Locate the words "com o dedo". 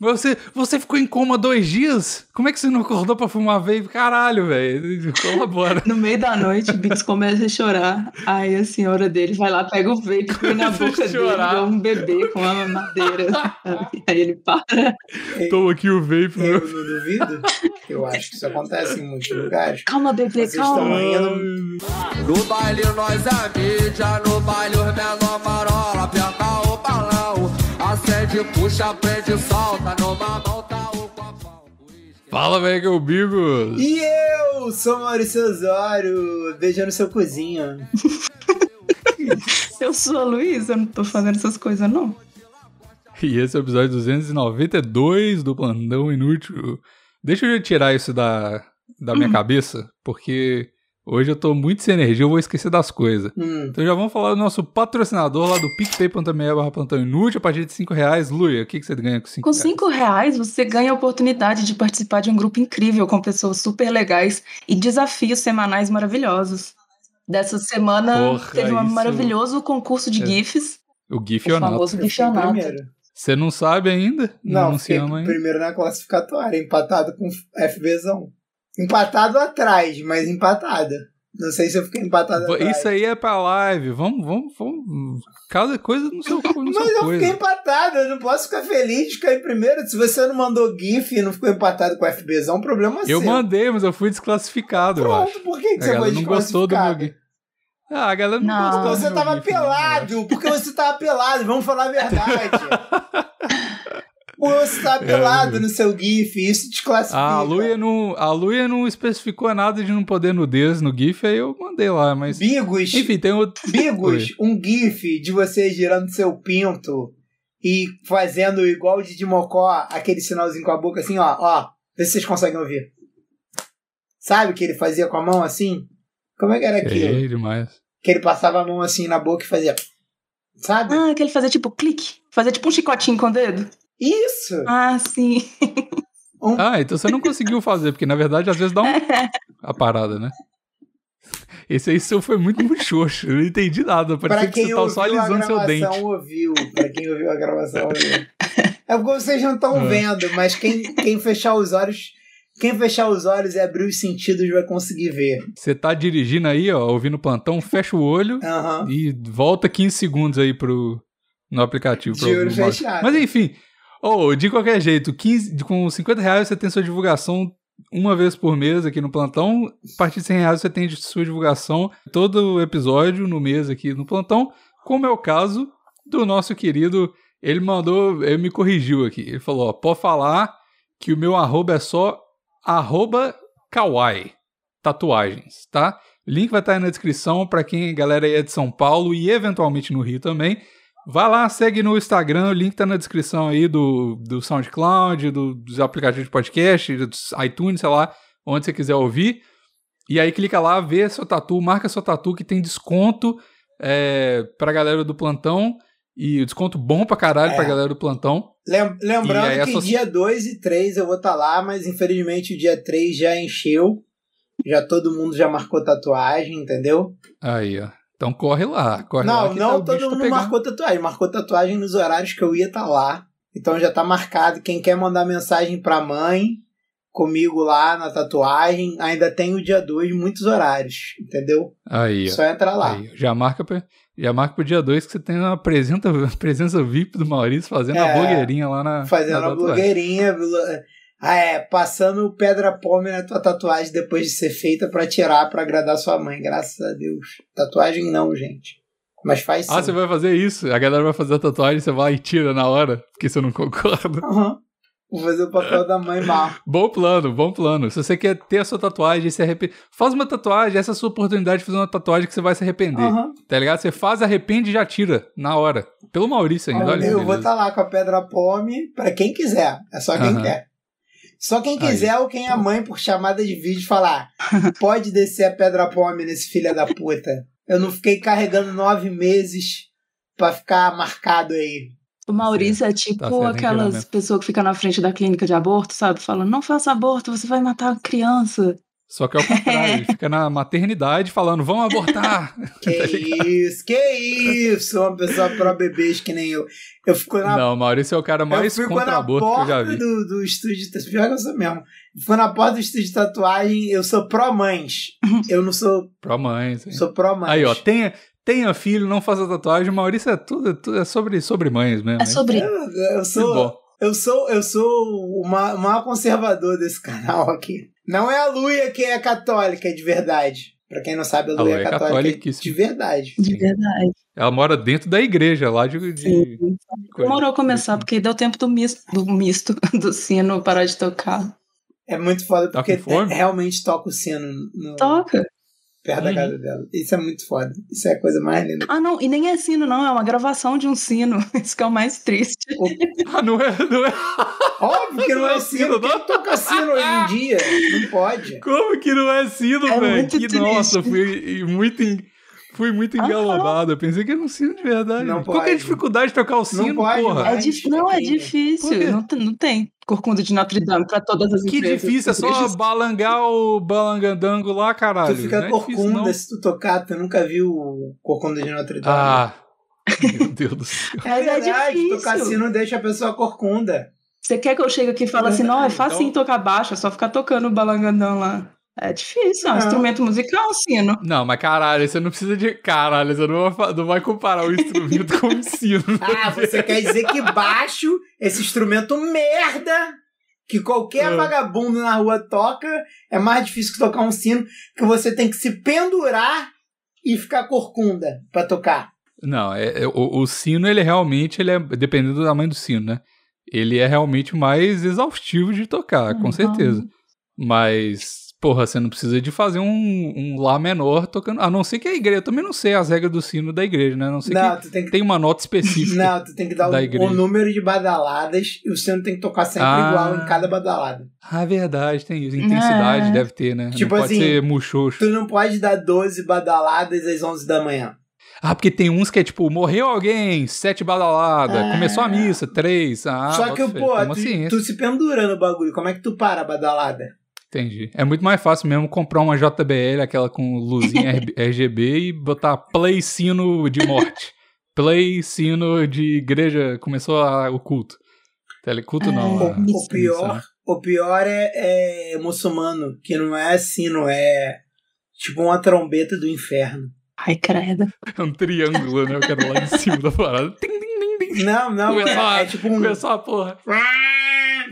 133.18-133.68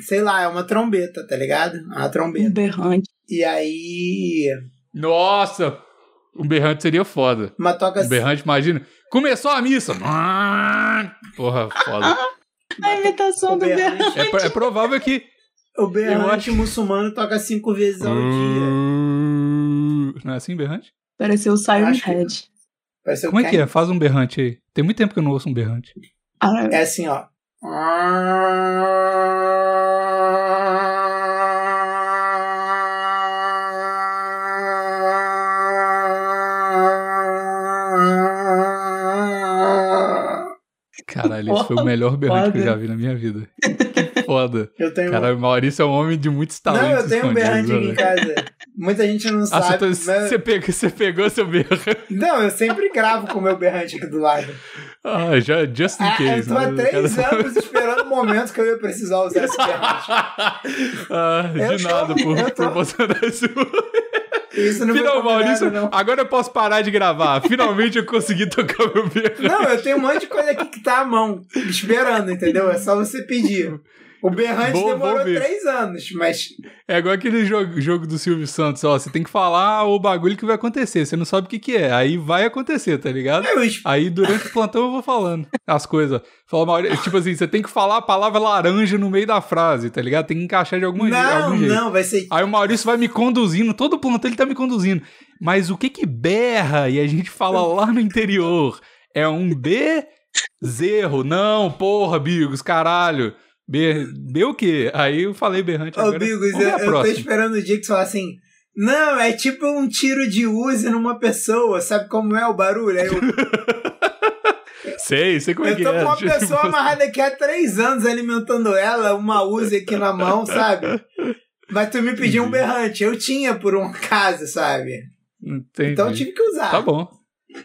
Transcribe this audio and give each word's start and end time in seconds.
Sei 0.00 0.20
lá, 0.22 0.42
é 0.42 0.48
uma 0.48 0.64
trombeta, 0.64 1.26
tá 1.26 1.36
ligado? 1.36 1.76
É 1.76 1.80
uma 1.80 2.06
Um 2.06 2.10
trombeta. 2.10 2.50
berrante. 2.50 3.08
E 3.28 3.42
aí. 3.44 4.48
Nossa! 4.94 5.78
Um 6.38 6.46
berrante 6.46 6.82
seria 6.82 7.04
foda. 7.04 7.52
Mas 7.58 7.78
toca 7.78 8.02
Um 8.02 8.08
berrante, 8.08 8.42
imagina. 8.42 8.86
Começou 9.10 9.50
a 9.50 9.62
missa. 9.62 9.94
Porra, 11.36 11.68
foda. 11.84 12.16
A 12.82 12.94
imitação 13.00 13.56
do 13.56 13.64
berrante. 13.64 13.96
berrante, 13.98 14.18
É, 14.42 14.46
é 14.46 14.50
provável 14.50 15.00
que. 15.00 15.24
o 15.78 15.82
Eu 15.84 15.90
berrante 15.90 16.50
acho- 16.50 16.54
muçulmano 16.54 17.14
toca 17.14 17.38
cinco 17.38 17.72
vezes 17.74 18.02
ao 18.02 18.14
dia. 18.14 18.66
Não 20.24 20.34
é 20.34 20.36
assim, 20.36 20.54
berrante? 20.54 20.92
Pareceu 21.16 21.54
o 21.54 21.56
Siren 21.56 21.84
Acho 21.86 22.02
que- 22.04 22.10
Head. 22.10 22.44
Parece 23.04 23.26
Como 23.28 23.40
é 23.40 23.48
que 23.48 23.56
é? 23.56 23.66
Faz 23.66 23.88
um 23.88 23.98
berrante 23.98 24.40
aí. 24.40 24.58
Tem 24.74 24.84
muito 24.84 24.96
tempo 24.98 25.14
que 25.14 25.18
eu 25.20 25.22
não 25.22 25.30
ouço 25.30 25.48
um 25.48 25.54
berrante. 25.54 25.94
Ah, 26.40 26.68
É 26.70 26.82
assim, 26.82 27.06
ó. 27.08 27.24
Caralho, 41.22 41.54
esse 41.54 41.64
foi 41.66 41.76
o 41.76 41.84
melhor 41.84 42.16
berrante 42.16 42.52
que 42.52 42.58
eu 42.58 42.64
já 42.64 42.74
vi 42.74 42.88
na 42.88 42.94
minha 42.96 43.14
vida. 43.14 43.48
Que 44.14 44.22
foda. 44.24 44.70
Eu 44.78 44.92
tenho. 44.92 45.10
Cara, 45.10 45.34
o 45.34 45.38
Maurício 45.38 45.82
é 45.82 45.84
um 45.86 45.90
homem 45.90 46.18
de 46.18 46.28
muitos 46.30 46.58
talentos 46.60 46.88
não, 46.88 46.98
eu 47.00 47.08
tenho 47.08 47.26
um 47.26 47.34
berrante 47.34 47.72
aqui 47.72 47.84
em 47.84 47.88
né? 47.88 47.94
casa. 47.94 48.34
Muita 48.76 49.06
gente 49.06 49.30
não 49.30 49.42
Ah, 49.52 49.62
sabe. 49.62 49.78
tá- 49.78 49.86
mas- 49.86 49.98
você 49.98 50.38
pegou, 50.38 50.72
você 50.72 50.90
pegou 50.90 51.30
seu 51.30 51.46
berrante. 51.46 51.96
Não, 52.10 52.42
eu 52.42 52.50
sempre 52.50 52.90
gravo 52.90 53.26
com 53.28 53.38
o 53.38 53.42
meu 53.42 53.56
berrante 53.56 53.96
aqui 53.96 54.06
do 54.06 54.18
lado. 54.18 54.46
Ah, 55.04 55.38
já, 55.40 55.64
just 55.66 56.00
in 56.00 56.04
Ah, 56.04 56.16
eu 56.38 56.46
tô 56.46 56.56
há 56.58 56.70
né? 56.70 56.84
três 56.84 57.18
anos 57.18 57.56
esperando 57.56 58.02
o 58.02 58.08
momento 58.08 58.52
que 58.52 58.60
eu 58.60 58.66
ia 58.66 58.78
precisar 58.78 59.22
usar 59.22 59.44
esse 59.44 59.56
berrante. 59.56 60.06
ah, 61.10 61.50
Eu 61.54 61.76
de 61.76 61.82
tô- 61.84 61.88
nada 61.88 62.14
por 62.14 62.38
eu 62.38 62.50
tô- 62.50 62.62
proporcionar 62.62 63.18
isso. 64.60 64.84
Não 64.84 64.94
Final, 64.94 65.22
Maurício, 65.22 65.70
não. 65.70 65.88
agora 65.92 66.22
eu 66.22 66.26
posso 66.26 66.50
parar 66.50 66.82
de 66.82 66.90
gravar. 66.90 67.40
Finalmente 67.42 67.98
eu 67.98 68.04
consegui 68.04 68.46
tocar 68.50 68.92
meu 68.94 69.08
berrante. 69.08 69.42
Não, 69.42 69.62
eu 69.62 69.82
tenho 69.82 69.96
um 69.96 70.00
monte 70.00 70.20
de 70.20 70.26
coisa 70.26 70.50
aqui 70.50 70.66
que 70.66 70.80
tá 70.80 71.00
à 71.00 71.04
mão, 71.04 71.42
esperando, 71.54 72.30
entendeu? 72.30 72.70
É 72.70 72.78
só 72.78 72.94
você 72.96 73.22
pedir. 73.22 73.78
O 74.26 74.30
berrante 74.30 74.72
demorou 74.72 75.22
três 75.24 75.64
anos, 75.66 76.10
mas 76.12 76.48
É 76.88 76.98
igual 76.98 77.14
aquele 77.14 77.44
jogo, 77.44 77.80
jogo 77.80 78.06
do 78.06 78.18
Silvio 78.18 78.46
Santos, 78.46 78.82
ó. 78.84 78.98
Você 78.98 79.10
tem 79.10 79.22
que 79.22 79.30
falar 79.30 79.84
o 79.84 79.98
bagulho 79.98 80.36
que 80.36 80.44
vai 80.46 80.54
acontecer. 80.54 81.04
Você 81.04 81.16
não 81.16 81.24
sabe 81.24 81.46
o 81.46 81.50
que, 81.50 81.58
que 81.58 81.76
é. 81.76 81.92
Aí 81.92 82.16
vai 82.16 82.44
acontecer, 82.44 82.98
tá 82.98 83.10
ligado? 83.10 83.46
eu 83.46 83.62
es- 83.62 83.80
Aí 83.84 84.08
durante 84.10 84.46
o 84.46 84.52
plantão 84.52 84.84
eu 84.86 84.90
vou 84.92 85.02
falando 85.02 85.46
as 85.66 85.86
coisas. 85.86 86.20
Fala, 86.48 86.96
tipo 86.98 87.16
assim, 87.16 87.34
você 87.34 87.46
tem 87.48 87.62
que 87.62 87.70
falar 87.70 87.96
a 87.98 88.02
palavra 88.02 88.38
laranja 88.38 88.96
no 88.98 89.10
meio 89.10 89.26
da 89.26 89.40
frase, 89.40 89.90
tá 89.90 90.00
ligado? 90.00 90.26
Tem 90.26 90.36
que 90.38 90.44
encaixar 90.44 90.78
de 90.78 90.84
alguma 90.84 91.08
Não, 91.08 91.44
algum 91.44 91.58
jeito. 91.58 91.74
não, 91.74 91.90
vai 91.90 92.02
ser. 92.04 92.26
Aí 92.30 92.44
o 92.44 92.48
Maurício 92.48 92.86
vai 92.86 92.96
me 92.96 93.08
conduzindo, 93.08 93.74
todo 93.74 93.94
o 93.94 93.98
plantão 93.98 94.28
ele 94.28 94.36
tá 94.36 94.46
me 94.46 94.54
conduzindo. 94.54 95.02
Mas 95.40 95.70
o 95.70 95.76
que 95.76 95.88
que 95.90 96.06
berra 96.06 96.88
e 96.88 96.98
a 97.00 97.06
gente 97.06 97.30
fala 97.30 97.60
lá 97.66 97.86
no 97.92 98.00
interior? 98.00 98.80
É 99.14 99.26
um 99.28 99.54
B 99.54 100.04
zerro. 100.64 101.24
Não, 101.24 101.70
porra, 101.70 102.18
Bigos, 102.18 102.62
caralho. 102.62 103.34
B, 103.68 104.06
B 104.14 104.44
o 104.44 104.54
quê? 104.54 104.90
Aí 104.94 105.22
eu 105.22 105.34
falei 105.34 105.62
berrante 105.62 105.98
Ô, 105.98 106.02
agora. 106.02 106.18
Bigos, 106.18 106.52
Vamos 106.52 106.66
eu, 106.66 106.78
eu 106.78 106.92
tô 106.92 107.06
esperando 107.06 107.54
o 107.54 107.62
dia 107.62 107.76
que 107.76 107.84
você 107.84 107.92
fala 107.92 108.02
assim. 108.02 108.36
Não, 108.76 109.18
é 109.18 109.32
tipo 109.32 109.66
um 109.66 109.88
tiro 109.88 110.28
de 110.28 110.46
Uzi 110.46 110.90
numa 110.90 111.18
pessoa, 111.18 111.80
sabe 111.80 112.08
como 112.08 112.36
é 112.36 112.46
o 112.46 112.54
barulho? 112.54 113.00
Aí 113.00 113.06
eu, 113.06 113.14
Sei, 114.98 115.40
sei 115.40 115.54
como 115.54 115.68
é 115.68 115.72
eu 115.72 115.76
que 115.76 115.82
tô 115.82 115.92
é. 115.92 115.98
com 116.00 116.04
uma 116.08 116.16
Tipo, 116.16 116.38
pessoa 116.38 116.60
amarrada 116.66 117.04
aqui 117.04 117.20
há 117.20 117.30
três 117.30 117.78
anos 117.78 118.04
alimentando 118.06 118.74
ela, 118.74 119.14
uma 119.14 119.42
Uzi 119.42 119.76
aqui 119.76 119.96
na 119.96 120.12
mão, 120.12 120.44
sabe? 120.46 120.86
Mas 121.70 121.90
tu 121.90 122.02
me 122.02 122.14
pediu 122.14 122.44
um 122.44 122.50
berrante. 122.50 123.02
Eu 123.02 123.18
tinha 123.18 123.54
por 123.54 123.74
um 123.74 123.84
acaso, 123.84 124.46
sabe? 124.46 125.02
Entendi. 125.42 125.92
Então 125.92 126.08
eu 126.08 126.14
tive 126.14 126.32
que 126.32 126.42
usar. 126.42 126.70
Tá 126.70 126.80
bom. 126.80 127.08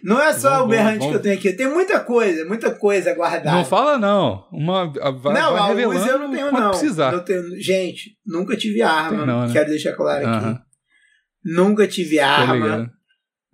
Não 0.04 0.22
é 0.22 0.34
só 0.34 0.50
Vamos- 0.52 0.66
o 0.66 0.68
berrante 0.70 0.98
vamos- 1.00 1.12
que 1.12 1.18
eu 1.18 1.22
tenho 1.22 1.36
aqui. 1.36 1.54
Tem 1.54 1.68
muita 1.68 2.00
coisa, 2.00 2.46
muita 2.46 2.72
coisa 2.72 3.14
guardada. 3.14 3.52
Não 3.58 3.66
fala 3.66 3.98
não. 3.98 4.48
Uma, 4.52 4.86
vai, 4.92 5.34
não, 5.34 5.54
vai 5.54 5.68
revelando 5.70 6.08
eu 6.08 6.20
não 6.20 6.32
tenho, 6.32 6.52
não. 6.52 6.70
precisar. 6.72 7.12
Não 7.12 7.24
tenho- 7.24 7.62
Gente, 7.62 8.18
nunca 8.26 8.56
tive 8.56 8.82
arma. 8.82 9.18
Tem 9.18 9.26
não, 9.28 9.48
né? 9.48 9.54
Quero 9.54 9.70
deixar 9.70 9.94
claro 9.94 10.28
aqui. 10.28 10.60
Nunca 11.44 11.88
tive 11.88 12.18
tô 12.18 12.24
arma. 12.24 12.54
ligado. 12.56 12.92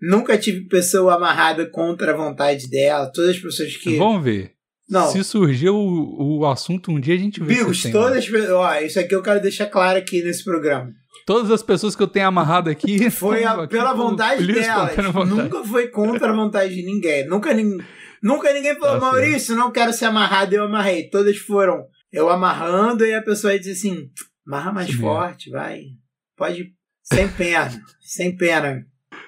Nunca 0.01 0.37
tive 0.37 0.67
pessoa 0.67 1.15
amarrada 1.15 1.65
contra 1.65 2.11
a 2.13 2.15
vontade 2.15 2.69
dela. 2.69 3.11
Todas 3.11 3.31
as 3.31 3.39
pessoas 3.39 3.75
que. 3.77 3.97
Vamos 3.97 4.23
ver. 4.23 4.51
Não. 4.89 5.07
Se 5.11 5.21
surgir 5.23 5.69
o, 5.69 6.37
o 6.39 6.45
assunto 6.45 6.91
um 6.91 6.99
dia, 6.99 7.15
a 7.15 7.17
gente 7.17 7.41
vê 7.41 7.55
Bigos, 7.55 7.83
todas. 7.91 8.25
Ó, 8.51 8.75
isso 8.79 8.99
aqui 8.99 9.13
eu 9.13 9.21
quero 9.21 9.41
deixar 9.41 9.65
claro 9.65 9.97
aqui 9.97 10.23
nesse 10.23 10.43
programa. 10.45 10.91
Todas 11.27 11.51
as 11.51 11.61
pessoas 11.61 11.93
que 11.93 12.01
eu 12.01 12.07
tenho 12.07 12.25
amarrado 12.27 12.69
aqui... 12.69 13.07
Foi 13.11 13.43
a- 13.43 13.51
aqui 13.51 13.67
pela 13.67 13.93
vontade 13.93 14.47
delas. 14.47 14.95
vontade. 15.11 15.29
Nunca 15.29 15.63
foi 15.65 15.89
contra 15.89 16.29
a 16.31 16.33
vontade 16.35 16.73
de 16.73 16.83
ninguém. 16.83 17.27
Nunca, 17.27 17.53
nin- 17.53 17.77
nunca 18.23 18.53
ninguém 18.53 18.73
falou, 18.79 18.97
Tá. 18.99 19.05
Maurício, 19.07 19.53
não 19.55 19.69
quero 19.69 19.91
ser 19.91 20.05
amarrado, 20.05 20.53
eu 20.53 20.63
amarrei. 20.63 21.09
Todas 21.09 21.35
foram 21.37 21.85
eu 22.13 22.29
amarrando 22.29 23.05
e 23.05 23.13
a 23.13 23.21
pessoa 23.21 23.59
dizer 23.59 23.73
assim: 23.73 24.09
amarra 24.47 24.71
mais 24.71 24.87
Isso 24.89 24.99
forte, 25.01 25.49
vai. 25.49 25.81
Pode. 26.37 26.73
Sem 27.03 27.27
pena. 27.27 27.81
sem 27.99 28.35
pena. 28.37 28.85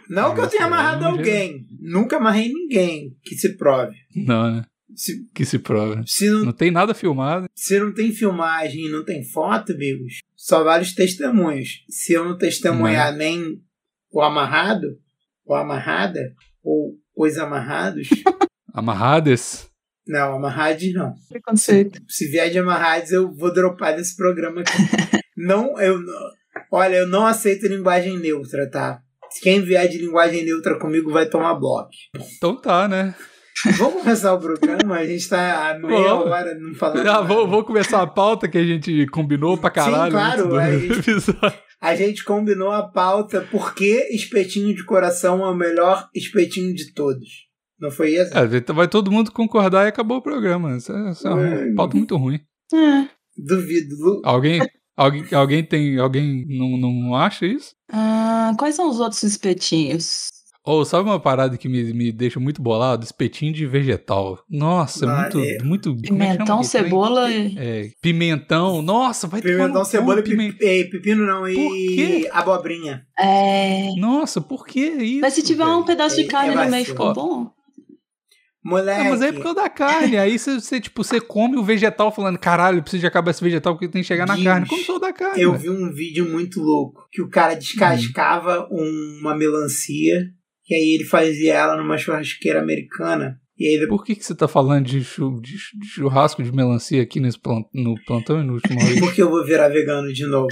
Não 0.09 0.33
que 0.33 0.39
eu 0.41 0.47
tenha 0.47 0.63
aí 0.63 0.67
amarrado 0.67 1.05
alguém. 1.05 1.65
Nunca 1.81 2.15
amarrei 2.17 2.47
ninguém 2.51 3.13
que 3.23 3.35
se 3.35 3.57
prove. 3.57 3.95
Não, 4.15 4.49
né? 4.55 4.65
Se, 4.95 5.13
Que 5.35 5.45
se 5.45 5.59
prova. 5.59 6.01
se, 6.07 6.29
não, 6.29 6.45
Não 6.45 6.51
tem 6.53 6.71
nada 6.71 6.93
filmado. 6.93 7.47
se 7.55 7.77
não 7.79 7.93
tem 7.93 8.11
filmagem, 8.11 8.89
não 8.89 9.05
tem 9.05 9.23
foto, 9.23 9.71
amigos, 9.73 10.19
só 10.49 10.63
vale 10.63 10.83
os 10.83 10.93
testemunhos. 10.95 11.83
Se 11.89 12.13
eu 12.13 12.25
não 12.25 12.37
testemunhar 12.37 13.15
nem 13.15 13.61
o 14.11 14.21
amarrado, 14.21 14.87
ou 15.45 15.55
amarrada, 15.55 16.33
ou 16.63 16.95
os 17.15 17.37
amarrados, 17.37 18.07
Amarradas. 18.73 19.69
não, 20.07 20.33
amarrados 20.35 20.91
não. 20.93 21.13
Preconceito. 21.29 22.01
Se 22.07 22.27
vier 22.27 22.49
de 22.49 22.59
amarrados, 22.59 23.11
eu 23.11 23.31
vou 23.33 23.53
dropar 23.53 23.95
desse 23.95 24.15
programa 24.15 24.61
aqui. 24.61 24.71
não, 25.37 25.79
eu 25.79 25.99
não- 25.99 26.39
Olha, 26.71 26.97
eu 26.97 27.07
não 27.07 27.25
aceito 27.25 27.67
linguagem 27.67 28.17
neutra, 28.19 28.69
tá? 28.69 29.01
Quem 29.41 29.61
vier 29.61 29.87
de 29.87 29.97
linguagem 29.99 30.43
neutra 30.43 30.77
comigo 30.79 31.11
vai 31.11 31.27
tomar 31.27 31.55
bloco. 31.55 31.89
Então 32.37 32.59
tá, 32.59 32.87
né? 32.87 33.13
Vamos 33.77 34.01
começar 34.01 34.33
o 34.33 34.39
programa? 34.39 34.95
A 34.95 35.05
gente 35.05 35.27
tá 35.27 35.71
a 35.71 35.79
meia 35.79 36.09
Vamos. 36.09 36.27
hora 36.31 36.55
não 36.55 36.73
falando. 36.75 36.99
Ah, 37.01 37.03
nada. 37.03 37.21
vou, 37.23 37.47
vou 37.47 37.63
começar 37.63 38.01
a 38.01 38.07
pauta 38.07 38.47
que 38.47 38.57
a 38.57 38.63
gente 38.63 39.05
combinou 39.07 39.57
pra 39.57 39.69
caralho 39.69 40.11
claro, 40.11 40.41
antes 40.43 40.49
do 40.49 40.57
a 40.59 40.71
gente- 40.79 41.09
episódio. 41.09 41.59
A 41.81 41.95
gente 41.95 42.23
combinou 42.25 42.71
a 42.71 42.83
pauta 42.83 43.47
porque 43.51 44.07
espetinho 44.11 44.75
de 44.75 44.83
coração 44.85 45.43
é 45.45 45.49
o 45.49 45.55
melhor 45.55 46.07
espetinho 46.13 46.73
de 46.73 46.93
todos. 46.93 47.27
Não 47.79 47.89
foi 47.89 48.15
isso? 48.15 48.37
É, 48.37 48.73
vai 48.73 48.87
todo 48.87 49.11
mundo 49.11 49.31
concordar 49.31 49.85
e 49.85 49.87
acabou 49.87 50.17
o 50.17 50.21
programa. 50.21 50.75
Isso 50.75 50.91
é, 50.91 51.11
isso 51.11 51.25
é 51.27 51.33
uma 51.33 51.41
Hum. 51.41 51.75
pauta 51.75 51.95
muito 51.95 52.17
ruim. 52.17 52.39
É. 52.73 53.07
Duvido. 53.37 53.95
Lu- 53.97 54.21
Alguém, 54.25 54.59
alguém, 54.97 55.25
alguém 55.31 55.63
tem. 55.63 55.97
Alguém 55.97 56.45
não, 56.49 56.77
não 56.77 57.15
acha 57.15 57.45
isso? 57.45 57.73
Ah, 57.89 58.53
quais 58.59 58.75
são 58.75 58.89
os 58.89 58.99
outros 58.99 59.23
espetinhos? 59.23 60.27
Ou 60.69 60.85
sabe 60.85 61.09
uma 61.09 61.19
parada 61.19 61.57
que 61.57 61.67
me, 61.67 61.91
me 61.93 62.11
deixa 62.11 62.39
muito 62.39 62.61
bolado? 62.61 63.03
Espetinho 63.03 63.51
de 63.51 63.65
vegetal. 63.65 64.39
Nossa, 64.49 65.09
Ah, 65.09 65.21
muito. 65.21 65.39
é. 65.39 65.57
muito 65.63 65.89
é 65.97 66.01
Pimentão, 66.07 66.61
cebola 66.63 67.31
e. 67.31 67.55
É, 67.57 67.89
pimentão. 68.01 68.81
Nossa, 68.81 69.25
vai 69.27 69.41
tomar 69.41 69.53
Pimentão, 69.55 69.83
cebola 69.83 70.19
e 70.19 70.23
pimen- 70.23 70.51
pi- 70.51 70.65
e 70.65 70.85
pepino 70.85 71.25
não, 71.25 71.41
Por 71.41 71.49
e 71.49 71.95
quê? 71.95 72.29
abobrinha. 72.31 73.03
É. 73.17 73.89
Nossa, 73.97 74.39
por 74.41 74.67
que 74.67 74.79
isso? 74.81 75.21
Mas 75.21 75.33
se 75.33 75.41
tiver 75.41 75.65
um 75.65 75.83
pedaço 75.83 76.15
de 76.17 76.23
É- 76.23 76.27
carne 76.27 76.53
é 76.53 76.65
no 76.65 76.69
meio, 76.71 76.85
ficou 76.85 77.13
bom? 77.13 77.49
Moleque. 78.63 79.07
É, 79.07 79.09
mas 79.09 79.21
é 79.21 79.31
por 79.31 79.41
causa 79.41 79.61
da 79.61 79.69
carne. 79.69 80.17
Aí 80.17 80.37
você, 80.37 80.59
você, 80.59 80.81
tipo, 80.81 81.01
você 81.03 81.19
come 81.21 81.55
o 81.57 81.63
vegetal 81.63 82.11
falando, 82.11 82.37
caralho, 82.37 82.81
preciso 82.81 83.01
de 83.01 83.07
acabar 83.07 83.31
esse 83.31 83.41
vegetal 83.43 83.73
porque 83.73 83.87
tem 83.87 84.01
que 84.01 84.07
chegar 84.07 84.27
na 84.27 84.35
Diz, 84.35 84.43
carne. 84.43 84.67
Como 84.67 84.83
sou 84.83 84.99
da 84.99 85.13
carne? 85.13 85.41
Eu 85.41 85.57
vi 85.57 85.69
um 85.69 85.91
vídeo 85.93 86.29
muito 86.29 86.59
louco 86.61 87.07
que 87.11 87.21
o 87.21 87.29
cara 87.29 87.55
descascava 87.55 88.67
Hum. 88.69 89.19
uma 89.21 89.33
melancia 89.35 90.25
e 90.69 90.75
aí 90.75 90.95
ele 90.95 91.05
fazia 91.05 91.53
ela 91.55 91.75
numa 91.77 91.97
churrasqueira 91.97 92.59
americana. 92.61 93.39
E 93.57 93.67
aí. 93.67 93.87
Por 93.87 94.05
que, 94.05 94.15
que 94.15 94.23
você 94.23 94.33
tá 94.35 94.47
falando 94.47 94.85
de, 94.85 95.03
chu- 95.03 95.39
de 95.41 95.57
chu- 95.57 95.77
de 95.79 95.85
churrasco 95.87 96.41
de 96.41 96.51
melancia 96.51 97.01
aqui 97.01 97.19
nesse 97.19 97.37
plan- 97.39 97.63
no 97.73 97.95
plantão 98.05 98.39
e 98.41 98.43
no 98.45 98.53
último? 98.53 98.79
Porque 98.99 99.21
eu 99.21 99.29
vou 99.29 99.45
virar 99.45 99.67
vegano 99.69 100.13
de 100.13 100.25
novo. 100.25 100.47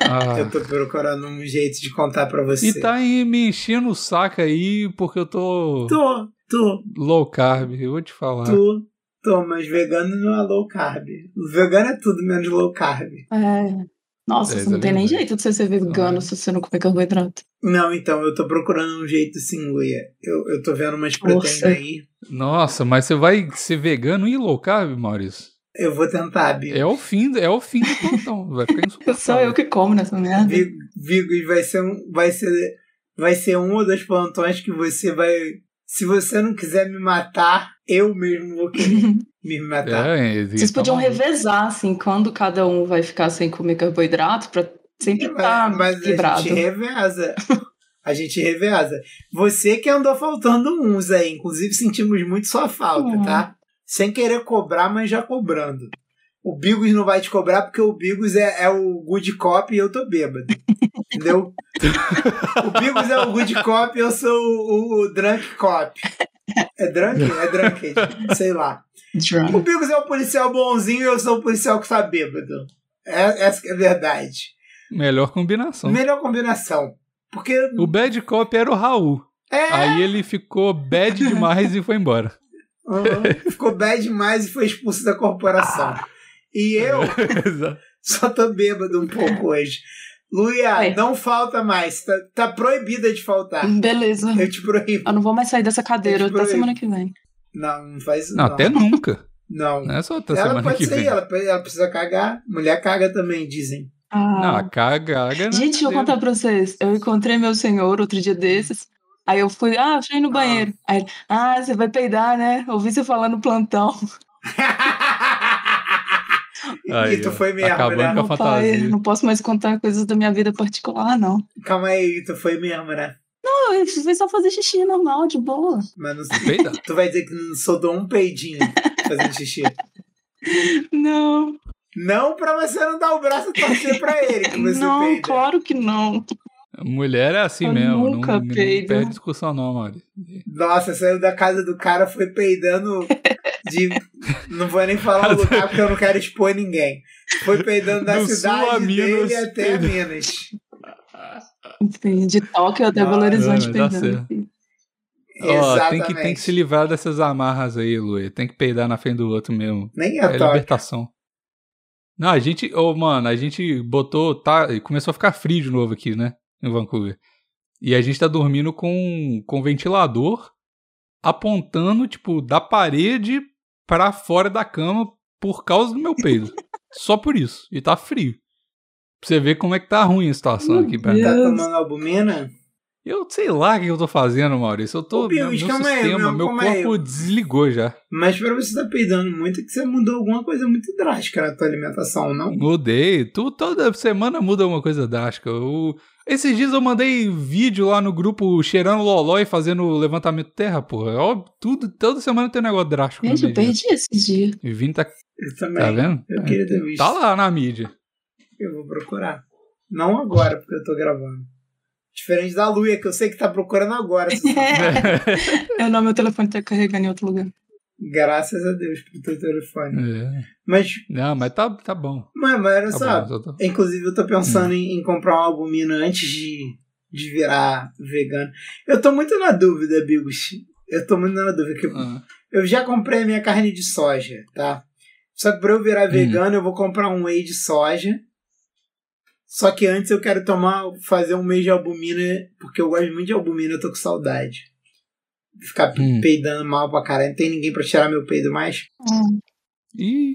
Ah, 0.00 0.38
Eu 0.38 0.50
tô 0.50 0.60
procurando 0.60 1.26
um 1.26 1.44
jeito 1.44 1.78
de 1.80 1.90
contar 1.92 2.26
pra 2.26 2.42
você. 2.42 2.68
e 2.70 2.80
tá 2.80 2.94
aí 2.94 3.24
me 3.24 3.48
enchendo 3.48 3.88
o 3.90 3.94
saco 3.94 4.40
aí 4.40 4.90
porque 4.96 5.18
eu 5.18 5.26
tô 5.26 5.86
Tô, 5.86 6.28
tô, 6.48 6.82
low 6.96 7.26
carb, 7.26 7.72
eu 7.80 7.90
vou 7.92 8.02
te 8.02 8.12
falar. 8.12 8.44
tô, 8.50 8.82
tô, 9.22 9.46
mas 9.46 9.68
vegano 9.68 10.16
não 10.16 10.34
é 10.34 10.42
low 10.42 10.66
carb. 10.66 11.04
Vegano 11.52 11.90
é 11.90 11.96
tudo 12.00 12.24
menos 12.26 12.48
low 12.48 12.72
carb. 12.72 13.12
É. 13.30 13.84
Nossa, 14.26 14.54
É, 14.54 14.58
você 14.60 14.70
não 14.70 14.80
tem 14.80 14.92
nem 14.92 15.08
jeito 15.08 15.34
de 15.34 15.42
você 15.42 15.52
ser 15.52 15.68
vegano 15.68 16.18
é. 16.18 16.20
se 16.20 16.36
você 16.36 16.52
não 16.52 16.60
comer 16.60 16.78
carboidrato. 16.80 17.42
Não, 17.62 17.92
então, 17.92 18.22
eu 18.22 18.34
tô 18.34 18.46
procurando 18.46 19.02
um 19.02 19.08
jeito 19.08 19.38
sim, 19.38 19.70
Luia. 19.70 20.00
Eu, 20.22 20.48
eu 20.48 20.62
tô 20.62 20.74
vendo 20.74 20.94
umas 20.94 21.16
proteínas 21.16 21.62
aí. 21.64 22.02
Nossa, 22.30 22.84
mas 22.84 23.06
você 23.06 23.14
vai 23.14 23.48
ser 23.54 23.76
vegano 23.76 24.28
e 24.28 24.36
low 24.36 24.60
carb, 24.60 24.96
Maurício? 24.96 25.46
Eu 25.74 25.94
vou 25.94 26.08
tentar, 26.08 26.54
Bigo. 26.54 26.76
É 26.76 26.84
o 26.84 26.96
fim, 26.96 27.36
é 27.38 27.48
o 27.48 27.60
fim 27.60 27.80
do 27.80 27.96
plantão. 27.96 28.48
Vai 28.50 28.66
ficar 28.66 28.86
insuportável. 28.86 29.20
Só 29.20 29.40
eu 29.40 29.54
que 29.54 29.64
como 29.64 29.94
nessa 29.94 30.18
merda. 30.18 30.48
Vigo, 30.48 30.76
Vigo, 30.96 31.46
vai 31.46 31.62
ser 31.62 31.82
um. 31.82 32.10
Vai 32.12 32.32
ser, 32.32 32.74
vai 33.16 33.34
ser 33.34 33.56
um 33.56 33.74
ou 33.74 33.86
dois 33.86 34.02
plantões 34.02 34.60
que 34.60 34.72
você 34.72 35.12
vai. 35.12 35.32
Se 35.92 36.04
você 36.06 36.40
não 36.40 36.54
quiser 36.54 36.88
me 36.88 37.00
matar, 37.00 37.72
eu 37.84 38.14
mesmo 38.14 38.54
vou 38.54 38.70
querer 38.70 39.16
me 39.42 39.60
matar. 39.60 40.16
É, 40.16 40.46
Vocês 40.46 40.70
tá 40.70 40.80
podiam 40.80 40.94
revezar, 40.94 41.66
assim, 41.66 41.96
quando 41.96 42.30
cada 42.30 42.64
um 42.64 42.84
vai 42.84 43.02
ficar 43.02 43.28
sem 43.28 43.50
comer 43.50 43.74
carboidrato, 43.74 44.50
pra 44.50 44.70
sempre 45.02 45.26
estar 45.26 45.68
mas 45.76 46.00
mas 46.00 46.20
a 46.20 46.36
gente 46.36 46.54
reveza. 46.54 47.34
A 48.02 48.14
gente 48.14 48.40
reveza. 48.40 48.98
Você 49.30 49.76
que 49.76 49.90
andou 49.90 50.16
faltando 50.16 50.70
uns 50.82 51.10
aí. 51.10 51.32
Inclusive, 51.34 51.74
sentimos 51.74 52.26
muito 52.26 52.46
sua 52.46 52.66
falta, 52.66 53.10
Uhum. 53.10 53.22
tá? 53.22 53.54
Sem 53.84 54.10
querer 54.10 54.42
cobrar, 54.44 54.88
mas 54.88 55.10
já 55.10 55.20
cobrando. 55.22 55.90
O 56.42 56.56
Bigos 56.56 56.90
não 56.92 57.04
vai 57.04 57.20
te 57.20 57.28
cobrar 57.28 57.62
porque 57.62 57.80
o 57.80 57.92
Bigos 57.92 58.34
é, 58.34 58.64
é 58.64 58.68
o 58.68 59.02
good 59.02 59.36
cop 59.36 59.74
e 59.74 59.78
eu 59.78 59.92
tô 59.92 60.08
bêbado. 60.08 60.46
Entendeu? 61.12 61.52
o 62.64 62.80
Bigos 62.80 63.10
é 63.10 63.20
o 63.20 63.32
good 63.32 63.62
cop 63.62 63.96
e 63.96 64.00
eu 64.00 64.10
sou 64.10 64.32
o, 64.32 65.02
o 65.02 65.12
drunk 65.12 65.54
cop. 65.56 66.00
É 66.78 66.90
drunk? 66.90 67.22
É 67.22 67.46
drunk, 67.48 67.94
sei 68.34 68.52
lá. 68.52 68.82
Drunk. 69.14 69.54
O 69.54 69.60
Bigos 69.60 69.90
é 69.90 69.96
o 69.96 70.06
policial 70.06 70.50
bonzinho 70.50 71.02
e 71.02 71.04
eu 71.04 71.18
sou 71.18 71.38
o 71.38 71.42
policial 71.42 71.78
que 71.78 71.88
tá 71.88 72.02
bêbado. 72.02 72.66
É, 73.06 73.44
essa 73.44 73.60
que 73.60 73.68
é 73.68 73.72
a 73.72 73.76
verdade. 73.76 74.54
Melhor 74.90 75.30
combinação. 75.32 75.90
Melhor 75.90 76.20
combinação. 76.20 76.94
Porque. 77.30 77.56
O 77.78 77.86
bad 77.86 78.20
cop 78.22 78.56
era 78.56 78.70
o 78.70 78.74
Raul. 78.74 79.22
É, 79.52 79.72
Aí 79.72 80.02
ele 80.02 80.22
ficou 80.22 80.72
bad 80.72 81.18
demais 81.18 81.74
e 81.74 81.82
foi 81.82 81.96
embora. 81.96 82.32
uhum, 82.86 83.50
ficou 83.50 83.74
bad 83.74 84.00
demais 84.02 84.46
e 84.46 84.52
foi 84.52 84.66
expulso 84.66 85.04
da 85.04 85.14
corporação. 85.14 85.94
E 86.54 86.74
eu 86.82 87.00
só 88.02 88.28
tô 88.30 88.52
bêbado 88.52 89.00
um 89.00 89.06
pouco 89.06 89.48
hoje. 89.48 89.78
Luia, 90.32 90.78
Oi. 90.78 90.94
não 90.94 91.14
falta 91.16 91.62
mais. 91.64 92.04
Tá, 92.04 92.12
tá 92.34 92.48
proibida 92.52 93.12
de 93.12 93.22
faltar. 93.22 93.66
Beleza. 93.68 94.32
Eu 94.38 94.48
te 94.48 94.62
proíbo. 94.62 95.02
Eu 95.08 95.12
não 95.12 95.22
vou 95.22 95.34
mais 95.34 95.48
sair 95.50 95.62
dessa 95.62 95.82
cadeira 95.82 96.24
Eu 96.24 96.28
até 96.28 96.44
semana 96.46 96.74
que 96.74 96.86
vem. 96.86 97.12
Não, 97.54 97.84
não 97.84 98.00
faz 98.00 98.26
isso. 98.26 98.36
Não, 98.36 98.46
Não, 98.46 98.52
até 98.54 98.68
nunca. 98.68 99.24
Não. 99.48 99.84
Não 99.84 99.96
é 99.96 100.02
só 100.02 100.18
até 100.18 100.34
Ela 100.34 100.42
semana 100.42 100.62
pode 100.62 100.76
que 100.76 100.86
sair, 100.86 100.98
vem. 101.00 101.06
ela, 101.08 101.26
ela 101.32 101.60
precisa 101.60 101.88
cagar. 101.90 102.40
Mulher 102.48 102.80
caga 102.80 103.12
também, 103.12 103.48
dizem. 103.48 103.90
Não, 104.12 104.20
Ah. 104.54 104.58
a 104.58 104.62
caga, 104.68 105.14
caga 105.14 105.44
na 105.46 105.50
Gente, 105.52 105.70
deixa 105.72 105.84
eu 105.86 105.92
contar 105.92 106.16
pra 106.16 106.32
vocês. 106.32 106.76
Eu 106.80 106.94
encontrei 106.94 107.36
meu 107.36 107.54
senhor 107.54 108.00
outro 108.00 108.20
dia 108.20 108.34
desses. 108.34 108.86
Aí 109.26 109.40
eu 109.40 109.48
fui, 109.50 109.76
ah, 109.76 110.00
fui 110.02 110.20
no 110.20 110.30
banheiro. 110.30 110.72
Aí 110.86 110.98
ele, 110.98 111.06
ah, 111.28 111.60
você 111.60 111.74
vai 111.74 111.88
peidar, 111.88 112.38
né? 112.38 112.64
Ouvi 112.68 112.92
você 112.92 113.02
falando 113.04 113.32
no 113.32 113.40
plantão. 113.40 113.92
Aí, 116.90 117.14
e 117.14 117.20
tu 117.20 117.30
foi 117.32 117.52
mesmo, 117.52 117.68
né? 117.70 117.76
com 117.76 117.82
a 117.82 118.14
Meu 118.14 118.26
pai, 118.28 118.76
não 118.78 119.00
posso 119.00 119.24
mais 119.26 119.40
contar 119.40 119.80
coisas 119.80 120.04
da 120.06 120.14
minha 120.14 120.32
vida 120.32 120.52
particular, 120.52 121.18
não. 121.18 121.38
Calma 121.64 121.88
aí, 121.88 122.22
tu 122.24 122.34
foi 122.36 122.58
mesmo, 122.58 122.86
né? 122.86 123.16
Não, 123.42 123.72
eu 123.74 123.86
fui 123.86 124.14
só 124.14 124.28
fazer 124.28 124.50
xixi 124.50 124.84
normal, 124.84 125.26
de 125.26 125.38
boa. 125.38 125.78
Mas 125.96 126.16
não 126.16 126.24
Peida. 126.44 126.72
Tu 126.86 126.94
vai 126.94 127.08
dizer 127.08 127.24
que 127.24 127.34
não 127.34 127.54
soltou 127.54 127.94
um 127.96 128.06
peidinho 128.06 128.58
fazendo 129.08 129.34
xixi. 129.34 129.62
Não, 130.92 131.54
Não 131.96 132.36
pra 132.36 132.56
você 132.60 132.78
não 132.80 132.98
dar 132.98 133.14
o 133.14 133.20
braço 133.20 133.50
e 133.50 133.52
torcer 133.60 133.98
pra 133.98 134.22
ele 134.24 134.48
que 134.48 134.60
você 134.60 134.78
não, 134.80 135.00
peida. 135.06 135.22
claro 135.22 135.60
que 135.60 135.74
não. 135.74 136.24
Mulher 136.82 137.34
é 137.34 137.40
assim 137.40 137.66
Eu 137.66 137.72
mesmo. 137.74 138.10
nunca 138.10 138.32
não, 138.34 138.40
não 138.40 138.48
peido. 138.48 138.86
perde 138.88 139.10
discussão, 139.10 139.52
não, 139.52 139.74
Mari. 139.74 140.02
Nossa, 140.46 140.94
saiu 140.94 141.18
da 141.20 141.32
casa 141.32 141.62
do 141.64 141.76
cara, 141.76 142.06
foi 142.06 142.28
peidando 142.28 143.06
de. 143.70 143.88
Não 144.48 144.68
vou 144.68 144.84
nem 144.86 144.98
falar 144.98 145.32
o 145.32 145.36
lugar 145.38 145.68
porque 145.68 145.80
eu 145.80 145.88
não 145.88 145.96
quero 145.96 146.18
expor 146.18 146.54
ninguém. 146.54 147.02
Foi 147.44 147.62
peidando 147.62 148.04
da 148.04 148.18
Do 148.18 148.26
cidade 148.26 148.70
a 148.70 148.78
dele 148.78 149.34
até 149.34 149.78
peidando. 149.78 149.88
Minas. 149.88 150.32
Enfim, 151.80 152.26
de 152.26 152.40
Tóquio 152.40 152.86
até 152.86 153.04
Belo 153.04 153.22
Horizonte 153.22 153.66
filho. 153.72 154.48
Ó, 155.42 155.88
tem 155.88 156.02
que, 156.02 156.14
tem 156.14 156.34
que 156.34 156.40
se 156.40 156.52
livrar 156.52 156.86
dessas 156.86 157.18
amarras 157.18 157.76
aí, 157.76 157.98
Luê. 157.98 158.28
Tem 158.28 158.46
que 158.46 158.54
peidar 158.54 158.86
na 158.86 158.98
frente 158.98 159.16
do 159.16 159.28
outro 159.30 159.54
mesmo. 159.54 159.90
Nem 159.96 160.18
É 160.18 160.24
é 160.24 160.28
toque. 160.36 160.52
libertação. 160.52 161.08
Não, 162.18 162.28
a 162.28 162.38
gente, 162.38 162.70
ô, 162.74 162.94
mano, 162.94 163.28
a 163.28 163.34
gente 163.34 163.82
botou, 163.82 164.34
tá, 164.34 164.78
começou 164.80 165.10
a 165.10 165.14
ficar 165.14 165.32
frio 165.32 165.62
de 165.62 165.70
novo 165.70 165.94
aqui, 165.94 166.14
né, 166.14 166.34
em 166.62 166.70
Vancouver. 166.70 167.18
E 167.80 167.94
a 167.94 168.02
gente 168.02 168.18
tá 168.18 168.28
dormindo 168.28 168.74
com, 168.74 169.42
com 169.46 169.62
ventilador 169.62 170.50
apontando, 171.22 172.06
tipo, 172.06 172.42
da 172.42 172.60
parede 172.60 173.40
pra 173.90 174.12
fora 174.12 174.48
da 174.48 174.64
cama 174.64 175.06
por 175.40 175.64
causa 175.64 175.92
do 175.92 175.98
meu 175.98 176.14
peido. 176.14 176.52
Só 176.94 177.16
por 177.16 177.36
isso. 177.36 177.66
E 177.72 177.80
tá 177.80 177.96
frio. 177.96 178.32
Pra 179.20 179.28
você 179.28 179.40
ver 179.40 179.56
como 179.56 179.74
é 179.74 179.80
que 179.80 179.88
tá 179.88 180.02
ruim 180.04 180.30
a 180.30 180.34
situação 180.34 180.76
Meu 180.76 180.84
aqui 180.86 180.98
pra 180.98 181.12
Deus. 181.12 181.24
Tá 181.26 181.34
tomando 181.34 181.74
albumina? 181.74 182.50
Eu 183.04 183.26
sei 183.30 183.50
lá 183.50 183.76
o 183.76 183.80
que 183.80 183.86
eu 183.86 183.96
tô 183.98 184.06
fazendo, 184.06 184.58
Maurício. 184.58 184.98
Eu 184.98 185.02
tô. 185.02 185.24
Ô, 185.24 185.28
meu 185.28 185.50
meu 185.50 185.66
calma 185.66 185.88
aí, 185.88 185.94
sistema, 186.02 186.18
meu, 186.18 186.32
meu 186.32 186.46
calma 186.46 186.62
aí. 186.62 186.82
corpo 186.84 186.98
desligou 187.02 187.70
já. 187.70 187.94
Mas 188.12 188.38
pra 188.38 188.54
você 188.54 188.74
tá 188.74 188.88
peidando 188.88 189.30
muito, 189.36 189.60
é 189.60 189.62
que 189.62 189.70
você 189.70 189.84
mudou 189.84 190.16
alguma 190.16 190.44
coisa 190.44 190.66
muito 190.68 190.94
drástica 190.96 191.42
na 191.42 191.56
tua 191.56 191.66
alimentação, 191.66 192.34
não? 192.34 192.52
Mudei. 192.52 193.24
Tu, 193.24 193.50
toda 193.52 193.92
semana 193.94 194.40
muda 194.40 194.66
uma 194.66 194.82
coisa 194.82 195.08
drástica. 195.08 195.48
Eu- 195.50 195.94
esses 196.32 196.56
dias 196.56 196.72
eu 196.72 196.80
mandei 196.80 197.28
vídeo 197.28 197.86
lá 197.86 198.00
no 198.00 198.12
grupo 198.12 198.62
cheirando 198.62 199.02
loló 199.02 199.38
e 199.38 199.44
fazendo 199.44 199.90
levantamento 199.98 200.50
terra, 200.52 200.80
porra. 200.80 201.12
Óbvio, 201.14 201.52
tudo, 201.60 201.88
toda 201.90 202.20
semana 202.20 202.48
tem 202.48 202.60
um 202.60 202.64
negócio 202.64 202.88
drástico 202.88 203.26
Gente, 203.26 203.44
eu 203.44 203.52
perdi 203.52 203.84
esses 203.90 204.26
dias. 204.26 204.56
E 204.62 204.72
Vini 204.72 204.92
tá, 204.94 205.06
Eu 205.38 205.56
também. 205.56 205.82
tá 205.82 205.90
vendo? 205.90 206.24
Eu 206.28 206.42
queria 206.44 206.66
ter 206.66 206.82
visto. 206.82 206.98
Tá 206.98 207.10
lá 207.10 207.34
na 207.34 207.50
mídia. 207.50 207.90
Eu 208.58 208.74
vou 208.74 208.86
procurar. 208.86 209.42
Não 209.90 210.18
agora, 210.18 210.56
porque 210.56 210.74
eu 210.74 210.84
tô 210.84 210.94
gravando. 210.94 211.44
Diferente 212.14 212.54
da 212.54 212.68
Luia, 212.68 213.00
que 213.00 213.08
eu 213.08 213.12
sei 213.12 213.30
que 213.30 213.36
tá 213.36 213.48
procurando 213.48 213.94
agora. 213.94 214.30
É, 215.78 215.88
não, 215.88 216.02
meu 216.02 216.12
telefone 216.14 216.48
tá 216.48 216.62
carregando 216.62 217.06
em 217.06 217.08
outro 217.08 217.26
lugar. 217.26 217.46
Graças 218.00 218.64
a 218.64 218.72
Deus 218.72 219.00
pro 219.02 219.20
teu 219.20 219.38
telefone. 219.38 220.10
É. 220.22 220.42
Mas, 220.66 220.90
Não, 221.10 221.34
mas 221.34 221.52
tá, 221.52 221.68
tá 221.68 221.94
bom. 221.94 222.24
mas, 222.34 222.58
mas 222.60 222.72
olha 222.76 222.90
Tá 222.92 222.98
só. 222.98 223.20
bom, 223.26 223.42
tô- 223.42 223.56
Inclusive, 223.60 224.04
eu 224.04 224.14
tô 224.14 224.26
pensando 224.26 224.72
em, 224.72 224.98
em 224.98 225.02
comprar 225.02 225.34
uma 225.34 225.44
albumina 225.46 225.94
antes 225.96 226.26
de, 226.28 226.60
de 227.12 227.30
virar 227.30 227.92
vegano. 227.98 228.50
Eu 228.88 229.00
tô 229.02 229.12
muito 229.12 229.38
na 229.38 229.52
dúvida, 229.52 230.02
Bigos. 230.06 230.50
Eu 230.88 231.06
tô 231.06 231.18
muito 231.18 231.34
na 231.34 231.52
dúvida. 231.52 231.78
Que 231.78 231.86
eu, 231.86 231.96
Ah, 231.96 232.22
eu 232.50 232.66
já 232.66 232.82
comprei 232.84 233.22
a 233.22 233.26
minha 233.26 233.42
carne 233.42 233.70
de 233.70 233.82
soja, 233.82 234.42
tá? 234.54 234.82
Só 235.34 235.52
que 235.52 235.60
pra 235.60 235.72
eu 235.72 235.82
virar 235.82 236.08
Hum. 236.08 236.12
vegano, 236.12 236.56
eu 236.56 236.62
vou 236.62 236.74
comprar 236.74 237.08
um 237.10 237.24
whey 237.24 237.44
de 237.44 237.52
soja. 237.54 238.18
Só 239.46 239.70
que 239.72 239.86
antes 239.86 240.10
eu 240.10 240.20
quero 240.20 240.44
tomar, 240.44 240.84
fazer 241.04 241.34
um 241.34 241.42
mês 241.42 241.64
de 241.64 241.70
albumina, 241.70 242.22
porque 242.60 242.80
eu 242.80 242.88
gosto 242.88 243.12
muito 243.12 243.26
de 243.26 243.32
albumina, 243.32 243.74
eu 243.74 243.80
tô 243.80 243.88
com 243.88 243.94
saudade. 243.96 244.69
Ficar 245.60 245.92
Hum. 245.98 246.20
peidando 246.22 246.64
mal 246.64 246.90
pra 246.90 247.02
caralho. 247.02 247.28
Não 247.30 247.36
tem 247.36 247.50
ninguém 247.50 247.72
pra 247.72 247.82
tirar 247.84 248.08
meu 248.08 248.24
peido 248.24 248.50
mais. 248.52 248.84
Ih, 249.98 250.34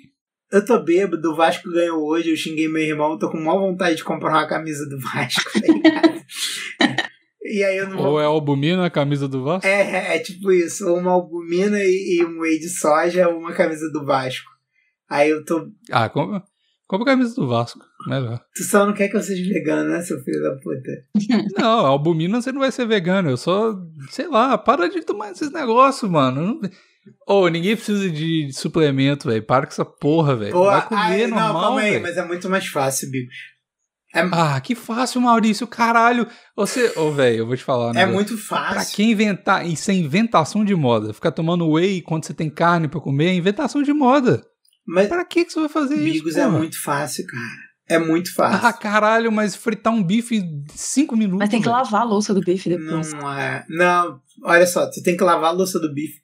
Eu 0.51 0.63
tô 0.65 0.79
bêbado, 0.83 1.31
o 1.31 1.35
Vasco 1.35 1.69
ganhou 1.71 2.03
hoje, 2.05 2.29
eu 2.29 2.35
xinguei 2.37 2.67
meu 2.67 2.81
irmão, 2.83 3.17
tô 3.17 3.29
com 3.31 3.37
maior 3.37 3.59
vontade 3.59 3.97
de 3.97 4.03
comprar 4.03 4.29
uma 4.31 4.47
camisa 4.47 4.87
do 4.87 4.99
Vasco, 4.99 5.51
tá 5.53 5.59
ligado? 5.73 6.21
e 7.43 7.63
aí 7.63 7.77
eu 7.77 7.89
não 7.89 7.97
vou. 7.97 8.05
ou 8.13 8.21
é 8.21 8.25
albumina 8.25 8.85
a 8.85 8.89
camisa 8.89 9.27
do 9.27 9.43
Vasco? 9.43 9.67
É, 9.67 10.13
é, 10.13 10.15
é 10.15 10.19
tipo 10.19 10.51
isso, 10.51 10.87
ou 10.87 10.97
uma 10.99 11.11
albumina 11.11 11.77
e, 11.79 12.17
e 12.19 12.25
um 12.25 12.39
whey 12.41 12.59
de 12.59 12.69
soja, 12.69 13.27
ou 13.29 13.39
uma 13.39 13.53
camisa 13.53 13.89
do 13.91 14.05
Vasco. 14.05 14.49
Aí 15.09 15.29
eu 15.29 15.43
tô. 15.45 15.67
Ah, 15.91 16.09
compra, 16.09 16.43
compra 16.87 17.11
a 17.11 17.15
camisa 17.15 17.35
do 17.35 17.47
Vasco. 17.47 17.79
Melhor. 18.07 18.39
Tu 18.55 18.63
só 18.63 18.85
não 18.85 18.93
quer 18.93 19.07
que 19.09 19.17
eu 19.17 19.21
seja 19.23 19.43
vegano, 19.51 19.89
né, 19.89 20.01
seu 20.01 20.19
filho 20.23 20.41
da 20.41 20.51
puta? 20.57 21.05
Não, 21.57 21.85
albumina 21.85 22.41
você 22.41 22.51
não 22.51 22.59
vai 22.59 22.71
ser 22.71 22.85
vegano. 22.87 23.29
Eu 23.31 23.37
só, 23.37 23.75
sei 24.11 24.27
lá, 24.27 24.57
para 24.57 24.87
de 24.89 25.01
tomar 25.01 25.31
esses 25.31 25.51
negócios, 25.51 26.09
mano. 26.09 26.59
Não- 26.61 26.69
Ô, 27.27 27.47
ninguém 27.47 27.75
precisa 27.75 28.09
de 28.09 28.49
suplemento, 28.53 29.27
velho. 29.27 29.43
Para 29.43 29.65
com 29.67 29.71
essa 29.71 29.85
porra, 29.85 30.35
velho. 30.35 30.63
Vai 30.63 30.87
comer 30.87 30.99
ai, 31.01 31.27
não, 31.27 31.37
normal, 31.37 31.61
calma 31.61 31.81
aí, 31.81 31.91
velho. 31.91 32.01
mas 32.03 32.17
é 32.17 32.25
muito 32.25 32.49
mais 32.49 32.65
fácil, 32.67 33.11
Bigos. 33.11 33.35
É, 34.13 34.21
Ah, 34.31 34.59
que 34.61 34.73
fácil, 34.73 35.21
Maurício. 35.21 35.67
Caralho. 35.67 36.25
Você, 36.55 36.93
ô, 36.97 37.11
velho, 37.11 37.39
eu 37.39 37.45
vou 37.47 37.55
te 37.55 37.63
falar. 37.63 37.93
né, 37.93 38.01
é 38.01 38.05
velho. 38.05 38.15
muito 38.15 38.35
Pra 38.37 38.73
fácil. 38.73 38.95
quem 38.95 39.11
inventar, 39.11 39.65
isso 39.67 39.91
é 39.91 39.93
inventação 39.93 40.63
de 40.65 40.73
moda. 40.75 41.13
Ficar 41.13 41.31
tomando 41.31 41.69
whey 41.69 42.01
quando 42.01 42.25
você 42.25 42.33
tem 42.33 42.49
carne 42.49 42.87
pra 42.87 42.99
comer 43.01 43.27
é 43.27 43.33
inventação 43.35 43.83
de 43.83 43.93
moda. 43.93 44.43
Mas, 44.87 45.07
Pra 45.07 45.25
que, 45.25 45.45
que 45.45 45.51
você 45.53 45.59
vai 45.59 45.69
fazer 45.69 45.95
Bigos, 45.97 46.31
isso? 46.31 46.39
é 46.39 46.45
porra? 46.45 46.57
muito 46.57 46.81
fácil, 46.81 47.25
cara. 47.25 47.65
É 47.87 47.99
muito 47.99 48.33
fácil. 48.33 48.67
Ah, 48.67 48.73
caralho, 48.73 49.31
mas 49.31 49.55
fritar 49.55 49.93
um 49.93 50.03
bife 50.03 50.35
em 50.37 50.63
cinco 50.75 51.15
minutos. 51.15 51.39
Mas 51.39 51.49
tem 51.49 51.61
que 51.61 51.69
lavar 51.69 52.01
a 52.01 52.05
louça 52.05 52.33
do 52.33 52.41
bife 52.41 52.69
depois. 52.69 53.13
Não 53.13 53.31
é. 53.33 53.63
Não, 53.69 54.19
olha 54.43 54.65
só, 54.65 54.89
tu 54.89 55.01
tem 55.03 55.15
que 55.15 55.23
lavar 55.23 55.49
a 55.49 55.53
louça 55.53 55.79
do 55.79 55.93
bife. 55.93 56.19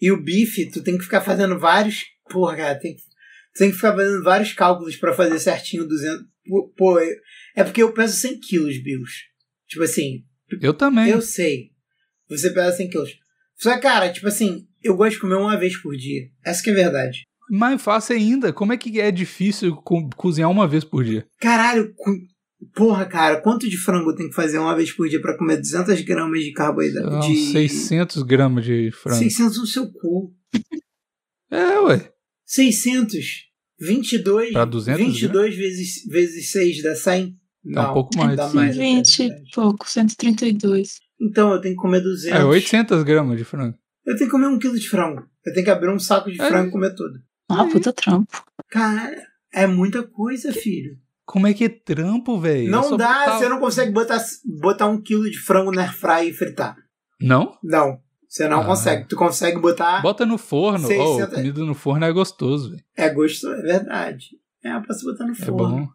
E 0.00 0.10
o 0.12 0.22
bife, 0.22 0.70
tu 0.70 0.82
tem 0.82 0.98
que 0.98 1.04
ficar 1.04 1.22
fazendo 1.22 1.58
vários. 1.58 2.04
Porra, 2.30 2.56
cara, 2.56 2.74
tem 2.78 2.94
que, 2.94 3.00
tu 3.00 3.58
tem 3.58 3.70
que 3.70 3.76
ficar 3.76 3.94
fazendo 3.96 4.22
vários 4.22 4.52
cálculos 4.52 4.96
pra 4.96 5.14
fazer 5.14 5.38
certinho 5.38 5.86
200. 5.88 6.22
Pô, 6.76 7.00
eu- 7.00 7.16
é 7.56 7.64
porque 7.64 7.82
eu 7.82 7.92
peso 7.94 8.14
100 8.16 8.38
quilos, 8.38 8.76
Bills. 8.82 9.12
Tipo 9.66 9.84
assim, 9.84 10.22
Eu 10.60 10.74
também. 10.74 11.08
eu 11.08 11.22
sei. 11.22 11.70
Você 12.28 12.50
pesa 12.50 12.76
100 12.76 12.90
quilos. 12.90 13.10
Só 13.56 13.74
que, 13.74 13.80
cara, 13.80 14.12
tipo 14.12 14.28
assim, 14.28 14.66
eu 14.82 14.94
gosto 14.96 15.12
de 15.14 15.20
comer 15.20 15.36
uma 15.36 15.56
vez 15.56 15.80
por 15.80 15.96
dia. 15.96 16.28
Essa 16.44 16.62
que 16.62 16.68
é 16.68 16.72
a 16.74 16.76
verdade. 16.76 17.22
Mais 17.50 17.80
fácil 17.80 18.16
ainda. 18.16 18.52
Como 18.52 18.72
é 18.72 18.76
que 18.76 19.00
é 19.00 19.10
difícil 19.10 19.76
co- 19.76 20.08
cozinhar 20.16 20.50
uma 20.50 20.66
vez 20.66 20.82
por 20.84 21.04
dia? 21.04 21.26
Caralho, 21.40 21.94
porra, 22.74 23.04
cara, 23.06 23.40
quanto 23.40 23.68
de 23.68 23.76
frango 23.76 24.10
eu 24.10 24.14
tenho 24.16 24.28
que 24.28 24.34
fazer 24.34 24.58
uma 24.58 24.74
vez 24.74 24.90
por 24.92 25.08
dia 25.08 25.20
pra 25.20 25.36
comer 25.38 25.56
200 25.58 26.00
gramas 26.02 26.40
de 26.42 26.52
carboidrato? 26.52 27.20
De 27.28 27.36
600 27.52 28.22
gramas 28.22 28.64
de 28.64 28.90
frango. 28.90 29.18
600 29.18 29.58
no 29.58 29.66
seu 29.66 29.90
cu. 29.92 30.34
É, 31.50 31.78
ué. 31.80 32.10
600. 32.44 33.46
22. 33.78 34.52
Pra 34.52 34.64
200 34.64 35.04
22 35.06 35.56
vezes, 35.56 36.04
vezes 36.08 36.50
6 36.50 36.82
dá 36.82 36.94
100? 36.94 37.36
Dá 37.64 37.90
um 37.90 37.94
pouco 37.94 38.16
mais. 38.16 38.36
Dá 38.36 38.48
mais. 38.50 38.76
é 38.76 38.80
20 38.80 39.22
e 39.22 39.30
pouco, 39.54 39.88
132. 39.88 41.00
Então 41.20 41.52
eu 41.52 41.60
tenho 41.60 41.74
que 41.74 41.80
comer 41.80 42.00
200. 42.00 42.38
É 42.40 42.44
800 42.44 43.02
gramas 43.02 43.36
de 43.38 43.44
frango. 43.44 43.76
Eu 44.04 44.16
tenho 44.16 44.28
que 44.30 44.32
comer 44.36 44.46
um 44.46 44.58
quilo 44.58 44.78
de 44.78 44.88
frango. 44.88 45.24
Eu 45.44 45.52
tenho 45.52 45.64
que 45.64 45.70
abrir 45.70 45.90
um 45.90 45.98
saco 45.98 46.30
de 46.30 46.40
É. 46.40 46.48
frango 46.48 46.68
e 46.68 46.72
comer 46.72 46.94
tudo. 46.94 47.18
Ah, 47.48 47.64
puta 47.66 47.92
trampo. 47.92 48.44
Cara, 48.68 49.14
é 49.52 49.66
muita 49.66 50.02
coisa, 50.02 50.52
filho. 50.52 50.96
Como 51.24 51.46
é 51.46 51.54
que 51.54 51.64
é 51.64 51.68
trampo, 51.68 52.38
velho? 52.38 52.68
É 52.68 52.70
Não 52.70 52.96
dá, 52.96 53.08
botar- 53.24 53.38
você 53.38 53.48
não 53.48 53.58
consegue 53.60 53.92
botar, 53.92 54.18
botar 54.44 54.86
um 54.86 55.00
quilo 55.00 55.28
de 55.30 55.38
frango 55.38 55.72
na 55.72 55.82
airfryer 55.82 56.28
e 56.28 56.32
fritar. 56.32 56.76
Não? 57.20 57.56
Não, 57.62 57.98
você 58.28 58.48
não 58.48 58.60
Ah. 58.60 58.64
consegue. 58.64 59.08
Tu 59.08 59.16
consegue 59.16 59.58
botar. 59.58 60.02
Bota 60.02 60.24
no 60.26 60.38
forno. 60.38 60.84
Ó, 60.84 60.88
600 60.88 61.34
comida 61.34 61.64
no 61.64 61.74
forno 61.74 62.04
é 62.04 62.12
gostoso, 62.12 62.70
velho. 62.70 62.82
É 62.96 63.08
gostoso, 63.08 63.54
é 63.54 63.62
verdade. 63.62 64.26
É, 64.64 64.72
eu 64.74 64.82
posso 64.82 65.04
botar 65.04 65.24
no 65.24 65.32
É 65.32 65.36
forno. 65.36 65.54
bom. 65.78 65.88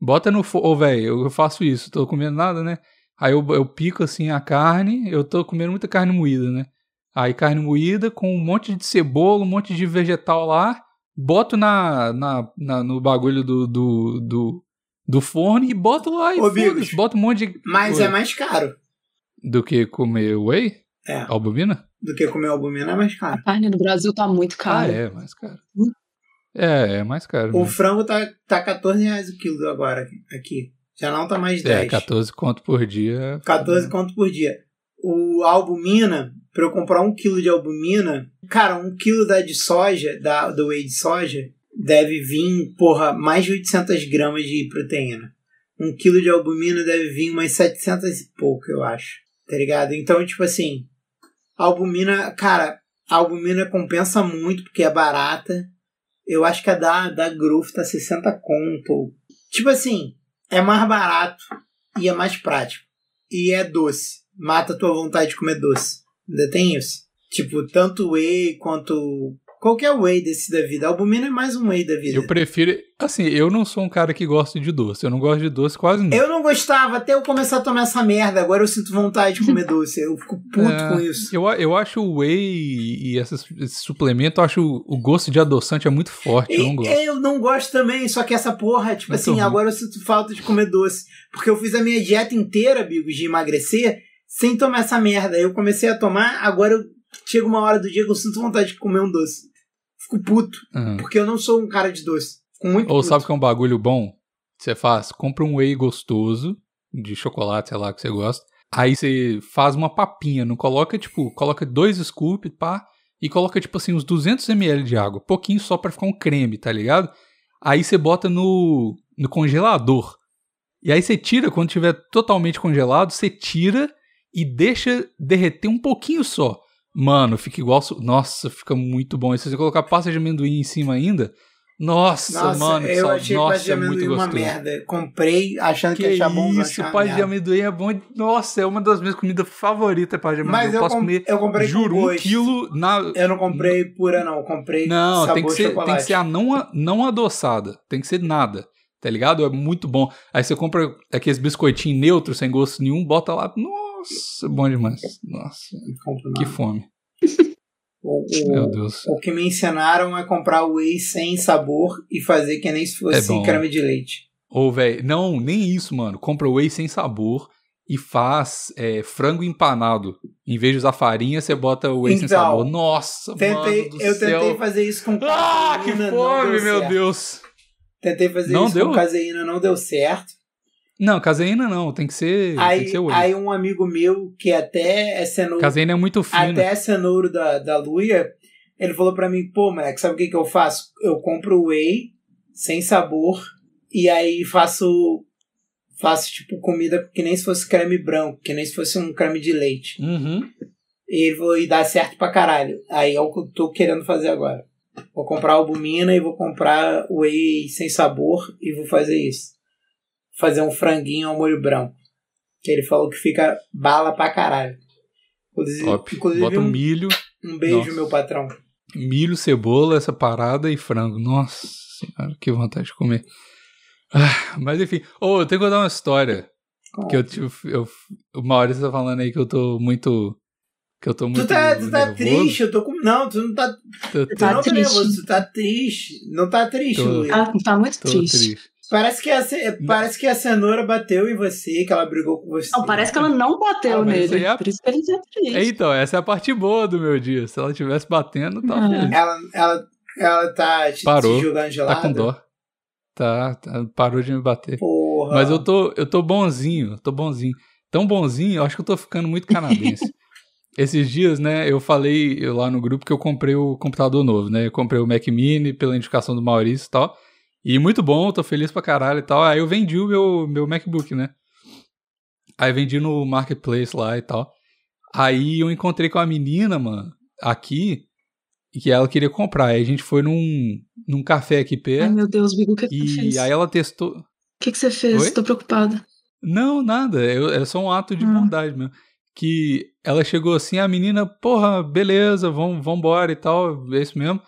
Bota 0.00 0.30
no 0.30 0.42
forno. 0.42 0.68
Ô, 0.68 0.76
velho, 0.76 1.24
eu 1.24 1.30
faço 1.30 1.64
isso. 1.64 1.90
Tô 1.90 2.06
comendo 2.06 2.36
nada, 2.36 2.62
né? 2.62 2.78
Aí 3.20 3.32
eu, 3.32 3.44
eu 3.52 3.66
pico 3.66 4.04
assim 4.04 4.30
a 4.30 4.40
carne. 4.40 5.10
Eu 5.10 5.24
tô 5.24 5.44
comendo 5.44 5.70
muita 5.72 5.88
carne 5.88 6.12
moída, 6.12 6.48
né? 6.50 6.66
Aí 7.14 7.34
carne 7.34 7.60
moída 7.60 8.10
com 8.12 8.32
um 8.32 8.38
monte 8.38 8.76
de 8.76 8.84
cebola, 8.86 9.42
um 9.42 9.48
monte 9.48 9.74
de 9.74 9.86
vegetal 9.86 10.46
lá. 10.46 10.80
Boto 11.20 11.56
na, 11.56 12.12
na, 12.12 12.48
na- 12.56 12.84
no 12.84 13.00
bagulho 13.00 13.42
do, 13.42 13.66
do, 13.66 14.20
do, 14.20 14.64
do 15.06 15.20
forno 15.20 15.64
e 15.68 15.74
boto 15.74 16.10
lá 16.16 16.36
e 16.36 16.40
Ô. 16.40 16.48
Bigos, 16.50 16.92
Bota 16.94 17.16
um 17.16 17.20
monte 17.20 17.44
de. 17.46 17.60
Mas 17.66 17.96
Oi. 17.98 18.04
é 18.04 18.08
mais 18.08 18.32
caro. 18.34 18.76
Do 19.42 19.62
que 19.64 19.84
comer 19.86 20.36
whey? 20.36 20.76
É. 21.08 21.22
Albumina? 21.28 21.84
Do 22.00 22.14
que 22.14 22.28
comer 22.28 22.48
albumina 22.48 22.92
é 22.92 22.94
mais 22.96 23.14
A 23.14 23.18
caro. 23.18 23.42
carne 23.44 23.68
no 23.68 23.78
Brasil 23.78 24.14
tá 24.14 24.28
muito 24.28 24.54
Ah, 24.60 24.62
cara. 24.62 24.92
é, 24.92 25.10
mais 25.10 25.34
caro. 25.34 25.58
Hum. 25.76 25.90
É, 26.54 26.98
é 26.98 27.04
mais 27.04 27.26
caro. 27.26 27.50
O 27.50 27.60
mesmo. 27.60 27.66
frango 27.66 28.04
tá, 28.04 28.24
tá 28.46 28.62
14 28.62 29.02
reais 29.02 29.28
o 29.28 29.36
quilo 29.38 29.68
agora 29.68 30.06
aqui. 30.32 30.72
Já 31.00 31.10
não 31.10 31.26
tá 31.26 31.36
mais 31.38 31.64
É, 31.64 31.80
10. 31.80 31.90
14 31.90 32.32
conto 32.32 32.62
por 32.62 32.86
dia. 32.86 33.40
14 33.44 33.88
conto 33.88 34.14
por 34.14 34.30
dia. 34.30 34.52
O 35.02 35.42
a 35.44 35.50
albumina, 35.50 36.32
pra 36.58 36.66
eu 36.66 36.72
comprar 36.72 37.02
um 37.02 37.14
quilo 37.14 37.40
de 37.40 37.48
albumina, 37.48 38.28
cara, 38.50 38.74
um 38.74 38.96
quilo 38.96 39.24
da 39.24 39.40
de 39.40 39.54
soja, 39.54 40.18
da, 40.18 40.50
do 40.50 40.66
whey 40.66 40.82
de 40.82 40.92
soja, 40.92 41.48
deve 41.72 42.20
vir, 42.20 42.74
porra, 42.76 43.12
mais 43.12 43.44
de 43.44 43.52
800 43.52 44.04
gramas 44.06 44.42
de 44.42 44.68
proteína. 44.68 45.32
Um 45.78 45.94
quilo 45.94 46.20
de 46.20 46.28
albumina 46.28 46.82
deve 46.82 47.10
vir 47.10 47.30
umas 47.30 47.52
700 47.52 48.22
e 48.22 48.32
pouco, 48.36 48.64
eu 48.72 48.82
acho. 48.82 49.18
Tá 49.48 49.56
ligado? 49.56 49.94
Então, 49.94 50.26
tipo 50.26 50.42
assim, 50.42 50.88
albumina, 51.56 52.32
cara, 52.32 52.80
a 53.08 53.14
albumina 53.14 53.64
compensa 53.64 54.24
muito 54.24 54.64
porque 54.64 54.82
é 54.82 54.90
barata. 54.90 55.64
Eu 56.26 56.44
acho 56.44 56.60
que 56.64 56.70
a 56.70 56.74
da, 56.74 57.08
da 57.08 57.28
Growth 57.28 57.70
tá 57.72 57.84
60 57.84 58.32
conto. 58.42 59.14
Tipo 59.52 59.68
assim, 59.68 60.16
é 60.50 60.60
mais 60.60 60.88
barato 60.88 61.44
e 62.00 62.08
é 62.08 62.12
mais 62.12 62.36
prático. 62.36 62.84
E 63.30 63.54
é 63.54 63.62
doce. 63.62 64.22
Mata 64.36 64.72
a 64.72 64.76
tua 64.76 64.92
vontade 64.92 65.30
de 65.30 65.36
comer 65.36 65.54
doce. 65.60 66.07
Ainda 66.28 66.50
tem 66.50 66.76
isso. 66.76 67.02
Tipo, 67.30 67.66
tanto 67.66 68.12
whey 68.12 68.56
quanto 68.58 68.94
Qualquer 69.60 69.90
whey 69.90 70.22
desse 70.22 70.52
da 70.52 70.64
vida. 70.66 70.86
Albumina 70.86 71.26
é 71.26 71.30
mais 71.30 71.56
um 71.56 71.68
whey 71.68 71.84
da 71.84 71.96
vida. 71.96 72.16
Eu 72.16 72.26
prefiro. 72.28 72.76
Assim, 72.96 73.24
eu 73.24 73.50
não 73.50 73.64
sou 73.64 73.82
um 73.82 73.88
cara 73.88 74.14
que 74.14 74.24
gosta 74.24 74.58
de 74.60 74.70
doce. 74.70 75.04
Eu 75.04 75.10
não 75.10 75.18
gosto 75.18 75.40
de 75.40 75.50
doce 75.50 75.76
quase 75.76 76.02
nunca. 76.02 76.14
Eu 76.16 76.28
não 76.28 76.42
gostava 76.42 76.96
até 76.96 77.14
eu 77.14 77.22
começar 77.22 77.56
a 77.56 77.60
tomar 77.60 77.82
essa 77.82 78.02
merda. 78.04 78.40
Agora 78.40 78.62
eu 78.62 78.68
sinto 78.68 78.92
vontade 78.92 79.40
de 79.40 79.46
comer 79.46 79.64
doce. 79.66 80.00
Eu 80.00 80.16
fico 80.16 80.40
puto 80.52 80.60
É, 80.70 80.88
com 80.90 81.00
isso. 81.00 81.34
Eu, 81.34 81.48
eu 81.50 81.76
acho 81.76 82.00
o 82.00 82.18
whey 82.18 82.38
e 82.38 83.18
esses, 83.18 83.44
esse 83.58 83.82
suplemento, 83.82 84.40
eu 84.40 84.44
acho 84.44 84.60
o, 84.62 84.84
o 84.86 85.00
gosto 85.00 85.28
de 85.30 85.40
adoçante 85.40 85.88
é 85.88 85.90
muito 85.90 86.10
forte. 86.12 86.54
Eu 86.54 86.62
não 86.62 86.72
E- 86.72 86.76
gosto. 86.76 86.92
Eu 86.92 87.14
não 87.20 87.40
gosto 87.40 87.72
também, 87.72 88.06
só 88.08 88.22
que 88.22 88.34
essa 88.34 88.52
porra, 88.52 88.94
tipo 88.94 89.12
assim, 89.14 89.40
agora 89.40 89.68
eu 89.68 89.72
sinto 89.72 90.04
falta 90.04 90.32
de 90.34 90.42
comer 90.42 90.66
doce. 90.66 91.04
Porque 91.32 91.50
eu 91.50 91.56
fiz 91.56 91.74
a 91.74 91.82
minha 91.82 92.00
dieta 92.02 92.32
inteira, 92.34 92.84
Bigos, 92.84 93.14
de 93.14 93.24
emagrecer, 93.26 93.98
sem 94.28 94.56
tomar 94.56 94.80
essa 94.80 95.00
merda. 95.00 95.38
Eu 95.38 95.52
comecei 95.54 95.88
a 95.88 95.98
tomar, 95.98 96.44
agora 96.44 96.74
eu 96.74 96.84
chega 97.26 97.46
uma 97.46 97.60
hora 97.60 97.80
do 97.80 97.90
dia 97.90 98.04
que 98.04 98.10
eu 98.10 98.14
sinto 98.14 98.40
vontade 98.40 98.68
de 98.72 98.78
comer 98.78 99.00
um 99.00 99.10
doce. 99.10 99.48
Fico 99.98 100.22
puto, 100.22 100.58
Aham. 100.76 100.96
porque 100.98 101.18
eu 101.18 101.26
não 101.26 101.38
sou 101.38 101.60
um 101.60 101.68
cara 101.68 101.90
de 101.90 102.04
doce. 102.04 102.36
Fico 102.54 102.68
muito 102.72 102.90
Ou 102.90 102.98
puto. 102.98 103.08
sabe 103.08 103.24
que 103.24 103.32
é 103.32 103.34
um 103.34 103.38
bagulho 103.40 103.78
bom? 103.78 104.12
Você 104.58 104.74
faz? 104.74 105.10
Compra 105.10 105.44
um 105.44 105.56
whey 105.56 105.74
gostoso, 105.74 106.56
de 106.92 107.16
chocolate, 107.16 107.70
sei 107.70 107.78
lá, 107.78 107.92
que 107.92 108.00
você 108.00 108.10
gosta. 108.10 108.44
Aí 108.72 108.94
você 108.94 109.38
faz 109.54 109.74
uma 109.74 109.92
papinha, 109.92 110.44
não 110.44 110.56
coloca, 110.56 110.98
tipo, 110.98 111.32
coloca 111.34 111.64
dois 111.64 111.96
scoop, 111.98 112.50
pá, 112.50 112.84
e 113.20 113.28
coloca, 113.28 113.60
tipo 113.60 113.76
assim, 113.78 113.92
uns 113.94 114.04
200ml 114.04 114.82
de 114.82 114.96
água. 114.96 115.20
Pouquinho 115.20 115.58
só 115.58 115.76
pra 115.78 115.90
ficar 115.90 116.06
um 116.06 116.16
creme, 116.16 116.58
tá 116.58 116.70
ligado? 116.70 117.10
Aí 117.62 117.82
você 117.82 117.96
bota 117.96 118.28
no, 118.28 118.94
no 119.16 119.28
congelador. 119.28 120.16
E 120.82 120.92
aí 120.92 121.02
você 121.02 121.16
tira, 121.16 121.50
quando 121.50 121.70
tiver 121.70 121.92
totalmente 122.12 122.60
congelado, 122.60 123.10
você 123.10 123.28
tira 123.30 123.92
e 124.34 124.44
deixa 124.44 125.06
derreter 125.18 125.68
um 125.68 125.78
pouquinho 125.78 126.22
só. 126.24 126.58
Mano, 126.94 127.36
fica 127.38 127.60
igual. 127.60 127.80
Nossa, 128.00 128.50
fica 128.50 128.74
muito 128.74 129.16
bom. 129.16 129.34
E 129.34 129.38
se 129.38 129.48
você 129.50 129.56
colocar 129.56 129.82
pasta 129.84 130.10
de 130.10 130.16
amendoim 130.18 130.58
em 130.60 130.64
cima 130.64 130.94
ainda. 130.94 131.32
Nossa, 131.80 132.32
Nossa, 132.42 132.58
mano, 132.58 132.86
eu 132.88 133.08
achei 133.08 133.36
nossa, 133.36 133.52
pasta 133.52 133.64
de 133.66 133.70
é 133.70 133.76
muito 133.76 134.04
uma 134.06 134.16
gostoso. 134.26 134.34
merda. 134.36 134.82
Comprei 134.84 135.56
achando 135.60 135.94
que, 135.94 136.02
Que 136.02 136.08
ia 136.08 136.14
achar 136.26 136.28
bom, 136.34 136.50
isso, 136.50 136.82
pasta 136.90 137.14
de 137.14 137.22
amendoim 137.22 137.60
é 137.60 137.70
bom. 137.70 138.00
Nossa, 138.16 138.60
é 138.62 138.66
uma 138.66 138.80
das 138.80 139.00
minhas 139.00 139.14
comidas 139.14 139.48
favoritas, 139.48 140.20
pasta 140.20 140.34
de 140.36 140.40
amendoim. 140.40 140.60
Mas 140.64 140.74
eu 140.74 140.78
eu, 140.78 140.80
posso 140.82 140.96
com- 140.96 141.00
comer, 141.02 141.22
eu 141.28 141.38
comprei 141.38 141.68
juro, 141.68 142.10
um 142.12 142.16
quilo 142.16 142.68
na. 142.74 142.98
Eu 143.14 143.28
não 143.28 143.38
comprei 143.38 143.84
pura, 143.84 144.24
não. 144.24 144.38
Eu 144.38 144.42
comprei 144.42 144.88
Não, 144.88 145.20
sabor 145.20 145.34
tem 145.34 145.44
que, 145.44 145.52
ser, 145.52 145.72
tem 145.72 145.94
que 145.94 146.02
ser 146.02 146.14
a 146.14 146.24
não, 146.24 146.66
não 146.74 147.06
adoçada. 147.06 147.78
Tem 147.88 148.00
que 148.00 148.08
ser 148.08 148.20
nada. 148.20 148.66
Tá 149.00 149.08
ligado? 149.08 149.44
É 149.44 149.48
muito 149.48 149.86
bom. 149.86 150.10
Aí 150.34 150.42
você 150.42 150.56
compra 150.56 150.92
aqueles 151.12 151.38
biscoitinhos 151.38 152.00
neutros, 152.00 152.38
sem 152.38 152.50
gosto 152.50 152.82
nenhum, 152.82 153.04
bota 153.04 153.32
lá. 153.32 153.54
Nossa, 153.56 153.87
bom 154.50 154.68
demais. 154.68 155.00
Nossa, 155.24 155.76
que 156.36 156.44
fome. 156.44 156.84
O, 158.00 158.20
o- 158.24 158.52
Meu 158.52 158.70
Deus. 158.70 159.04
o 159.06 159.16
que 159.16 159.30
me 159.32 159.42
ensinaram 159.48 160.16
é 160.16 160.24
comprar 160.24 160.64
whey 160.64 161.00
sem 161.00 161.36
sabor 161.36 161.96
e 162.08 162.20
fazer 162.22 162.60
que 162.60 162.70
nem 162.70 162.86
se 162.86 162.94
É 162.94 162.98
fosse 163.00 163.26
bom. 163.28 163.42
creme 163.42 163.68
de 163.68 163.80
leite. 163.80 164.28
Ô, 164.48 164.70
velho, 164.70 165.04
não, 165.04 165.38
nem 165.40 165.68
isso, 165.68 165.94
mano. 165.96 166.16
Compra 166.16 166.48
whey 166.48 166.70
sem 166.70 166.86
sabor 166.86 167.48
e 167.88 167.98
faz 167.98 168.72
é, 168.76 169.02
frango 169.02 169.42
empanado. 169.42 170.14
Em 170.46 170.56
vez 170.56 170.72
de 170.74 170.78
usar 170.78 170.92
farinha, 170.92 171.40
você 171.40 171.56
bota 171.56 171.92
whey 171.92 172.16
sem 172.16 172.26
Então, 172.26 172.38
sabor. 172.40 172.64
Nossa, 172.64 173.34
Tentei, 173.34 173.78
mano 173.88 173.90
do 173.90 174.00
eu 174.00 174.14
céu. 174.14 174.40
tentei 174.40 174.56
fazer 174.56 174.88
isso 174.88 175.04
com 175.04 175.18
Ah, 175.22 175.80
que 175.84 175.90
caseína, 175.90 176.10
não 176.12 176.16
fome, 176.18 176.50
meu 176.62 176.78
certo. 176.78 176.88
Deus. 176.92 177.40
Tentei 178.00 178.28
fazer 178.28 178.52
Não 178.52 178.66
isso 178.66 178.74
deu? 178.74 178.86
com 178.86 178.92
caseína, 178.94 179.44
não 179.44 179.58
deu 179.60 179.76
certo. 179.76 180.32
Não, 180.98 181.20
caseína 181.20 181.68
não, 181.68 181.92
tem 181.92 182.06
que 182.06 182.14
ser, 182.14 182.48
tem 182.48 182.56
que 182.56 182.60
Aí, 182.60 182.88
ser 182.88 182.98
whey. 182.98 183.14
aí 183.14 183.34
um 183.34 183.52
amigo 183.52 183.86
meu, 183.86 184.34
que 184.38 184.50
até 184.50 185.20
é 185.20 185.24
cenouro, 185.24 185.60
Caseína 185.60 185.92
é 185.92 185.94
muito 185.94 186.22
fina. 186.22 186.50
até 186.50 186.64
é 186.64 186.74
cenouro 186.74 187.30
da, 187.30 187.58
da 187.60 187.78
Luia, 187.78 188.32
ele 188.78 188.94
falou 188.94 189.14
pra 189.14 189.28
mim, 189.28 189.48
pô, 189.52 189.70
moleque, 189.72 190.00
sabe 190.00 190.14
o 190.14 190.16
que, 190.16 190.28
que 190.28 190.36
eu 190.36 190.44
faço? 190.44 190.92
Eu 191.02 191.20
compro 191.20 191.62
whey 191.66 192.12
sem 192.52 192.82
sabor 192.82 193.40
e 193.92 194.08
aí 194.08 194.44
faço 194.44 195.24
faço 196.00 196.32
tipo 196.32 196.60
comida 196.60 197.10
que 197.12 197.22
nem 197.22 197.36
se 197.36 197.44
fosse 197.44 197.68
creme 197.68 197.98
branco, 197.98 198.40
que 198.42 198.54
nem 198.54 198.64
se 198.64 198.74
fosse 198.74 198.98
um 198.98 199.12
creme 199.12 199.40
de 199.40 199.52
leite. 199.52 200.00
Uhum. 200.02 200.48
E 201.08 201.28
ele 201.28 201.36
falou, 201.36 201.58
e 201.58 201.66
dá 201.66 201.82
certo 201.84 202.16
pra 202.16 202.30
caralho. 202.30 202.78
Aí 202.90 203.14
é 203.14 203.20
o 203.20 203.32
que 203.32 203.40
eu 203.40 203.46
tô 203.52 203.70
querendo 203.72 204.04
fazer 204.04 204.28
agora. 204.28 204.64
Vou 205.14 205.24
comprar 205.24 205.54
albumina 205.54 206.14
e 206.14 206.20
vou 206.20 206.36
comprar 206.36 207.06
whey 207.10 207.68
sem 207.68 207.88
sabor 207.88 208.56
e 208.60 208.74
vou 208.74 208.84
fazer 208.86 209.16
isso. 209.16 209.57
Fazer 210.38 210.62
um 210.62 210.70
franguinho 210.70 211.28
ao 211.28 211.36
molho 211.36 211.60
branco. 211.60 211.94
Que 212.62 212.70
ele 212.72 212.82
falou 212.82 213.08
que 213.08 213.16
fica 213.16 213.56
bala 213.72 214.12
pra 214.12 214.30
caralho. 214.30 214.76
Inclusive, 215.52 215.84
Top. 215.84 216.16
inclusive 216.16 216.40
Bota 216.42 216.58
um, 216.60 216.64
milho, 216.70 217.08
um 217.44 217.58
beijo, 217.58 217.76
Nossa. 217.78 217.92
meu 217.92 218.08
patrão. 218.08 218.48
milho, 218.94 219.36
cebola, 219.36 219.96
essa 219.96 220.12
parada 220.12 220.70
e 220.70 220.76
frango. 220.76 221.18
Nossa 221.18 221.66
senhora, 221.98 222.36
que 222.40 222.52
vontade 222.52 222.86
de 222.86 222.94
comer. 222.94 223.24
Ah, 224.12 224.56
mas 224.58 224.80
enfim, 224.80 225.02
ô, 225.20 225.40
eu 225.40 225.46
tenho 225.46 225.60
que 225.60 225.66
contar 225.66 225.80
uma 225.80 225.86
história. 225.86 226.48
Que 227.10 227.16
eu 227.16 227.22
tive. 227.24 227.48
Eu, 227.64 227.86
o 228.34 228.42
Maurício 228.42 228.82
tá 228.82 228.90
falando 228.90 229.20
aí 229.20 229.30
que 229.32 229.38
eu 229.38 229.46
tô 229.46 229.78
muito. 229.78 230.34
Que 231.02 231.08
eu 231.10 231.14
tô 231.14 231.28
muito. 231.28 231.42
Tu 231.42 231.46
tá, 231.48 231.76
tu 231.76 231.90
tá 231.90 232.12
triste, 232.14 232.62
eu 232.62 232.70
tô 232.70 232.82
com. 232.82 232.92
Não, 233.02 233.28
tu 233.28 233.42
não 233.42 233.54
tá. 233.54 233.76
Tô, 234.12 234.26
Tu 234.26 234.34
Tá 234.36 234.54
não 234.54 234.62
tá 234.62 234.70
triste. 234.70 234.74
nervoso, 234.74 235.20
tu 235.20 235.26
tá 235.26 235.42
triste. 235.42 236.14
Não 236.30 236.48
tá 236.50 236.66
triste, 236.68 237.02
Tô. 237.02 237.08
Luiz. 237.08 237.30
Ah, 237.32 237.52
tá 237.62 237.78
muito 237.78 238.00
tô 238.00 238.08
triste. 238.08 238.38
triste. 238.38 238.70
Parece 238.90 239.20
que, 239.22 239.30
a, 239.30 239.42
ce- 239.42 239.78
parece 239.86 240.18
que 240.18 240.26
a 240.26 240.34
cenoura 240.34 240.82
bateu 240.86 241.28
em 241.28 241.36
você, 241.36 241.84
que 241.84 241.92
ela 241.92 242.06
brigou 242.06 242.40
com 242.40 242.48
você. 242.48 242.70
Não, 242.72 242.86
parece 242.86 243.12
que 243.12 243.18
ela 243.18 243.28
não 243.28 243.58
bateu 243.58 244.00
Ah, 244.00 244.04
nele. 244.04 244.44
é- 244.44 244.56
Por 244.56 244.66
isso 244.68 244.80
que 244.82 244.88
ele 244.88 245.02
tá 245.04 245.20
triste. 245.32 245.56
É, 245.56 245.64
então, 245.64 245.92
essa 245.92 246.16
é 246.16 246.18
a 246.18 246.22
parte 246.22 246.52
boa 246.54 246.88
do 246.88 246.98
meu 246.98 247.18
dia. 247.20 247.46
Se 247.46 247.58
ela 247.58 247.72
tivesse 247.74 248.06
batendo, 248.08 248.62
tá 248.62 248.74
Ah. 248.76 248.88
feliz. 248.88 249.12
Ela, 249.12 249.38
ela, 249.54 249.86
ela 250.18 250.54
tá 250.54 250.92
te, 250.92 251.02
Parou. 251.04 251.38
te 251.38 251.44
jogando 251.44 251.70
gelada. 251.70 252.00
Tá 252.00 252.08
com 252.08 252.12
dó. 252.14 252.40
Tá, 253.14 253.54
tá, 253.56 253.84
parou 253.96 254.22
de 254.22 254.32
me 254.32 254.40
bater. 254.40 254.78
Porra. 254.78 255.34
Mas 255.34 255.50
eu 255.50 255.58
tô, 255.62 255.92
eu 255.96 256.06
tô 256.08 256.22
bonzinho, 256.22 256.96
tô 256.98 257.10
bonzinho. 257.12 257.54
Tão 257.90 258.06
bonzinho, 258.06 258.58
eu 258.58 258.64
acho 258.64 258.76
que 258.76 258.80
eu 258.80 258.86
tô 258.86 258.96
ficando 258.96 259.26
muito 259.28 259.46
canadense. 259.46 260.04
Esses 260.78 261.10
dias, 261.10 261.40
né, 261.40 261.68
eu 261.70 261.80
falei 261.80 262.38
eu 262.40 262.54
lá 262.54 262.70
no 262.70 262.80
grupo 262.80 263.04
que 263.04 263.12
eu 263.12 263.18
comprei 263.18 263.56
o 263.56 263.76
computador 263.76 264.22
novo, 264.22 264.48
né? 264.48 264.66
Eu 264.66 264.70
comprei 264.70 265.00
o 265.00 265.06
Mac 265.06 265.26
Mini 265.26 265.72
pela 265.72 265.96
indicação 265.96 266.36
do 266.36 266.40
Maurício 266.42 266.86
e 266.86 266.90
tal. 266.90 267.16
E 267.70 267.78
muito 267.78 268.02
bom, 268.02 268.32
tô 268.32 268.42
feliz 268.42 268.72
pra 268.72 268.80
caralho 268.80 269.18
e 269.18 269.22
tal. 269.22 269.42
Aí 269.44 269.58
eu 269.58 269.66
vendi 269.66 269.98
o 269.98 270.06
meu, 270.08 270.46
meu 270.48 270.66
MacBook, 270.66 271.14
né? 271.14 271.28
Aí 272.56 272.72
vendi 272.72 272.98
no 272.98 273.26
Marketplace 273.26 273.94
lá 273.94 274.16
e 274.16 274.22
tal. 274.22 274.50
Aí 275.14 275.60
eu 275.60 275.70
encontrei 275.70 276.08
com 276.08 276.18
a 276.18 276.24
menina, 276.24 276.78
mano, 276.78 277.12
aqui, 277.42 278.06
que 278.72 278.90
ela 278.90 279.06
queria 279.06 279.28
comprar. 279.28 279.66
Aí 279.66 279.82
a 279.82 279.84
gente 279.84 280.02
foi 280.02 280.22
num, 280.22 280.80
num 281.06 281.22
café 281.22 281.58
aqui 281.58 281.74
Ai, 281.76 281.82
perto. 281.82 282.14
meu 282.14 282.26
Deus, 282.26 282.56
Bigo, 282.56 282.72
o 282.72 282.74
que, 282.74 282.88
que 282.88 282.96
você 282.96 283.04
E 283.04 283.20
fez? 283.20 283.36
aí 283.36 283.50
ela 283.50 283.68
testou. 283.68 284.16
O 284.16 284.24
que, 284.60 284.72
que 284.72 284.78
você 284.78 284.90
fez? 284.90 285.22
Oi? 285.22 285.30
Tô 285.30 285.42
preocupada. 285.42 286.02
Não, 286.42 286.82
nada. 286.82 287.22
eu- 287.22 287.50
É 287.52 287.66
só 287.66 287.80
um 287.80 287.90
ato 287.92 288.16
de 288.16 288.24
Hum. 288.24 288.32
bondade 288.32 288.74
mesmo. 288.74 288.92
Que 289.34 289.90
ela 290.02 290.24
chegou 290.24 290.54
assim, 290.54 290.78
a 290.78 290.88
menina, 290.88 291.26
porra, 291.26 291.82
beleza, 291.82 292.50
vamos 292.50 292.84
embora 292.86 293.30
e 293.30 293.36
tal, 293.36 293.86
é 293.94 294.00
isso 294.00 294.18
mesmo. 294.18 294.40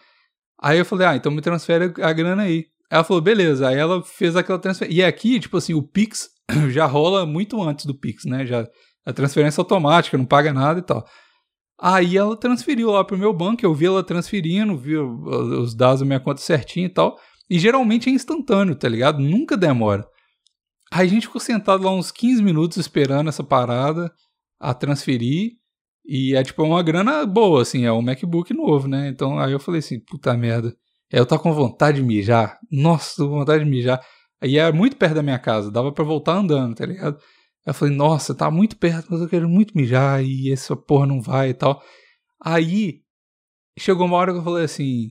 Aí 0.61 0.79
eu 0.79 0.85
falei, 0.87 1.07
ah, 1.07 1.17
então 1.17 1.31
me 1.31 1.43
transfere 1.43 1.93
a 2.03 2.13
grana 2.15 2.43
aí. 2.45 2.67
Ela 2.90 3.05
falou, 3.05 3.22
beleza. 3.22 3.68
Aí 3.68 3.76
ela 3.76 4.03
fez 4.03 4.35
aquela 4.35 4.59
transferência. 4.59 5.00
E 5.00 5.05
aqui, 5.05 5.38
tipo 5.38 5.57
assim, 5.57 5.74
o 5.74 5.83
Pix 5.83 6.29
já 6.70 6.87
rola 6.87 7.24
muito 7.24 7.62
antes 7.62 7.87
do 7.87 7.94
Pix, 7.94 8.24
né? 8.24 8.44
Já, 8.44 8.66
a 9.07 9.12
transferência 9.12 9.61
automática, 9.61 10.18
não 10.18 10.24
paga 10.26 10.53
nada 10.53 10.81
e 10.81 10.83
tal. 10.83 11.07
Aí 11.81 12.16
ela 12.16 12.37
transferiu 12.37 12.90
lá 12.90 13.03
pro 13.03 13.16
meu 13.16 13.33
banco, 13.33 13.64
eu 13.64 13.74
vi 13.74 13.87
ela 13.87 14.03
transferindo, 14.05 14.76
vi 14.76 14.98
os 14.98 15.74
dados 15.74 16.00
da 16.00 16.07
minha 16.07 16.20
conta 16.20 16.40
certinho 16.40 16.87
e 16.87 16.90
tal. 16.90 17.16
E 17.48 17.59
geralmente 17.59 18.11
é 18.11 18.12
instantâneo, 18.12 18.74
tá 18.74 18.88
ligado? 18.88 19.18
Nunca 19.18 19.57
demora. 19.57 20.07
Aí 20.92 21.07
a 21.07 21.11
gente 21.11 21.26
ficou 21.26 21.40
sentado 21.40 21.85
lá 21.85 21.92
uns 21.92 22.11
15 22.11 22.42
minutos 22.42 22.76
esperando 22.76 23.29
essa 23.29 23.42
parada 23.42 24.12
a 24.59 24.74
transferir. 24.74 25.53
E 26.05 26.35
é 26.35 26.42
tipo 26.42 26.62
uma 26.64 26.83
grana 26.83 27.24
boa, 27.24 27.62
assim, 27.62 27.85
é 27.85 27.92
um 27.92 28.03
MacBook 28.03 28.53
novo, 28.53 28.88
né? 28.88 29.09
Então 29.09 29.38
aí 29.38 29.53
eu 29.53 29.61
falei 29.61 29.79
assim, 29.79 30.00
puta 30.00 30.37
merda. 30.37 30.74
É, 31.11 31.18
Eu 31.18 31.27
tava 31.27 31.42
com 31.42 31.53
vontade 31.53 32.01
de 32.01 32.07
mijar. 32.07 32.59
Nossa, 32.70 33.16
tô 33.16 33.29
com 33.29 33.38
vontade 33.38 33.64
de 33.64 33.70
mijar. 33.70 34.01
Aí 34.40 34.57
era 34.57 34.73
muito 34.73 34.96
perto 34.96 35.14
da 35.14 35.23
minha 35.23 35.38
casa, 35.38 35.70
dava 35.70 35.92
pra 35.92 36.05
voltar 36.05 36.35
andando, 36.35 36.75
tá 36.75 36.87
ligado? 36.87 37.20
Eu 37.66 37.75
falei, 37.75 37.94
nossa, 37.94 38.35
tá 38.35 38.51
muito 38.51 38.77
perto, 38.79 39.09
mas 39.11 39.20
eu 39.20 39.29
quero 39.29 39.49
muito 39.49 39.77
mijar 39.77 40.25
e 40.25 40.51
essa 40.51 40.75
porra 40.75 41.07
não 41.07 41.20
vai 41.20 41.51
e 41.51 41.55
tal. 41.55 41.83
Aí 42.42 43.03
chegou 43.79 44.07
uma 44.07 44.16
hora 44.16 44.33
que 44.33 44.38
eu 44.38 44.42
falei 44.44 44.64
assim: 44.64 45.11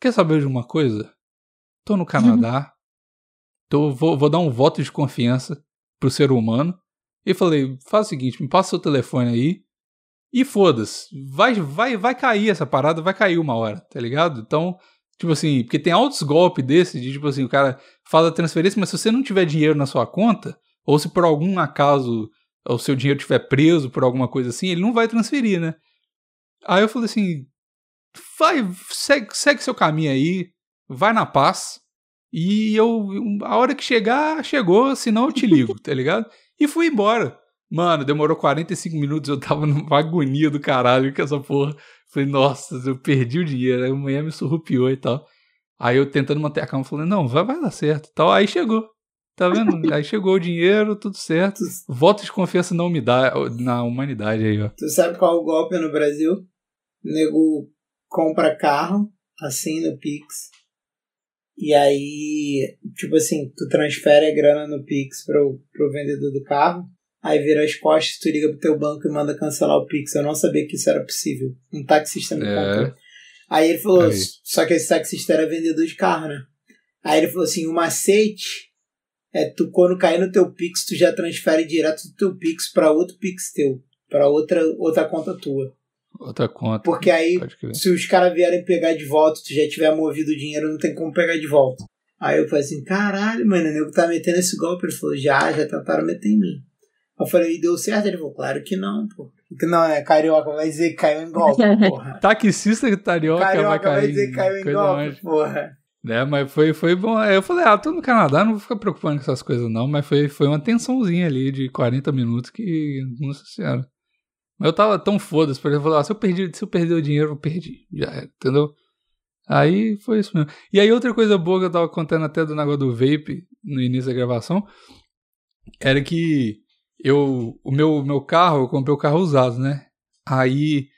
quer 0.00 0.12
saber 0.12 0.40
de 0.40 0.46
uma 0.46 0.64
coisa? 0.64 1.12
Tô 1.84 1.96
no 1.96 2.06
Canadá, 2.06 2.72
tô, 3.68 3.90
vou, 3.90 4.16
vou 4.16 4.30
dar 4.30 4.38
um 4.38 4.50
voto 4.50 4.80
de 4.82 4.92
confiança 4.92 5.60
pro 5.98 6.10
ser 6.10 6.30
humano. 6.30 6.78
E 7.26 7.34
falei, 7.34 7.76
faz 7.88 8.06
o 8.06 8.08
seguinte, 8.10 8.42
me 8.42 8.48
passa 8.48 8.70
seu 8.70 8.78
telefone 8.78 9.30
aí. 9.30 9.64
E 10.32 10.44
foda-se, 10.44 11.08
vai, 11.30 11.54
vai, 11.54 11.96
vai 11.96 12.14
cair 12.14 12.48
essa 12.48 12.64
parada, 12.64 13.02
vai 13.02 13.12
cair 13.12 13.38
uma 13.38 13.54
hora, 13.54 13.80
tá 13.80 14.00
ligado? 14.00 14.40
Então, 14.40 14.78
tipo 15.22 15.32
assim, 15.32 15.62
porque 15.62 15.78
tem 15.78 15.92
altos 15.92 16.20
golpes 16.22 16.64
desse, 16.64 17.00
de 17.00 17.12
tipo 17.12 17.28
assim, 17.28 17.44
o 17.44 17.48
cara 17.48 17.78
fala 18.04 18.28
a 18.28 18.32
transferência, 18.32 18.78
mas 18.80 18.88
se 18.88 18.98
você 18.98 19.10
não 19.10 19.22
tiver 19.22 19.44
dinheiro 19.44 19.74
na 19.74 19.86
sua 19.86 20.04
conta, 20.04 20.58
ou 20.84 20.98
se 20.98 21.08
por 21.08 21.24
algum 21.24 21.60
acaso 21.60 22.28
o 22.68 22.78
seu 22.78 22.96
dinheiro 22.96 23.18
estiver 23.18 23.38
preso 23.38 23.88
por 23.88 24.02
alguma 24.02 24.26
coisa 24.26 24.50
assim, 24.50 24.68
ele 24.68 24.80
não 24.80 24.92
vai 24.92 25.06
transferir, 25.06 25.60
né? 25.60 25.74
Aí 26.66 26.82
eu 26.82 26.88
falei 26.88 27.06
assim, 27.06 27.46
vai, 28.36 28.68
segue, 28.90 29.28
segue 29.32 29.62
seu 29.62 29.74
caminho 29.74 30.10
aí, 30.10 30.48
vai 30.88 31.12
na 31.12 31.24
paz. 31.24 31.80
E 32.32 32.74
eu, 32.74 33.06
a 33.42 33.56
hora 33.56 33.76
que 33.76 33.84
chegar, 33.84 34.44
chegou, 34.44 34.96
senão 34.96 35.26
eu 35.26 35.32
te 35.32 35.46
ligo, 35.46 35.78
tá 35.78 35.94
ligado? 35.94 36.28
E 36.58 36.66
fui 36.66 36.88
embora. 36.88 37.38
Mano, 37.70 38.04
demorou 38.04 38.36
45 38.36 38.96
minutos, 38.96 39.30
eu 39.30 39.38
tava 39.38 39.66
numa 39.66 39.98
agonia 39.98 40.50
do 40.50 40.58
caralho 40.58 41.14
com 41.14 41.22
essa 41.22 41.38
porra. 41.38 41.76
Falei, 42.12 42.28
nossa, 42.28 42.74
eu 42.86 42.98
perdi 42.98 43.38
o 43.38 43.44
dinheiro. 43.44 43.84
Aí 43.84 43.90
a 43.90 43.94
mulher 43.94 44.22
me 44.22 44.30
surrupiou 44.30 44.90
e 44.90 44.96
tal. 44.96 45.26
Aí 45.78 45.96
eu 45.96 46.10
tentando 46.10 46.40
manter 46.40 46.60
a 46.60 46.66
calma, 46.66 46.84
falei, 46.84 47.06
não, 47.06 47.26
vai, 47.26 47.44
vai 47.44 47.60
dar 47.60 47.70
certo 47.70 48.08
e 48.08 48.12
tal. 48.14 48.30
Aí 48.30 48.46
chegou. 48.46 48.86
Tá 49.34 49.48
vendo? 49.48 49.70
aí 49.92 50.04
chegou 50.04 50.34
o 50.34 50.38
dinheiro, 50.38 50.94
tudo 50.94 51.16
certo. 51.16 51.60
Voto 51.88 52.22
de 52.22 52.30
confiança 52.30 52.74
na, 52.74 52.84
umidade, 52.84 53.62
na 53.62 53.82
humanidade 53.82 54.44
aí, 54.44 54.60
ó. 54.60 54.68
Tu 54.76 54.88
sabe 54.90 55.18
qual 55.18 55.36
é 55.36 55.40
o 55.40 55.44
golpe 55.44 55.78
no 55.78 55.90
Brasil? 55.90 56.32
O 56.32 57.12
nego 57.12 57.70
compra 58.08 58.56
carro, 58.56 59.10
assim 59.40 59.80
no 59.80 59.98
Pix. 59.98 60.50
E 61.56 61.72
aí, 61.72 62.78
tipo 62.94 63.16
assim, 63.16 63.50
tu 63.56 63.68
transfere 63.68 64.26
a 64.26 64.34
grana 64.34 64.66
no 64.66 64.84
Pix 64.84 65.24
pro, 65.24 65.60
pro 65.72 65.90
vendedor 65.90 66.30
do 66.30 66.42
carro. 66.44 66.84
Aí 67.22 67.38
vira 67.38 67.62
as 67.62 67.74
costas, 67.76 68.18
tu 68.18 68.28
liga 68.28 68.48
pro 68.48 68.58
teu 68.58 68.76
banco 68.78 69.06
e 69.06 69.10
manda 69.12 69.36
cancelar 69.36 69.76
o 69.76 69.86
Pix. 69.86 70.14
Eu 70.14 70.22
não 70.24 70.34
sabia 70.34 70.66
que 70.66 70.74
isso 70.74 70.90
era 70.90 71.04
possível. 71.04 71.54
Um 71.72 71.84
taxista 71.84 72.34
me 72.34 72.44
É. 72.46 72.54
comprou. 72.54 72.94
Aí 73.48 73.70
ele 73.70 73.78
falou, 73.78 74.02
Aí. 74.02 74.16
só 74.42 74.66
que 74.66 74.74
esse 74.74 74.88
taxista 74.88 75.34
era 75.34 75.48
vendedor 75.48 75.84
de 75.86 75.94
carro, 75.94 76.26
né? 76.28 76.42
Aí 77.04 77.18
ele 77.18 77.28
falou 77.28 77.44
assim, 77.44 77.66
o 77.66 77.72
macete 77.72 78.70
é 79.32 79.48
tu 79.50 79.70
quando 79.70 79.98
cair 79.98 80.18
no 80.18 80.32
teu 80.32 80.50
Pix, 80.52 80.84
tu 80.84 80.96
já 80.96 81.12
transfere 81.12 81.64
direto 81.64 82.02
do 82.08 82.14
teu 82.16 82.36
Pix 82.36 82.72
pra 82.72 82.90
outro 82.90 83.16
Pix 83.18 83.52
teu. 83.52 83.80
Pra 84.08 84.28
outra, 84.28 84.62
outra 84.78 85.04
conta 85.04 85.36
tua. 85.36 85.72
Outra 86.18 86.48
conta. 86.48 86.82
Porque 86.82 87.10
aí, 87.10 87.38
se 87.72 87.88
os 87.88 88.04
caras 88.06 88.34
vierem 88.34 88.64
pegar 88.64 88.94
de 88.94 89.04
volta, 89.04 89.40
tu 89.44 89.54
já 89.54 89.66
tiver 89.68 89.94
movido 89.94 90.30
o 90.30 90.36
dinheiro, 90.36 90.68
não 90.70 90.78
tem 90.78 90.94
como 90.94 91.12
pegar 91.12 91.36
de 91.36 91.46
volta. 91.46 91.84
Aí 92.20 92.38
eu 92.38 92.48
falei 92.48 92.64
assim, 92.64 92.84
caralho, 92.84 93.46
mano, 93.46 93.68
o 93.68 93.72
nego 93.72 93.90
tá 93.90 94.06
metendo 94.06 94.38
esse 94.38 94.56
golpe. 94.56 94.86
Ele 94.86 94.92
falou, 94.92 95.16
já, 95.16 95.50
já 95.52 95.66
tentaram 95.66 96.04
meter 96.04 96.28
em 96.28 96.38
mim. 96.38 96.62
Eu 97.22 97.26
falei, 97.30 97.56
e 97.56 97.60
deu 97.60 97.76
certo? 97.76 98.06
Ele 98.06 98.16
falou, 98.18 98.34
claro 98.34 98.62
que 98.62 98.76
não, 98.76 99.06
pô. 99.16 99.30
Que 99.58 99.66
não, 99.66 99.84
é 99.84 100.02
carioca, 100.02 100.50
vai 100.52 100.68
dizer 100.68 100.90
que 100.90 100.96
caiu 100.96 101.22
em 101.22 101.30
golpe, 101.30 101.62
porra. 101.88 102.18
Taxista 102.20 102.96
carioca, 102.96 103.44
vai 103.44 103.54
Carioca 103.56 103.78
cair. 103.80 103.94
vai 104.00 104.06
dizer 104.08 104.26
que 104.28 104.32
caiu 104.34 104.56
em 104.56 104.64
golpe, 104.72 104.96
mais- 104.96 105.20
porra. 105.20 105.70
né? 106.02 106.24
Mas 106.24 106.50
foi, 106.52 106.72
foi 106.72 106.94
bom. 106.94 107.16
Aí 107.16 107.34
Eu 107.34 107.42
falei, 107.42 107.64
ah, 107.64 107.76
tô 107.78 107.92
no 107.92 108.00
Canadá, 108.02 108.44
não 108.44 108.52
vou 108.52 108.60
ficar 108.60 108.76
preocupando 108.76 109.16
com 109.16 109.22
essas 109.22 109.42
coisas, 109.42 109.70
não. 109.70 109.86
Mas 109.86 110.06
foi, 110.06 110.28
foi 110.28 110.46
uma 110.46 110.58
tensãozinha 110.60 111.26
ali 111.26 111.50
de 111.52 111.68
40 111.68 112.10
minutos 112.12 112.50
que. 112.50 113.00
Nossa 113.20 113.44
senhora. 113.44 113.86
Mas 114.58 114.66
eu 114.68 114.72
tava 114.72 114.98
tão 114.98 115.18
foda-se, 115.18 115.60
por 115.60 115.70
exemplo, 115.72 115.92
ah, 115.94 116.04
se 116.04 116.12
eu 116.12 116.16
perdi, 116.16 116.50
se 116.56 116.62
eu 116.64 116.68
perder 116.68 116.94
o 116.94 117.02
dinheiro, 117.02 117.30
eu 117.32 117.36
perdi. 117.36 117.86
Já 117.92 118.06
era, 118.10 118.24
entendeu? 118.24 118.68
Aí 119.48 119.98
foi 119.98 120.20
isso 120.20 120.30
mesmo. 120.36 120.50
E 120.72 120.78
aí, 120.80 120.90
outra 120.92 121.12
coisa 121.12 121.36
boa 121.36 121.58
que 121.60 121.66
eu 121.66 121.70
tava 121.70 121.88
contando 121.88 122.24
até 122.24 122.44
do 122.46 122.54
negócio 122.54 122.78
do 122.78 122.92
vape 122.94 123.42
no 123.64 123.80
início 123.82 124.08
da 124.08 124.14
gravação 124.16 124.64
era 125.80 126.00
que 126.02 126.58
eu, 127.02 127.58
o 127.64 127.70
meu, 127.72 128.04
meu 128.04 128.20
carro, 128.20 128.60
eu 128.62 128.68
comprei 128.68 128.94
o 128.94 128.98
carro 128.98 129.18
usado, 129.18 129.58
né? 129.58 129.86
Aí, 130.26 130.88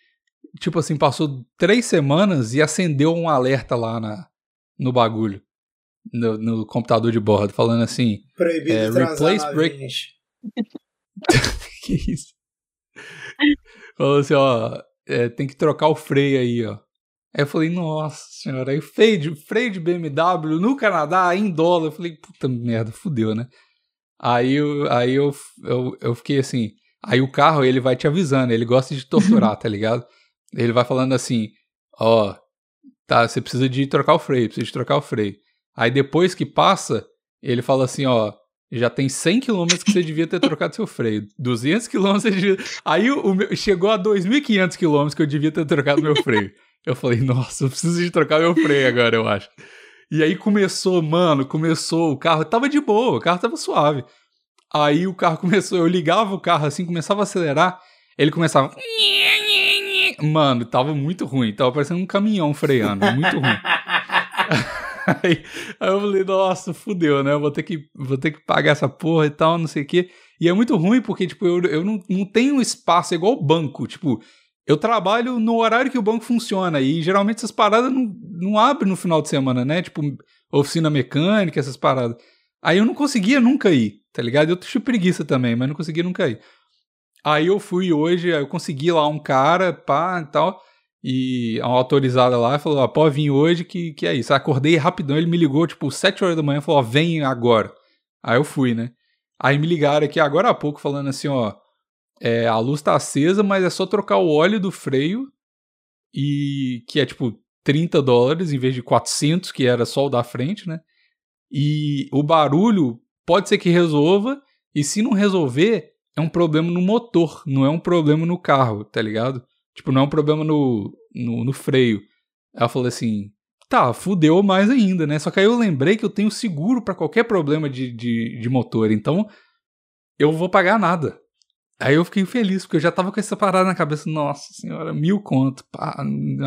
tipo 0.60 0.78
assim, 0.78 0.96
passou 0.96 1.44
três 1.56 1.86
semanas 1.86 2.54
e 2.54 2.60
acendeu 2.62 3.14
um 3.14 3.28
alerta 3.28 3.74
lá 3.74 3.98
na, 3.98 4.28
no 4.78 4.92
bagulho, 4.92 5.42
no, 6.12 6.36
no 6.38 6.66
computador 6.66 7.10
de 7.10 7.18
bordo, 7.18 7.52
falando 7.52 7.82
assim: 7.82 8.18
Proibido 8.36 8.72
É, 8.72 8.90
replace 8.90 9.54
break- 9.54 9.78
que 11.84 11.94
isso? 12.12 12.34
Falou 13.96 14.18
assim: 14.18 14.34
ó, 14.34 14.78
é, 15.06 15.28
tem 15.28 15.46
que 15.46 15.56
trocar 15.56 15.88
o 15.88 15.94
freio 15.94 16.38
aí, 16.40 16.66
ó. 16.66 16.74
Aí 17.36 17.42
eu 17.42 17.46
falei: 17.46 17.70
nossa 17.70 18.24
senhora, 18.30 18.72
aí 18.72 18.80
freio 18.80 19.18
de, 19.18 19.34
freio 19.34 19.70
de 19.70 19.80
BMW 19.80 20.60
no 20.60 20.76
Canadá, 20.76 21.34
em 21.34 21.50
dólar. 21.50 21.86
Eu 21.86 21.92
falei: 21.92 22.16
puta 22.16 22.48
merda, 22.48 22.92
fudeu, 22.92 23.34
né? 23.34 23.48
Aí, 24.24 24.54
eu, 24.54 24.90
aí 24.90 25.12
eu, 25.12 25.36
eu, 25.62 25.98
eu 26.00 26.14
fiquei 26.14 26.38
assim. 26.38 26.70
Aí 27.04 27.20
o 27.20 27.30
carro, 27.30 27.62
ele 27.62 27.78
vai 27.78 27.94
te 27.94 28.06
avisando, 28.06 28.54
ele 28.54 28.64
gosta 28.64 28.94
de 28.94 29.04
torturar, 29.04 29.54
tá 29.60 29.68
ligado? 29.68 30.02
Ele 30.56 30.72
vai 30.72 30.82
falando 30.82 31.12
assim: 31.12 31.50
ó, 32.00 32.34
tá, 33.06 33.28
você 33.28 33.38
precisa 33.42 33.68
de 33.68 33.86
trocar 33.86 34.14
o 34.14 34.18
freio, 34.18 34.46
precisa 34.46 34.64
de 34.64 34.72
trocar 34.72 34.96
o 34.96 35.02
freio. 35.02 35.36
Aí 35.76 35.90
depois 35.90 36.34
que 36.34 36.46
passa, 36.46 37.06
ele 37.42 37.60
fala 37.60 37.84
assim: 37.84 38.06
ó, 38.06 38.32
já 38.72 38.88
tem 38.88 39.10
100 39.10 39.40
km 39.40 39.66
que 39.84 39.92
você 39.92 40.02
devia 40.02 40.26
ter 40.26 40.40
trocado 40.40 40.74
seu 40.74 40.86
freio. 40.86 41.26
200 41.38 41.86
km 41.86 42.12
você 42.14 42.30
devia. 42.30 42.56
Aí 42.82 43.10
o 43.10 43.34
meu, 43.34 43.54
chegou 43.54 43.90
a 43.90 43.98
2.500 43.98 44.76
km 44.78 45.14
que 45.14 45.20
eu 45.20 45.26
devia 45.26 45.52
ter 45.52 45.66
trocado 45.66 46.00
meu 46.00 46.16
freio. 46.22 46.50
Eu 46.86 46.94
falei, 46.96 47.20
nossa, 47.20 47.64
eu 47.64 47.68
preciso 47.68 47.98
de 48.02 48.10
trocar 48.10 48.40
meu 48.40 48.54
freio 48.54 48.88
agora, 48.88 49.16
eu 49.16 49.28
acho. 49.28 49.48
E 50.14 50.22
aí 50.22 50.36
começou, 50.36 51.02
mano, 51.02 51.44
começou, 51.44 52.12
o 52.12 52.16
carro 52.16 52.44
tava 52.44 52.68
de 52.68 52.80
boa, 52.80 53.16
o 53.16 53.20
carro 53.20 53.40
tava 53.40 53.56
suave. 53.56 54.04
Aí 54.72 55.08
o 55.08 55.12
carro 55.12 55.38
começou, 55.42 55.76
eu 55.76 55.88
ligava 55.88 56.32
o 56.32 56.38
carro 56.38 56.66
assim, 56.66 56.86
começava 56.86 57.22
a 57.22 57.24
acelerar, 57.24 57.80
ele 58.16 58.30
começava. 58.30 58.72
Mano, 60.22 60.64
tava 60.66 60.94
muito 60.94 61.26
ruim, 61.26 61.52
tava 61.52 61.72
parecendo 61.72 61.98
um 61.98 62.06
caminhão 62.06 62.54
freando, 62.54 63.04
muito 63.10 63.40
ruim. 63.40 63.58
Aí, 65.22 65.44
aí 65.78 65.88
eu 65.90 66.00
falei, 66.00 66.24
nossa, 66.24 66.72
fudeu, 66.72 67.22
né? 67.22 67.32
Eu 67.34 67.40
vou 67.40 67.50
ter 67.50 67.62
que, 67.62 67.90
vou 67.94 68.16
ter 68.16 68.30
que 68.30 68.40
pagar 68.40 68.72
essa 68.72 68.88
porra 68.88 69.26
e 69.26 69.30
tal, 69.30 69.58
não 69.58 69.66
sei 69.66 69.82
o 69.82 69.86
quê. 69.86 70.08
E 70.40 70.48
é 70.48 70.52
muito 70.54 70.74
ruim 70.78 71.02
porque, 71.02 71.26
tipo, 71.26 71.46
eu, 71.46 71.60
eu 71.64 71.84
não, 71.84 72.00
não 72.08 72.24
tenho 72.24 72.58
espaço, 72.58 73.12
é 73.12 73.18
igual 73.18 73.34
o 73.34 73.44
banco. 73.44 73.86
Tipo, 73.86 74.22
eu 74.66 74.76
trabalho 74.76 75.38
no 75.38 75.56
horário 75.56 75.90
que 75.90 75.98
o 75.98 76.02
banco 76.02 76.24
funciona 76.24 76.80
e 76.80 77.02
geralmente 77.02 77.38
essas 77.38 77.50
paradas 77.50 77.92
não, 77.92 78.14
não 78.30 78.58
abrem 78.58 78.88
no 78.88 78.96
final 78.96 79.20
de 79.20 79.28
semana, 79.28 79.64
né? 79.64 79.82
Tipo, 79.82 80.00
oficina 80.50 80.88
mecânica, 80.88 81.60
essas 81.60 81.76
paradas. 81.76 82.16
Aí 82.62 82.78
eu 82.78 82.84
não 82.84 82.94
conseguia 82.94 83.40
nunca 83.40 83.70
ir, 83.70 84.00
tá 84.12 84.22
ligado? 84.22 84.50
Eu 84.50 84.56
tinha 84.56 84.80
preguiça 84.80 85.24
também, 85.24 85.54
mas 85.54 85.68
não 85.68 85.74
conseguia 85.74 86.02
nunca 86.02 86.28
ir. 86.28 86.40
Aí 87.24 87.46
eu 87.46 87.58
fui 87.58 87.92
hoje, 87.92 88.28
eu 88.28 88.46
consegui 88.46 88.90
lá 88.92 89.06
um 89.08 89.18
cara, 89.18 89.72
pá 89.72 90.20
e 90.20 90.30
tal, 90.30 90.62
e 91.02 91.60
uma 91.60 91.76
autorizada 91.76 92.38
lá, 92.38 92.58
falou, 92.58 92.78
ó, 92.78 92.88
pode 92.88 93.14
vir 93.16 93.30
hoje 93.30 93.64
que, 93.64 93.92
que 93.92 94.06
é 94.06 94.14
isso. 94.14 94.32
Aí 94.32 94.38
acordei 94.38 94.76
rapidão, 94.76 95.16
ele 95.16 95.26
me 95.26 95.36
ligou, 95.36 95.66
tipo, 95.66 95.90
7 95.90 96.24
horas 96.24 96.36
da 96.36 96.42
manhã, 96.42 96.60
falou, 96.60 96.80
ó, 96.80 96.82
vem 96.82 97.22
agora. 97.22 97.72
Aí 98.22 98.38
eu 98.38 98.44
fui, 98.44 98.74
né? 98.74 98.90
Aí 99.40 99.58
me 99.58 99.66
ligaram 99.66 100.06
aqui 100.06 100.20
agora 100.20 100.48
há 100.48 100.54
pouco, 100.54 100.80
falando 100.80 101.08
assim, 101.08 101.28
ó, 101.28 101.54
é, 102.24 102.46
a 102.46 102.58
luz 102.58 102.80
tá 102.80 102.96
acesa, 102.96 103.42
mas 103.42 103.62
é 103.62 103.68
só 103.68 103.84
trocar 103.84 104.16
o 104.16 104.30
óleo 104.30 104.58
do 104.58 104.70
freio, 104.70 105.30
e 106.14 106.82
que 106.88 106.98
é 106.98 107.04
tipo 107.04 107.38
30 107.62 108.00
dólares 108.00 108.50
em 108.50 108.58
vez 108.58 108.74
de 108.74 108.82
400, 108.82 109.52
que 109.52 109.66
era 109.66 109.84
só 109.84 110.06
o 110.06 110.08
da 110.08 110.24
frente, 110.24 110.66
né? 110.66 110.80
E 111.52 112.08
o 112.10 112.22
barulho 112.22 112.98
pode 113.26 113.50
ser 113.50 113.58
que 113.58 113.68
resolva, 113.68 114.40
e 114.74 114.82
se 114.82 115.02
não 115.02 115.12
resolver, 115.12 115.92
é 116.16 116.20
um 116.22 116.28
problema 116.28 116.70
no 116.70 116.80
motor, 116.80 117.42
não 117.46 117.66
é 117.66 117.68
um 117.68 117.78
problema 117.78 118.24
no 118.24 118.38
carro, 118.38 118.84
tá 118.84 119.02
ligado? 119.02 119.44
Tipo, 119.74 119.92
não 119.92 120.00
é 120.00 120.04
um 120.04 120.10
problema 120.10 120.42
no, 120.42 120.96
no, 121.14 121.44
no 121.44 121.52
freio. 121.52 122.00
Ela 122.54 122.70
falou 122.70 122.88
assim: 122.88 123.30
tá, 123.68 123.92
fudeu 123.92 124.42
mais 124.42 124.70
ainda, 124.70 125.06
né? 125.06 125.18
Só 125.18 125.30
que 125.30 125.40
aí 125.40 125.46
eu 125.46 125.58
lembrei 125.58 125.98
que 125.98 126.04
eu 126.06 126.10
tenho 126.10 126.30
seguro 126.30 126.82
pra 126.82 126.94
qualquer 126.94 127.24
problema 127.24 127.68
de, 127.68 127.92
de, 127.92 128.38
de 128.40 128.48
motor, 128.48 128.90
então 128.90 129.28
eu 130.18 130.32
vou 130.32 130.48
pagar 130.48 130.78
nada. 130.78 131.22
Aí 131.80 131.94
eu 131.96 132.04
fiquei 132.04 132.24
feliz, 132.24 132.62
porque 132.64 132.76
eu 132.76 132.80
já 132.80 132.92
tava 132.92 133.10
com 133.10 133.18
essa 133.18 133.36
parada 133.36 133.64
na 133.68 133.74
cabeça, 133.74 134.08
nossa 134.08 134.52
senhora, 134.52 134.94
mil 134.94 135.20
conto, 135.20 135.64
pá, 135.72 135.96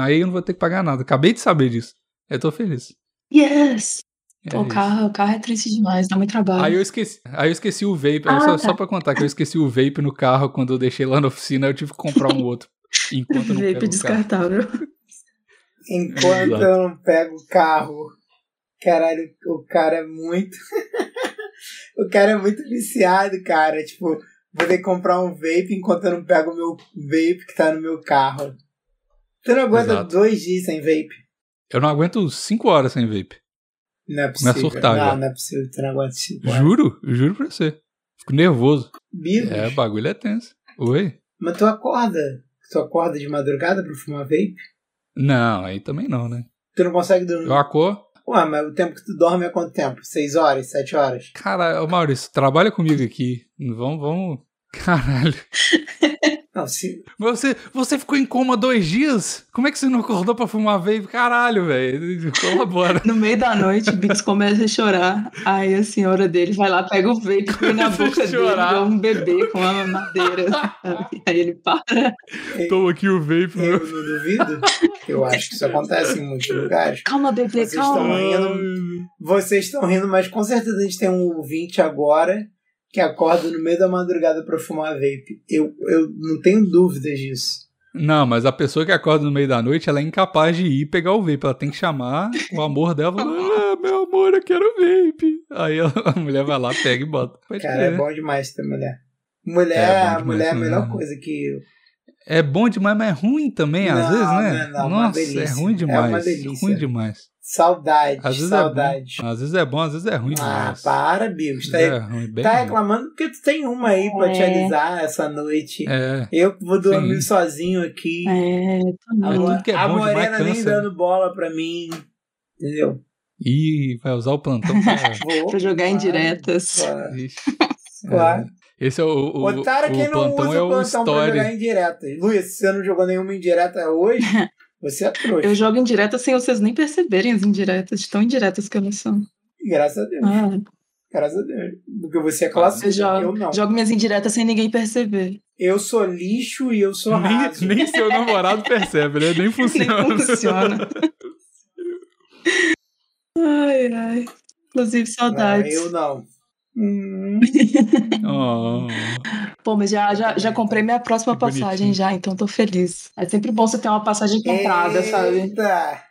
aí 0.02 0.20
eu 0.22 0.28
não 0.28 0.34
vou 0.34 0.42
ter 0.42 0.54
que 0.54 0.60
pagar 0.60 0.84
nada. 0.84 1.02
Acabei 1.02 1.34
de 1.34 1.40
saber 1.42 1.70
disso. 1.70 1.94
Eu 2.30 2.40
tô 2.40 2.52
feliz. 2.52 2.96
Yes! 3.34 4.00
É 4.46 4.50
Pô, 4.52 4.62
o 4.62 4.68
carro, 4.68 5.08
o 5.08 5.12
carro 5.13 5.34
é 5.34 5.40
triste 5.40 5.70
demais, 5.70 6.08
dá 6.08 6.16
muito 6.16 6.32
trabalho. 6.32 6.63
Aí 6.63 6.74
eu 6.74 6.82
esqueci, 6.82 7.20
aí 7.26 7.50
eu 7.50 7.52
esqueci 7.52 7.86
o 7.86 7.94
vape, 7.96 8.24
Ah, 8.26 8.40
só, 8.40 8.52
tá. 8.54 8.58
só 8.60 8.74
pra 8.74 8.88
contar 8.88 9.13
que 9.13 9.22
eu 9.22 9.26
esqueci 9.28 9.58
o 9.58 9.68
vape 9.68 10.02
no 10.02 10.13
carro 10.13 10.50
quando 10.50 10.74
eu 10.74 10.78
deixei 10.78 11.06
lá 11.06 11.20
na 11.20 11.28
oficina, 11.28 11.68
eu 11.68 11.74
tive 11.74 11.92
que 11.92 11.98
comprar 11.98 12.34
um 12.34 12.44
outro. 12.46 12.70
Enquanto 13.12 13.50
eu 13.50 13.56
não 13.56 13.62
pego 13.62 13.74
Vape 13.74 13.76
o 13.76 13.80
carro. 13.80 13.90
descartável. 13.90 14.62
Enquanto 15.90 16.48
Exato. 16.48 16.63
eu 16.63 16.90
não 16.90 16.98
pego 16.98 17.36
o 17.36 17.48
carro. 17.48 18.08
Caralho, 18.82 19.30
o 19.48 19.63
cara 19.68 19.98
é 19.98 20.06
muito. 20.06 20.56
o 21.98 22.10
cara 22.10 22.32
é 22.32 22.38
muito 22.38 22.62
viciado, 22.63 23.36
cara. 23.44 23.84
Tipo, 23.84 24.18
vou 24.58 24.67
ter 24.67 24.78
que 24.78 24.84
comprar 24.84 25.22
um 25.22 25.34
vape 25.34 25.67
enquanto 25.74 26.06
eu 26.06 26.12
não 26.12 26.26
pego 26.26 26.52
o 26.52 26.56
meu 26.56 26.76
vape 26.96 27.46
que 27.46 27.56
tá 27.56 27.74
no 27.74 27.82
meu 27.82 28.02
carro. 28.02 28.56
Tu 29.43 29.54
não 29.56 29.63
aguenta 29.63 29.91
Exato. 29.93 30.15
dois 30.15 30.41
dias 30.41 30.65
sem 30.65 30.80
vape? 30.82 31.10
Eu 31.72 31.82
não 31.82 31.89
aguento 31.89 32.30
5 32.30 32.67
horas 32.70 32.93
sem 32.93 33.06
vape. 33.06 33.38
Não 34.08 34.24
é 34.24 34.28
possível. 34.32 34.54
surtar 34.62 34.96
não, 34.96 35.17
não 35.17 35.28
é 35.28 35.30
possível. 35.32 35.70
Tu 35.72 35.82
não 35.82 35.89
aguenta 35.89 36.12
cinco 36.13 36.48
horas. 36.50 36.60
Juro, 36.62 37.00
juro 37.04 37.36
pra 37.36 37.46
você. 37.52 37.80
Fico 38.20 38.34
nervoso. 38.34 38.89
Bigos, 39.12 39.52
É, 39.52 39.67
o 39.67 39.72
bagulho 39.72 40.08
é 40.08 40.13
tenso. 40.13 40.56
Oi? 40.80 41.20
mas 41.39 41.58
tu 41.58 41.65
acorda. 41.65 42.20
Tu 42.72 42.80
acorda 42.80 43.17
de 43.20 43.28
madrugada 43.28 43.84
pra 43.84 43.93
fumar 43.96 44.24
vape? 44.24 44.56
Não, 45.15 45.65
aí 45.65 45.80
também 45.82 46.08
não, 46.08 46.28
né? 46.30 46.46
Tu 46.76 46.84
não 46.86 46.91
consegue 46.91 47.26
dormir. 47.26 47.48
Eu 47.48 47.56
acordo. 47.58 48.02
Ué, 48.28 48.46
mas 48.46 48.65
o 48.67 48.74
tempo 48.74 48.93
que 48.96 49.04
tu 49.06 49.15
dorme 49.17 49.46
é 49.46 49.50
quanto 49.50 49.72
tempo? 49.74 50.00
Seis 50.04 50.36
horas? 50.36 50.70
Sete 50.70 50.96
horas? 50.96 51.30
Cara, 51.34 51.82
ô 51.84 51.88
Maurício, 51.88 52.30
trabalha 52.32 52.72
comigo 52.72 53.02
aqui. 53.04 53.46
Vamos, 53.58 54.00
vamos. 54.00 54.39
Caralho. 54.71 55.34
Não, 56.58 56.65
se... 56.65 57.03
Você, 57.19 57.56
você 57.71 57.99
ficou 57.99 58.17
em 58.17 58.25
coma 58.25 58.58
dois 58.58 58.88
dias? 58.88 59.45
Como 59.53 59.67
é 59.67 59.71
que 59.71 59.77
você 59.77 59.88
não 59.88 59.99
acordou 59.99 60.34
pra 60.34 60.47
fumar 60.47 60.80
vape? 60.80 61.08
Caralho, 61.08 61.67
velho. 61.67 62.32
Colabora. 62.41 62.99
No 63.06 63.15
meio 63.15 63.38
da 63.38 63.56
noite, 63.56 63.91
o 63.91 63.95
Bix 63.95 64.21
começa 64.21 64.63
a 64.63 64.67
chorar. 64.67 65.32
Aí 65.45 65.75
a 65.75 65.84
senhora 65.84 66.27
dele 66.27 66.53
vai 66.53 66.67
lá, 66.67 66.82
pega 66.82 67.12
o 67.12 67.19
vape, 67.19 67.45
põe 67.60 67.73
na 67.73 67.89
boca 67.91 68.25
dele, 68.25 68.38
igual 68.38 68.86
um 68.86 68.97
bebê 68.97 69.45
com 69.47 69.60
uma 69.60 69.86
madeira. 69.86 70.45
Aí 71.27 71.39
ele 71.39 71.53
para. 71.53 72.15
Toma 72.69 72.89
aqui 72.89 73.08
o 73.08 73.21
vape. 73.21 73.51
Eu 73.56 73.80
não 73.80 73.80
duvido. 73.80 74.62
Eu 75.08 75.25
acho 75.25 75.49
que 75.49 75.56
isso 75.56 75.65
acontece 75.65 76.19
em 76.19 76.27
muitos 76.27 76.49
lugares. 76.56 77.03
Calma, 77.03 77.32
bebê, 77.32 77.67
Vocês 77.67 77.75
calma. 77.75 78.19
estão 78.19 78.56
rindo. 78.56 79.08
Vocês 79.19 79.65
estão 79.65 79.86
rindo, 79.86 80.08
mas 80.08 80.27
com 80.27 80.43
certeza 80.43 80.75
a 80.75 80.82
gente 80.82 80.97
tem 80.97 81.10
um 81.10 81.38
ouvinte 81.38 81.82
agora 81.82 82.47
que 82.91 83.00
acorda 83.00 83.50
no 83.50 83.62
meio 83.62 83.78
da 83.78 83.88
madrugada 83.88 84.43
pra 84.45 84.58
fumar 84.60 84.93
vape. 84.93 85.41
Eu, 85.50 85.73
eu 85.89 86.10
não 86.17 86.39
tenho 86.41 86.65
dúvidas 86.65 87.17
disso. 87.19 87.67
Não, 87.93 88.26
mas 88.28 88.45
a 88.45 88.52
pessoa 88.52 88.86
que 88.86 88.91
acorda 88.91 89.26
no 89.26 89.32
meio 89.32 89.47
da 89.47 89.62
noite, 89.62 89.89
ela 89.89 90.00
é 90.00 90.04
incapaz 90.04 90.56
de 90.56 90.65
ir 90.65 90.86
pegar 90.88 91.13
o 91.13 91.21
vape. 91.21 91.39
Ela 91.43 91.54
tem 91.54 91.71
que 91.71 91.78
chamar 91.78 92.30
o 92.54 92.62
amor 92.62 92.93
dela 92.93 93.15
e 93.15 93.19
falar, 93.19 93.32
ah, 93.73 93.76
meu 93.82 94.04
amor, 94.04 94.34
eu 94.36 94.43
quero 94.43 94.65
vape. 94.76 95.34
Aí 95.52 95.80
a 95.82 96.19
mulher 96.19 96.43
vai 96.43 96.60
lá, 96.60 96.71
pega 96.84 97.04
e 97.04 97.08
bota. 97.10 97.39
Pode 97.47 97.62
Cara, 97.62 97.76
crer. 97.78 97.93
é 97.93 97.97
bom 97.97 98.13
demais 98.13 98.54
ter 98.54 98.63
mulher. 98.63 98.97
Mulher, 99.45 99.78
É 99.78 99.88
bom 99.88 100.17
demais 100.19 100.26
mulher 100.26 100.45
é 100.45 100.50
a 100.50 100.54
ter 100.54 100.60
melhor 100.60 100.89
coisa 100.91 101.15
que. 101.21 101.58
É 102.30 102.43
bom 102.43 102.67
demais, 102.69 102.97
mas 102.97 103.08
é 103.10 103.12
ruim 103.12 103.50
também, 103.50 103.88
às 103.88 103.97
Não, 104.00 104.10
vezes, 104.12 104.26
não 104.28 104.41
né? 104.41 104.50
é 104.65 104.67
não, 104.71 104.88
uma 104.88 105.08
Nossa, 105.08 105.19
é 105.21 105.26
delícia. 105.26 105.56
ruim 105.56 105.73
É 105.73 105.78
demais. 105.78 106.10
uma 106.10 106.19
delícia. 106.19 106.67
ruim 106.67 106.76
demais. 106.76 107.17
Saudade, 107.50 108.20
Às 108.26 108.36
vezes 108.36 108.50
saudade. 108.50 109.16
é 109.20 109.22
bom. 109.24 109.28
Às 109.30 109.40
vezes 109.40 109.54
é 109.56 109.66
bom, 109.66 109.80
às 109.80 109.94
vezes 109.94 110.06
é 110.06 110.16
ruim 110.18 110.34
ah, 110.38 110.58
demais. 110.64 110.82
para, 110.82 111.30
Bill. 111.30 111.58
Às 111.58 111.70
Tá, 111.70 111.80
é 111.80 111.98
ruim, 111.98 112.34
tá 112.34 112.52
ruim. 112.52 112.62
reclamando 112.64 113.08
porque 113.08 113.30
tu 113.30 113.42
tem 113.42 113.66
uma 113.66 113.88
aí 113.88 114.12
pra 114.12 114.34
te 114.34 114.42
É. 114.42 114.46
alisar 114.62 115.02
essa 115.02 115.30
noite. 115.30 115.86
É. 115.88 116.28
Eu 116.30 116.58
que 116.58 116.66
vou 116.66 116.82
dormir 116.82 117.16
Sim. 117.16 117.22
sozinho 117.22 117.82
aqui. 117.86 118.26
É, 118.28 118.80
A, 119.26 119.34
tudo 119.34 119.64
que 119.64 119.72
é 119.72 119.76
a 119.76 119.88
morena 119.88 120.40
nem 120.40 120.56
cansa, 120.56 120.66
dando 120.72 120.94
bola 120.94 121.34
pra 121.34 121.50
mim. 121.50 121.88
Entendeu? 122.60 123.00
Ih, 123.40 123.98
vai 124.04 124.12
usar 124.12 124.32
o 124.34 124.40
plantão 124.40 124.76
pra. 124.84 124.96
Pra 125.50 125.60
jogar 125.60 125.88
indiretas. 125.88 126.82
Claro. 126.86 127.16
Claro. 128.10 128.46
Esse 128.80 129.02
é 129.02 129.04
o. 129.06 129.08
o 129.08 129.44
Otário 129.46 129.90
o 129.90 129.98
quem 129.98 130.04
não 130.10 130.36
plantão 130.36 130.50
usa 130.50 130.58
é 130.58 130.62
o 130.62 130.66
o 130.66 130.70
plantão 130.70 131.04
pra 131.04 131.14
jogar 131.28 131.38
story. 131.44 131.56
indireta. 131.56 132.06
Luiz, 132.20 132.46
se 132.46 132.58
você 132.60 132.72
não 132.74 132.84
jogou 132.84 133.08
nenhuma 133.08 133.34
indireta 133.34 133.90
hoje, 133.90 134.20
você 134.82 135.06
é 135.06 135.12
trouxa. 135.12 135.48
Eu 135.48 135.56
jogo 135.56 135.78
indiretas 135.78 136.22
sem 136.22 136.34
vocês 136.34 136.60
nem 136.60 136.74
perceberem 136.74 137.34
as 137.34 137.44
indiretas, 137.44 138.02
de 138.02 138.10
tão 138.10 138.22
indiretas 138.22 138.68
que 138.70 138.78
elas 138.78 138.96
são. 138.96 139.22
Graças 139.66 139.98
a 139.98 140.06
Deus. 140.10 140.24
Ah, 140.24 140.60
Graças 141.12 141.40
a 141.40 141.42
Deus. 141.42 141.74
Porque 142.02 142.20
você 142.20 142.46
é 142.46 142.50
clássico. 142.50 142.88
eu 142.88 142.92
jogo, 142.92 143.22
Eu 143.22 143.34
não. 143.34 143.54
jogo 143.54 143.74
minhas 143.74 143.90
indiretas 143.90 144.34
sem 144.34 144.46
ninguém 144.46 144.70
perceber. 144.70 145.40
Eu 145.58 145.80
sou 145.80 146.06
lixo 146.06 146.72
e 146.74 146.82
eu 146.82 146.94
sou 146.94 147.13
raso. 147.13 147.66
Nem, 147.66 147.78
nem 147.78 147.88
seu 147.88 148.08
namorado 148.10 148.62
percebe, 148.63 149.20
né? 149.20 149.34
Nem 149.34 149.52
funciona. 149.52 150.04
Nem 150.08 150.20
funciona. 150.20 150.78
ai, 153.38 153.94
ai. 153.94 154.26
Inclusive, 154.68 155.08
Não, 155.10 155.16
saudades. 155.16 155.74
eu 155.76 155.92
não. 155.92 156.26
Hum, 156.78 157.40
Oh. 158.26 158.88
Pô, 159.63 159.76
mas 159.76 159.90
já, 159.90 160.13
já, 160.13 160.38
já 160.38 160.52
comprei 160.54 160.84
minha 160.84 161.00
próxima 161.00 161.34
Que 161.34 161.40
passagem 161.40 161.68
bonitinho. 161.88 161.94
já, 161.94 162.13
então 162.13 162.36
tô 162.36 162.46
feliz. 162.48 163.10
É 163.18 163.28
sempre 163.28 163.52
bom 163.52 163.66
você 163.68 163.78
ter 163.80 163.88
uma 163.90 164.04
passagem 164.04 164.42
comprada, 164.44 165.02
sabe? 165.04 165.38
Eita. 165.40 166.02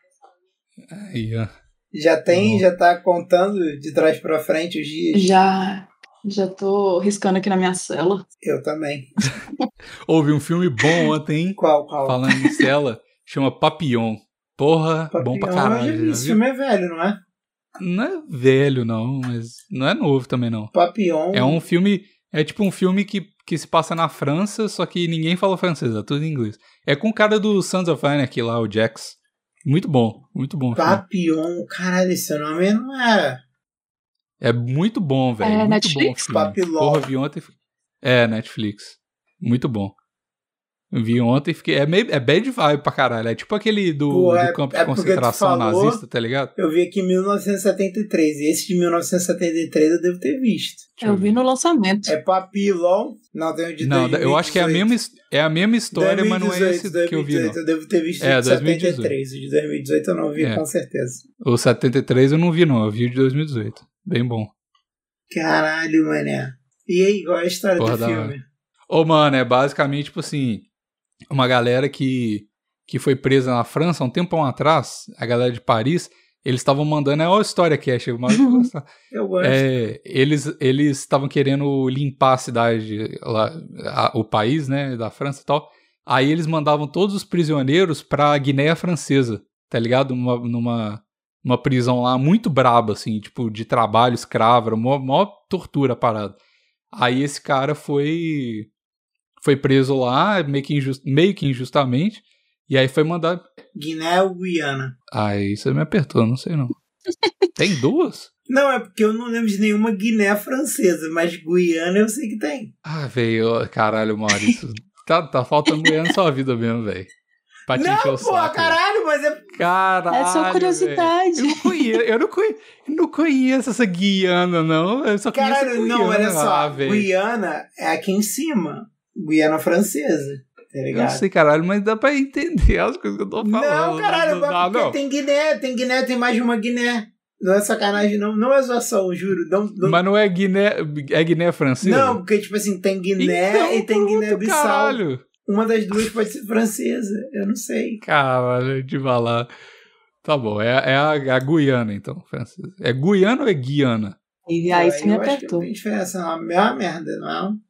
Aí, 1.12 1.36
ó. 1.36 1.46
Já 1.94 2.20
tem, 2.20 2.54
Bom. 2.54 2.58
já 2.58 2.76
tá 2.76 2.96
contando 3.00 3.58
de 3.78 3.94
trás 3.94 4.18
pra 4.18 4.38
frente 4.38 4.80
os 4.80 4.86
dias? 4.86 5.22
Já, 5.22 5.88
já 6.26 6.46
tô 6.46 6.98
riscando 6.98 7.38
aqui 7.38 7.48
na 7.48 7.56
minha 7.56 7.72
cela. 7.74 8.26
Eu 8.42 8.62
também. 8.62 9.04
Houve 10.06 10.32
um 10.32 10.40
filme 10.40 10.68
bom 10.68 11.10
ontem, 11.14 11.46
hein? 11.48 11.54
Qual, 11.54 11.86
qual? 11.86 12.06
Falando 12.06 12.34
em 12.44 12.50
cela, 12.50 13.00
chama 13.24 13.50
Papillon. 13.56 14.16
Porra, 14.56 15.10
bom 15.24 15.38
pra 15.38 15.48
Papillon, 15.48 15.54
caralho. 15.54 16.10
Esse 16.10 16.26
filme 16.26 16.46
é 16.48 16.52
velho, 16.52 16.88
não 16.88 17.02
é? 17.02 17.18
Não 17.80 18.04
é 18.04 18.22
velho, 18.28 18.84
não, 18.84 19.20
mas 19.20 19.54
não 19.70 19.88
é 19.88 19.94
novo 19.94 20.26
também, 20.26 20.50
não. 20.50 20.68
Papillon. 20.68 21.32
É 21.34 21.44
um 21.44 21.60
filme. 21.60 22.02
É 22.32 22.44
tipo 22.44 22.64
um 22.64 22.70
filme 22.70 23.04
que, 23.04 23.28
que 23.46 23.56
se 23.56 23.66
passa 23.66 23.94
na 23.94 24.08
França, 24.08 24.68
só 24.68 24.84
que 24.84 25.08
ninguém 25.08 25.36
fala 25.36 25.56
francês, 25.56 25.94
é 25.94 26.02
tudo 26.02 26.24
em 26.24 26.30
inglês. 26.30 26.58
É 26.86 26.94
com 26.94 27.08
o 27.08 27.14
cara 27.14 27.38
do 27.38 27.62
Sons 27.62 27.88
of 27.88 28.04
Anarchy 28.04 28.42
lá, 28.42 28.60
o 28.60 28.70
Jax. 28.70 29.16
Muito 29.64 29.88
bom, 29.88 30.22
muito 30.34 30.56
bom. 30.56 30.72
o 30.72 30.74
filme. 30.74 30.90
Papillon. 30.90 31.66
Caralho, 31.66 32.12
esse 32.12 32.38
nome 32.38 32.72
não 32.72 33.00
é. 33.00 33.38
É 34.40 34.52
muito 34.52 35.00
bom, 35.00 35.34
velho. 35.34 35.50
É 35.50 35.56
muito 35.58 35.70
Netflix? 35.70 36.26
bom 36.26 36.32
filme. 36.32 36.46
Papillon. 36.46 36.78
Porra, 36.78 37.00
vi 37.00 37.16
ontem. 37.16 37.42
É, 38.02 38.26
Netflix. 38.26 38.98
Muito 39.40 39.68
bom. 39.68 39.92
Eu 40.92 41.02
vi 41.02 41.20
ontem 41.20 41.50
e 41.50 41.54
fiquei. 41.54 41.74
É, 41.74 41.84
meio, 41.84 42.06
é 42.10 42.20
bad 42.20 42.48
vibe 42.48 42.82
pra 42.82 42.92
caralho. 42.92 43.28
É 43.28 43.34
tipo 43.34 43.52
aquele 43.56 43.92
do, 43.92 44.08
Pô, 44.08 44.30
do 44.30 44.36
é- 44.38 44.52
campo 44.52 44.72
de 44.74 44.80
é 44.80 44.84
concentração 44.84 45.58
falou- 45.58 45.84
nazista, 45.84 46.06
tá 46.06 46.20
ligado? 46.20 46.52
Eu 46.56 46.70
vi 46.70 46.82
aqui 46.82 47.00
em 47.00 47.06
1973. 47.08 48.36
E 48.38 48.50
esse 48.52 48.68
de 48.68 48.78
1973 48.78 49.90
eu 49.90 50.00
devo 50.00 50.18
ter 50.20 50.38
visto. 50.40 50.82
Deixa 50.98 51.12
Eu 51.12 51.16
vi 51.16 51.32
no 51.32 51.42
lançamento. 51.42 52.08
É 52.08 52.16
Papillon. 52.18 53.14
Não, 53.34 53.54
tem 53.54 53.66
o 53.72 53.76
de 53.76 53.84
Não, 53.86 54.08
eu 54.10 54.36
acho 54.36 54.52
que 54.52 54.58
é 54.60 54.62
a 54.62 54.66
2018. 54.66 54.88
mesma, 54.88 55.24
é 55.32 55.40
a 55.42 55.50
mesma 55.50 55.76
história, 55.76 56.24
mas 56.24 56.40
não 56.40 56.46
é 56.54 56.58
2018, 56.58 56.96
esse 56.96 57.08
que 57.08 57.14
eu 57.16 57.24
vi, 57.24 57.34
não. 57.34 57.40
2018, 57.42 57.56
Eu 57.58 57.64
devo 57.66 57.88
ter 57.88 58.00
visto 58.02 58.22
É, 58.22 58.40
de 58.40 58.48
2018. 58.48 58.96
73. 58.96 59.28
O 59.28 59.34
de 59.40 59.50
2018 59.50 60.08
eu 60.10 60.14
não 60.14 60.32
vi, 60.32 60.44
É. 60.44 60.54
com 60.54 60.64
certeza. 60.64 61.14
O 61.44 61.56
73 61.58 62.30
eu 62.32 62.38
não 62.38 62.52
vi, 62.52 62.64
não. 62.64 62.84
Eu 62.84 62.90
vi 62.92 63.06
o 63.06 63.10
de 63.10 63.16
2018. 63.16 63.82
Bem 64.06 64.24
bom. 64.26 64.46
Caralho, 65.34 66.04
mané. 66.06 66.52
E 66.88 67.02
aí, 67.04 67.24
qual 67.24 67.38
é 67.38 67.42
a 67.42 67.46
história 67.46 67.78
Porra 67.78 67.96
do 67.96 68.06
filme? 68.06 68.40
Ô, 68.88 69.04
mano, 69.04 69.36
é 69.36 69.44
basicamente, 69.44 70.04
tipo 70.06 70.20
assim, 70.20 70.60
uma 71.30 71.46
galera 71.48 71.88
que, 71.88 72.46
que 72.86 72.98
foi 72.98 73.16
presa 73.16 73.54
na 73.54 73.64
França 73.64 74.02
há 74.02 74.06
um 74.06 74.10
tempão 74.10 74.44
atrás, 74.44 75.04
a 75.18 75.26
galera 75.26 75.52
de 75.52 75.60
Paris, 75.60 76.10
eles 76.44 76.60
estavam 76.60 76.84
mandando, 76.84 77.22
é 77.22 77.28
ó 77.28 77.38
a 77.38 77.42
história 77.42 77.76
que 77.76 77.90
é, 77.90 77.98
chega 77.98 78.16
uma 78.16 78.28
Eu 79.10 79.26
gosto. 79.26 79.46
é, 79.46 80.00
eles 80.04 80.46
eles 80.60 80.98
estavam 81.00 81.28
querendo 81.28 81.88
limpar 81.88 82.34
a 82.34 82.38
cidade, 82.38 83.18
lá, 83.22 83.52
a- 83.86 84.12
o 84.14 84.22
país, 84.24 84.68
né, 84.68 84.96
da 84.96 85.10
França 85.10 85.42
e 85.42 85.44
tal. 85.44 85.68
Aí 86.06 86.30
eles 86.30 86.46
mandavam 86.46 86.86
todos 86.86 87.16
os 87.16 87.24
prisioneiros 87.24 88.00
pra 88.02 88.38
Guiné 88.38 88.72
Francesa, 88.76 89.42
tá 89.68 89.76
ligado? 89.78 90.14
Numa, 90.14 90.38
numa, 90.48 91.02
numa 91.44 91.58
prisão 91.60 92.02
lá 92.02 92.16
muito 92.16 92.48
braba, 92.48 92.92
assim, 92.92 93.18
tipo, 93.18 93.50
de 93.50 93.64
trabalho, 93.64 94.14
escravo, 94.14 94.76
mó, 94.76 95.00
mó 95.00 95.26
tortura 95.50 95.94
a 95.94 95.96
parada. 95.96 96.36
Aí 96.92 97.24
esse 97.24 97.42
cara 97.42 97.74
foi 97.74 98.66
foi 99.46 99.54
preso 99.56 99.96
lá, 99.96 100.42
meio 100.42 100.64
que, 100.64 100.74
injust, 100.74 101.00
meio 101.06 101.32
que 101.32 101.46
injustamente, 101.46 102.20
e 102.68 102.76
aí 102.76 102.88
foi 102.88 103.04
mandado. 103.04 103.40
Guiné 103.80 104.20
ou 104.20 104.34
Guiana? 104.34 104.96
Aí 105.12 105.56
você 105.56 105.72
me 105.72 105.80
apertou, 105.80 106.26
não 106.26 106.36
sei 106.36 106.56
não. 106.56 106.68
Tem 107.54 107.72
duas? 107.76 108.30
Não, 108.50 108.68
é 108.72 108.80
porque 108.80 109.04
eu 109.04 109.12
não 109.12 109.26
lembro 109.26 109.48
de 109.48 109.58
nenhuma 109.60 109.92
Guiné 109.92 110.34
francesa, 110.34 111.08
mas 111.12 111.36
Guiana 111.36 111.96
eu 111.96 112.08
sei 112.08 112.28
que 112.28 112.38
tem. 112.38 112.74
Ah, 112.84 113.06
velho, 113.06 113.68
caralho, 113.70 114.18
Maurício. 114.18 114.68
Tá, 115.06 115.22
tá 115.24 115.44
faltando 115.44 115.78
mulher 115.82 116.02
na 116.02 116.12
sua 116.12 116.30
vida 116.32 116.56
mesmo, 116.56 116.82
velho. 116.84 117.06
Pra 117.66 117.76
Não, 117.78 117.94
o 117.94 118.02
pô, 118.02 118.16
saco. 118.16 118.54
caralho, 118.54 119.06
mas 119.06 119.24
é. 119.24 119.42
Caralho. 119.58 120.16
É 120.16 120.32
só 120.32 120.52
curiosidade. 120.52 121.38
Eu 121.40 121.46
não 121.46 121.58
conheço, 121.58 122.00
eu 122.00 122.18
não 122.18 122.28
conheço, 122.28 122.58
eu 122.88 122.94
não 122.96 123.08
conheço 123.08 123.70
essa 123.70 123.84
Guiana, 123.84 124.62
não. 124.62 125.04
Eu 125.04 125.18
só 125.18 125.32
conheço 125.32 125.52
Caralho, 125.60 125.86
não, 125.86 125.98
Guiana 126.08 126.14
olha 126.18 126.30
só. 126.30 126.44
lá. 126.44 126.68
Guiana 126.68 127.64
é 127.78 127.92
aqui 127.92 128.12
em 128.12 128.22
cima. 128.22 128.88
Guiana 129.28 129.58
francesa. 129.58 130.44
Tá 130.56 130.78
Eu 130.78 130.96
não 130.96 131.08
sei, 131.08 131.28
caralho, 131.28 131.64
mas 131.64 131.82
dá 131.82 131.96
pra 131.96 132.14
entender 132.14 132.78
as 132.78 132.96
coisas 132.96 133.16
que 133.16 133.24
eu 133.24 133.30
tô 133.30 133.44
falando. 133.48 133.94
Não, 133.94 133.98
caralho, 133.98 134.40
não, 134.40 134.70
porque 134.70 134.84
não. 134.84 134.90
tem 134.90 135.08
Guiné, 135.08 135.56
tem 135.58 135.76
Guiné, 135.76 136.02
tem 136.02 136.16
mais 136.16 136.34
de 136.34 136.42
uma 136.42 136.56
Guiné. 136.56 137.08
Não 137.40 137.52
é 137.52 137.60
sacanagem, 137.60 138.18
não. 138.18 138.34
Não 138.34 138.52
é 138.52 138.62
zoação, 138.62 139.14
juro. 139.14 139.48
Não, 139.50 139.66
não, 139.76 139.90
Mas 139.90 140.04
não 140.04 140.16
é 140.16 140.26
Guiné, 140.28 140.76
é 141.10 141.24
Guiné 141.24 141.52
francesa? 141.52 141.96
não, 141.96 142.16
porque, 142.16 142.38
tipo 142.38 142.56
assim, 142.56 142.80
tem 142.80 143.00
Guiné 143.00 143.50
Então, 143.50 143.74
e 143.74 143.82
tem 143.82 144.06
Guiné-Bissau. 144.06 144.62
Caralho. 144.62 145.20
Uma 145.48 145.66
das 145.66 145.86
duas 145.86 146.08
pode 146.08 146.30
ser 146.30 146.44
francesa. 146.44 147.14
Eu 147.32 147.46
não 147.46 147.54
sei. 147.54 147.98
Caralho, 147.98 148.82
de 148.82 148.98
falar. 148.98 149.46
Tá 150.22 150.36
bom, 150.36 150.60
é, 150.60 150.70
é 150.70 150.96
a, 150.96 151.36
a 151.36 151.38
Guiana, 151.38 151.94
então, 151.94 152.20
francesa. 152.28 152.74
É 152.80 152.92
Guiana 152.92 153.42
ou 153.42 153.48
é 153.48 153.54
Guiana? 153.54 154.18
E 154.48 154.72
aí 154.72 154.90
você 154.90 155.04
me 155.04 155.14
apertou. 155.14 155.58
Não 155.58 155.66
tem 155.66 155.72
diferença, 155.72 156.18
não. 156.20 156.30
É 156.30 156.34
a 156.34 156.38
mesma 156.38 156.74
merda, 156.74 157.18
não 157.18 157.30
é? 157.30 157.65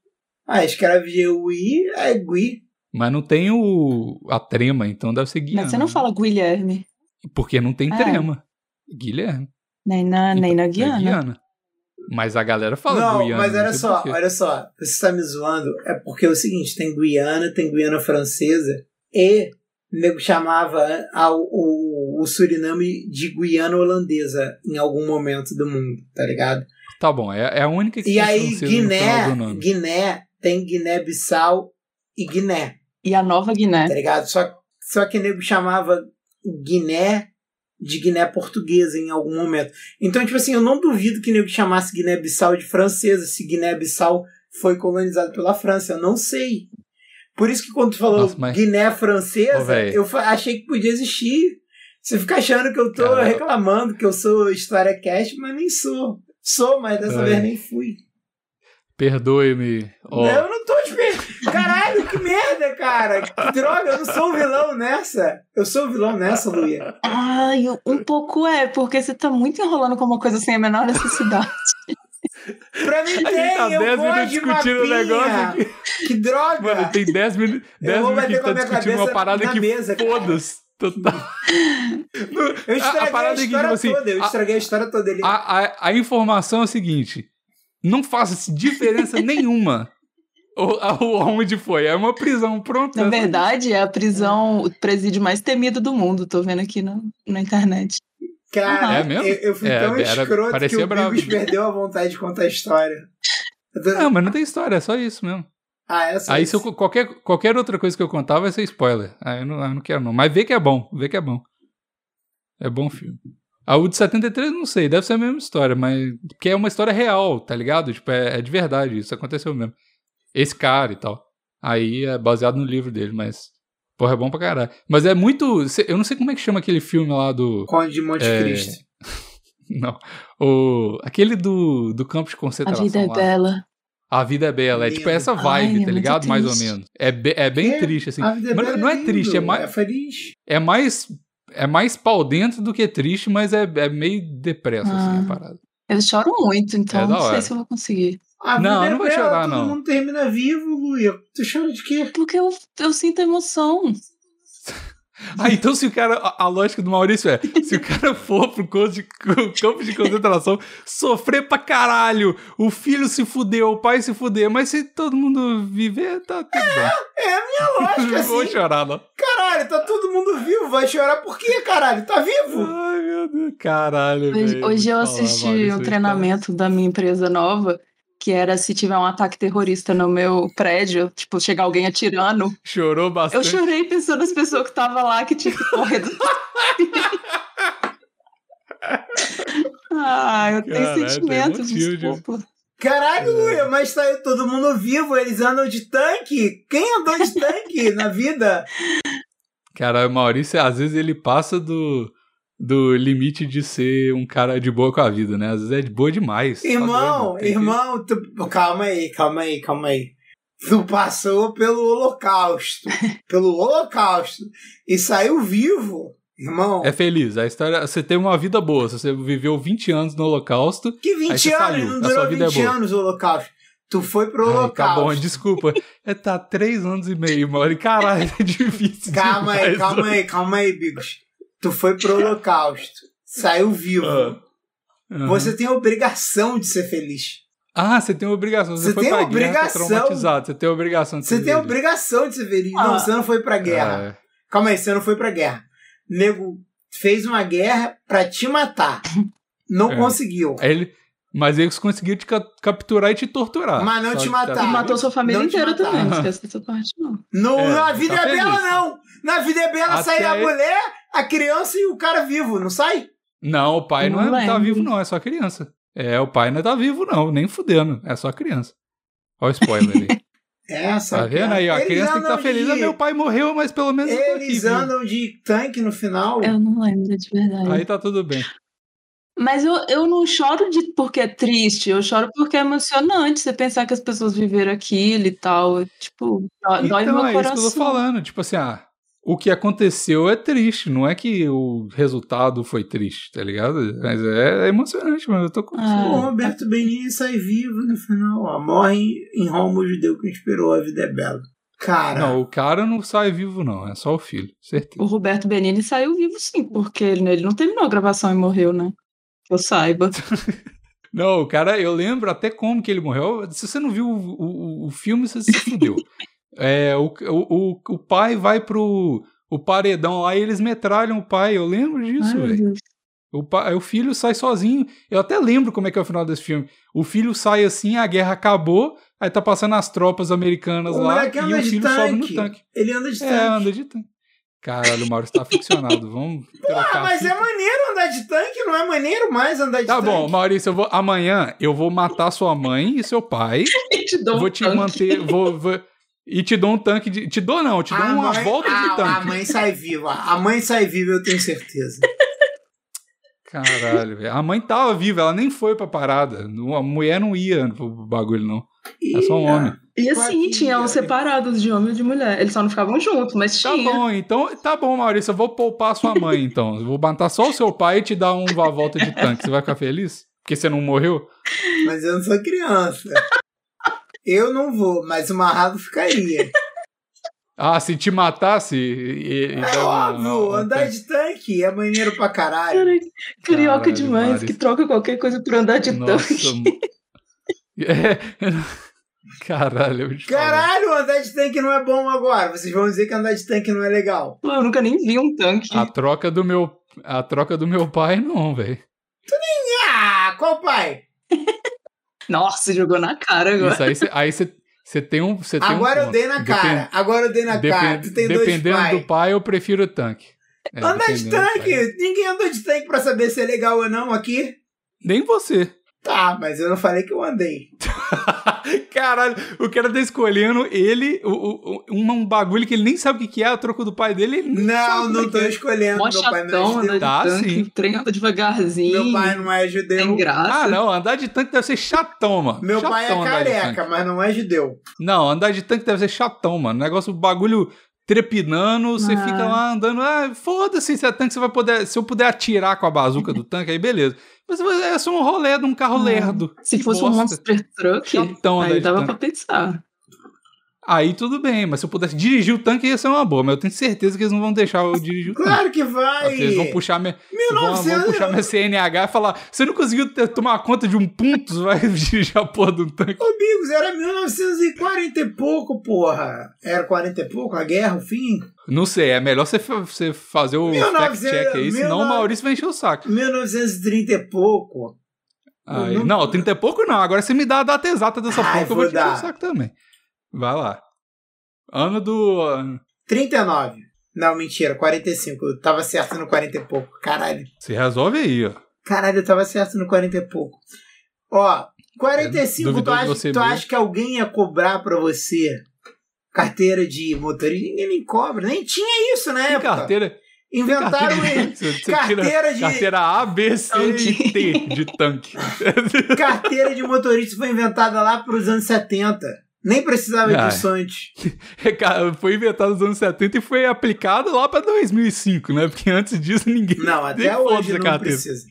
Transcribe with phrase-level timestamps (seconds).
[0.47, 2.63] Ah, escreve G-U-I, é Gui.
[2.95, 5.63] Mas não tem o, a trema, então deve ser Guiana.
[5.63, 6.87] Mas você não fala Guilherme.
[7.35, 7.97] Porque não tem É.
[7.97, 8.43] trema.
[8.99, 9.49] Guilherme.
[9.85, 11.41] Nem na, nem na Então, é Guiana.
[12.11, 13.43] Mas a galera fala não, Guiana.
[13.43, 14.67] mas olha sei só, olha só.
[14.79, 15.69] Você tá me zoando.
[15.85, 18.73] É porque é o seguinte, tem Guiana, tem Guiana francesa
[19.13, 19.51] e
[19.93, 20.79] o nego chamava
[21.13, 26.65] a- o, o Suriname de Guiana holandesa em algum momento do mundo, tá ligado?
[27.01, 29.27] Tá bom, é, é a única que E aí, Guiné.
[29.59, 31.73] Guiné tem Guiné-Bissau
[32.17, 33.89] e Guiné, E a Nova Guiné.
[33.89, 34.27] tá ligado?
[34.29, 34.49] Só,
[34.81, 36.01] só que nego chamava
[36.65, 37.29] Guiné
[37.81, 39.73] de Guiné portuguesa em algum momento.
[40.01, 44.23] Então, tipo assim, eu não duvido que nego chamasse Guiné-Bissau de francesa, se Guiné-Bissau
[44.61, 45.95] foi colonizado pela França.
[45.95, 46.69] Eu não sei.
[47.37, 49.97] Por isso que quando tu falou Nossa, mas- Guiné francesa, véi.
[49.97, 51.59] eu achei que podia existir.
[52.01, 55.69] Você fica achando que eu tô Cara, reclamando que eu sou história cast, mas nem
[55.69, 56.21] sou.
[56.41, 57.31] Sou, mas dessa Véi.
[57.31, 57.97] vez nem fui.
[58.97, 59.91] Perdoe-me.
[60.11, 60.25] ó.
[60.25, 63.21] Não, eu não tô te per- Caralho, que merda, cara.
[63.23, 65.41] Que droga, eu não sou o vilão nessa.
[65.55, 66.95] Eu sou o vilão nessa, Luia.
[67.05, 70.87] Ai, um pouco é, porque você tá muito enrolando com uma coisa sem a menor
[70.87, 71.49] necessidade.
[72.85, 75.75] Pra mim A tem, tá eu 10 gosto minutos discutindo o negócio aqui.
[76.07, 76.63] Que droga.
[76.63, 79.47] Mano, tem 10 minu Eu 10 vou minutos que a a tá discutindo uma parada
[79.49, 80.55] que mesa, foda-se.
[80.79, 81.15] Total.
[82.67, 84.11] Eu estraguei a a, parada é que, história tipo assim, toda.
[84.11, 85.11] Eu a- estraguei a história toda.
[85.11, 85.21] Ele...
[85.25, 85.29] A,
[85.61, 87.27] a, a informação é a seguinte:
[87.89, 89.91] não faça diferença nenhuma
[90.57, 91.87] o, a- o- aonde foi.
[91.87, 92.97] É uma prisão, pronto.
[92.97, 96.27] Na verdade, é a prisão, o presídio mais temido do mundo.
[96.27, 97.97] Tô vendo aqui na, na internet.
[98.53, 99.25] Cara, É mesmo?
[99.27, 100.89] eu, eu fui É, tão era- escroto que parecia o.
[101.11, 103.07] Bigos perdeu a vontade de contar a história.
[103.75, 105.45] Tô- Não, mas não tem história, é só isso mesmo.
[105.89, 106.59] Ah, é só Aí isso.
[106.59, 109.15] se eu, qualquer, qualquer outra coisa que eu contar vai ser spoiler.
[109.21, 110.13] Aí eu não, eu não quero, não.
[110.13, 111.43] Mas vê que é bom, vê que é bom.
[112.59, 113.19] É bom filme.
[113.67, 116.13] A o de 73, não sei, deve ser a mesma história, mas.
[116.29, 117.93] Porque é uma história real, tá ligado?
[117.93, 119.73] Tipo, é, é de verdade, isso aconteceu mesmo.
[120.35, 121.23] Esse cara e tal.
[121.63, 123.47] Aí é baseado no livro dele, mas.
[123.99, 124.71] Porra, é bom pra caralho.
[124.89, 125.65] Mas é muito.
[125.89, 127.65] Eu não sei como é que chama aquele filme lá do.
[127.67, 128.85] Conde de Monte É, Cristo.
[129.69, 129.99] Não.
[130.41, 132.85] O, aquele do, do campo de A concentração.
[132.85, 133.15] vida é lá.
[133.15, 133.65] bela.
[134.09, 134.87] A vida é bela.
[134.87, 135.11] É tipo Lindo.
[135.11, 136.29] essa vibe, Ai, é tá muito ligado?
[136.29, 136.87] Mais ou menos.
[136.97, 138.23] É, be- é bem É, triste, assim.
[138.23, 140.15] A vida é Mas bela não é lindo, triste, é mais- É feliz.
[140.47, 141.09] É mais.
[141.57, 145.21] É mais pau dentro do que triste, mas é, é meio depressa, assim, Ah.
[145.25, 145.59] a parada.
[145.89, 148.21] Eu choro muito, então É não sei se eu vou conseguir.
[148.43, 149.69] A Não, vida não é vai bela, chorar, todo não.
[149.69, 151.13] mundo termina vivo, Luia.
[151.35, 152.11] Tu chora de quê?
[152.15, 152.51] Porque eu,
[152.81, 153.83] eu sinto emoção.
[155.39, 156.17] Ah, então se o cara.
[156.17, 159.03] A, a lógica do Maurício é: se o cara for pro campo de,
[159.59, 164.69] campo de concentração, sofrer pra caralho, o filho se fudeu, o pai se fuder, mas
[164.69, 166.91] se todo mundo viver, tá tudo bem.
[167.17, 168.53] É a minha lógica, Não vou assim.
[168.53, 169.01] chorar, não.
[170.71, 172.05] Vai chorar por quê, caralho?
[172.07, 172.63] Tá vivo?
[172.69, 173.53] Ai, meu Deus.
[173.59, 174.31] Caralho.
[174.31, 177.79] Hoje, velho, hoje eu assisti um treinamento da minha empresa nova,
[178.19, 182.53] que era se tiver um ataque terrorista no meu prédio, tipo, chegar alguém atirando.
[182.65, 183.49] Chorou Eu bastante.
[183.49, 186.11] chorei pensando nas pessoas que estavam lá que tinha que correr do
[189.93, 192.47] Ah, eu tenho Caralho, tem sentimentos, motivo de- desculpa.
[192.79, 193.33] Caralho, É.
[193.33, 195.17] Luia, mas tá todo mundo vivo.
[195.17, 196.65] Eles andam de tanque.
[196.69, 198.65] Quem andou de tanque na vida?
[199.77, 202.11] Cara, o Maurício, às vezes ele passa do,
[202.59, 205.49] do limite de ser um cara de boa com a vida, né?
[205.51, 206.63] Às vezes é de boa demais.
[206.63, 208.17] Tá Irmão, doido, tem que- irmão, tu...
[208.49, 210.11] calma aí, calma aí, calma aí.
[210.69, 212.89] Tu passou pelo holocausto.
[213.29, 214.43] pelo holocausto.
[214.89, 216.15] E saiu vivo.
[216.39, 217.37] Irmão, É feliz.
[217.39, 217.87] A história.
[217.87, 218.89] Você tem uma vida boa.
[218.89, 220.93] Você viveu 20 anos no Holocausto.
[220.99, 222.71] que aí 20 você anos, saiu, não durou vida é 20 boa.
[222.77, 223.51] anos o holocausto.
[223.89, 225.01] Tu foi pro Ai, tá holocausto.
[225.01, 225.75] bom, desculpa.
[226.05, 227.77] É, tá três anos e meio, Mauri.
[227.77, 229.13] Caralho, é difícil.
[229.13, 229.79] Calma aí, demais.
[229.79, 231.19] calma aí, calma aí, Bigos.
[231.61, 233.01] Tu foi pro holocausto.
[233.25, 234.07] Saiu vivo.
[234.07, 234.41] Ah.
[235.29, 237.45] Você tem a obrigação de ser feliz.
[237.75, 238.77] Ah, você tem obrigação.
[238.77, 239.87] Você, Você foi tem pra guerra, tá obrigação.
[239.89, 240.47] traumatizado.
[240.47, 241.71] Você tem obrigação de Você ser tem a feliz.
[241.71, 242.73] obrigação de ser feliz.
[242.75, 242.85] Ah.
[242.85, 244.03] Não, você não foi pra guerra.
[244.03, 244.17] É.
[244.51, 245.63] Calma aí, você não foi pra guerra.
[246.09, 246.59] Nego
[246.91, 249.03] fez uma guerra pra te matar.
[249.69, 249.97] Não É.
[249.97, 250.57] conseguiu.
[250.61, 250.93] Aí ele,
[251.37, 253.85] mas eles conseguiram te ca- capturar e te torturar.
[253.85, 254.55] Mas não Só te matar.
[254.55, 257.19] tá- E matou sua família Não te inteira também, não esquece dessa parte, não.
[257.33, 258.99] No, É, na vida tá é bela, não.
[259.23, 260.81] Na vida é bela Até sai a aí- mulher,
[261.13, 263.09] a criança e o cara vivo, não sai?
[263.43, 265.73] Não, o pai não, Não é- tá vivo, não, é só criança.
[265.95, 268.01] É, o pai não tá vivo, não, nem fudendo.
[268.05, 268.73] É só criança.
[269.41, 270.09] Olha o spoiler ali.
[270.69, 271.19] Essa.
[271.21, 271.69] Tá vendo aí?
[271.71, 272.67] ó, A Eles criança tem que estar andam feliz.
[272.67, 274.75] de- Ah, meu pai morreu, mas pelo menos eu tô aqui, Eles viu?
[274.75, 276.43] andam de tanque no final.
[276.43, 277.71] Eu não lembro de verdade.
[277.73, 278.43] Aí tá tudo bem.
[279.39, 283.53] Mas eu, eu não choro de porque é triste, eu choro porque é emocionante você
[283.53, 285.85] pensar que as pessoas viveram aquilo e tal.
[286.01, 287.55] Tipo, dó- dói Então, meu é coração.
[287.55, 288.23] isso que eu tô falando.
[288.23, 288.83] Tipo assim, ah,
[289.23, 290.89] o que aconteceu é triste.
[290.89, 293.75] Não é que o resultado foi triste, tá ligado?
[294.03, 295.45] Mas é, é emocionante, mano.
[295.45, 295.77] Eu tô com.
[295.79, 296.07] Ah.
[296.07, 298.43] O Roberto Benigni sai vivo no final.
[298.43, 298.59] Ó.
[298.65, 301.41] Morre em Roma o judeu que inspirou a vida é bela.
[301.79, 303.87] Cara, Não, o cara não sai vivo, não.
[303.87, 304.49] É só o filho.
[304.63, 305.03] Certeza.
[305.03, 308.73] O Roberto Benini saiu vivo sim, porque ele, ele não terminou a gravação e morreu,
[308.73, 308.91] né?
[309.47, 310.11] Que eu saiba.
[311.13, 313.51] Não, o cara, eu lembro até como que ele morreu.
[313.51, 315.97] Se você não viu o, o, o filme, você se fudeu.
[316.59, 321.25] é, o, o, o, o pai vai pro o paredão lá e eles metralham o
[321.25, 321.57] pai.
[321.57, 322.75] Eu lembro disso, velho.
[323.33, 323.43] O,
[323.77, 324.85] o filho sai sozinho.
[325.11, 326.69] Eu até lembro como é que é o final desse filme.
[326.93, 331.25] O filho sai assim, a guerra acabou, Aí tá passando as tropas americanas O lá
[331.27, 332.35] e o filho sobe no tanque.
[332.35, 332.63] tanque.
[332.75, 333.33] Ele anda de tanque.
[333.33, 334.09] É, anda de tanque.
[334.67, 336.11] Caralho, o Maurício tá ficcionado.
[336.11, 339.81] Vamos trocar Ah, mas a é maneiro andar de tanque, não é maneiro mais andar
[339.81, 340.07] de Tá tanque?
[340.09, 343.63] bom, Maurício, eu vou, amanhã eu vou matar sua mãe e seu pai.
[343.93, 344.77] E te dou um vou te tanque.
[344.77, 345.19] manter.
[345.21, 345.81] Vou, vou-
[346.27, 347.29] e te dou um tanque de.
[347.29, 349.27] Te dou, não, te dou A uma mãe- volta a, de A tanque.
[349.29, 350.11] mãe sai viva.
[350.13, 352.01] A mãe sai viva, eu tenho certeza.
[353.49, 354.33] Caralho, velho.
[354.33, 356.41] A mãe tava viva, ela nem foi pra parada.
[356.45, 358.65] A mulher não ia pro bagulho, não.
[359.17, 359.73] É só um homem.
[359.99, 362.39] E Claro assim, tinham separados de homem e de mulher.
[362.41, 363.91] Eles só não ficavam juntos, mas Tá tinha.
[363.91, 364.55] bom, então.
[364.57, 365.31] Tá bom, Maurício.
[365.31, 366.77] Eu vou poupar sua mãe, então.
[366.79, 369.43] Eu vou matar só o seu pai e te dar uma volta de tanque.
[369.45, 370.27] Você vai ficar feliz?
[370.43, 371.27] Porque você não morreu?
[371.87, 373.09] Mas eu não sou criança.
[374.25, 376.51] Eu não vou, mas o Marrado ficaria.
[377.57, 378.77] Ah, se te matasse.
[378.77, 382.79] E, e É dar uma- óbvio, uma- andar de tanque é maneiro pra caralho.
[382.79, 382.91] Cara,
[383.43, 384.47] carioca Caralho, demais, Maurício.
[384.47, 386.79] que troca qualquer coisa por andar de Nossa, tanque.
[387.79, 388.19] É.
[389.47, 390.39] Caralho, eu te falo.
[390.41, 392.51] Caralho, andar de tanque não é bom agora.
[392.57, 394.41] Vocês vão dizer que andar de tanque não é legal.
[394.45, 395.77] Eu nunca nem vi um tanque.
[395.77, 396.71] A troca do meu.
[397.05, 398.79] A troca do meu pai, não, velho.
[399.89, 401.03] Ah, qual pai?
[402.29, 403.73] Nossa, jogou na cara agora.
[403.73, 404.53] Isso aí você aí você-
[404.85, 405.37] você tem um.
[405.37, 406.89] Você tem um Agora eu dei na Depen- cara.
[406.93, 408.01] Agora eu dei na depen- cara.
[408.01, 409.01] Tu tem dois dependendo pais.
[409.01, 410.27] do pai, eu prefiro o tanque.
[410.75, 411.59] É, Andar de tanque?
[411.71, 411.93] pai.
[411.99, 414.55] Ninguém andou de tanque pra saber se é legal ou não aqui.
[415.05, 415.71] Nem você.
[416.07, 417.69] Tá, mas eu não falei que eu andei.
[418.93, 423.19] Caralho, o cara tá escolhendo ele, o, o- um, um bagulho que ele nem sabe
[423.19, 424.43] o que que é, a troco do pai dele.
[424.43, 425.51] Não, sabe não como tô é que é.
[425.51, 425.99] escolhendo.
[425.99, 426.93] Mó Meu pai não é judeu.
[426.95, 427.51] de Tá, tanque.
[427.51, 427.63] sim.
[427.63, 429.05] O trem anda devagarzinho.
[429.05, 429.99] Meu pai não é judeu.
[429.99, 430.65] Tem graça.
[430.65, 432.61] Ah, não, andar de tanque deve ser chatão, mano.
[432.63, 434.77] Meu Chatão pai é careca, mas não é judeu.
[434.99, 436.79] Não, andar de tanque deve ser chatão, mano.
[436.81, 437.71] Negócio, bagulho
[438.07, 439.25] trepinando, você Ah.
[439.27, 440.01] fica lá andando.
[440.01, 441.87] Ah, foda-se, se é tanque, você vai poder.
[441.87, 444.17] Se eu puder atirar com a bazuca do tanque, aí beleza.
[444.49, 446.03] Mas é só um rolê de um carro Ah.
[446.03, 446.55] lerdo.
[446.63, 447.21] Se Que fosse um bosta.
[447.23, 449.83] Monster Truck, Chatão aí dava pra pensar.
[450.89, 453.55] Aí tudo bem, mas se eu pudesse dirigir o tanque ia ser uma boa, mas
[453.57, 455.49] eu tenho certeza que eles não vão deixar eu dirigir o tanque.
[455.49, 456.29] Claro que vai.
[456.29, 457.17] Porque Eles vão puxar minha,
[457.51, 460.97] vão, vão 1900 puxar minha CNH e falar: você não conseguiu ter- tomar conta de
[460.97, 463.17] um ponto, você vai dirigir a porra do tanque.
[463.21, 466.51] Ô, Bigos, era 1940 e pouco, porra.
[466.63, 468.39] Era 40 e pouco a guerra, o fim?
[468.69, 472.09] Não sei, é melhor você, você fazer o 1900, fact-check aí, senão o 1900.
[472.09, 473.09] Maurício vai encher o saco.
[473.09, 474.97] 1930 e pouco.
[475.67, 478.41] Aí, não- não, 30 e pouco não, agora você me dá a data exata dessa
[478.43, 479.17] porra que eu vou te encher o dar.
[479.17, 479.73] saco também.
[480.39, 480.81] Vai lá.
[481.73, 482.43] Ano do.
[483.09, 483.81] 39.
[484.15, 485.45] Não, mentira, 45.
[485.45, 486.89] Eu tava certo no 40 e pouco.
[487.01, 487.45] Caralho.
[487.59, 488.53] Você resolve aí, ó.
[488.85, 490.59] Caralho, eu tava certo no 40 e pouco.
[491.31, 491.67] Ó,
[491.99, 493.53] 45, tu, Duvidou de acha, você tu mesmo?
[493.55, 495.49] acha que alguém ia cobrar pra você
[496.33, 497.67] carteira de motorista?
[497.69, 498.47] Ninguém nem cobra.
[498.47, 499.77] Nem tinha isso na Que época.
[499.77, 500.17] carteira?
[500.53, 505.37] Inventaram carteira você Carteira de- carteira A, B, C e T de tanque.
[506.17, 509.19] Carteira de motorista foi inventada lá pros anos 70.
[509.67, 510.49] Nem precisava Ai.
[510.49, 511.09] disso antes.
[511.77, 515.67] Cara, foi inventado nos anos 70 e foi aplicado lá pra 2005, né?
[515.67, 516.79] Porque antes disso ninguém.
[516.79, 517.99] Não, até hoje não carteira.
[518.17, 518.45] precisa.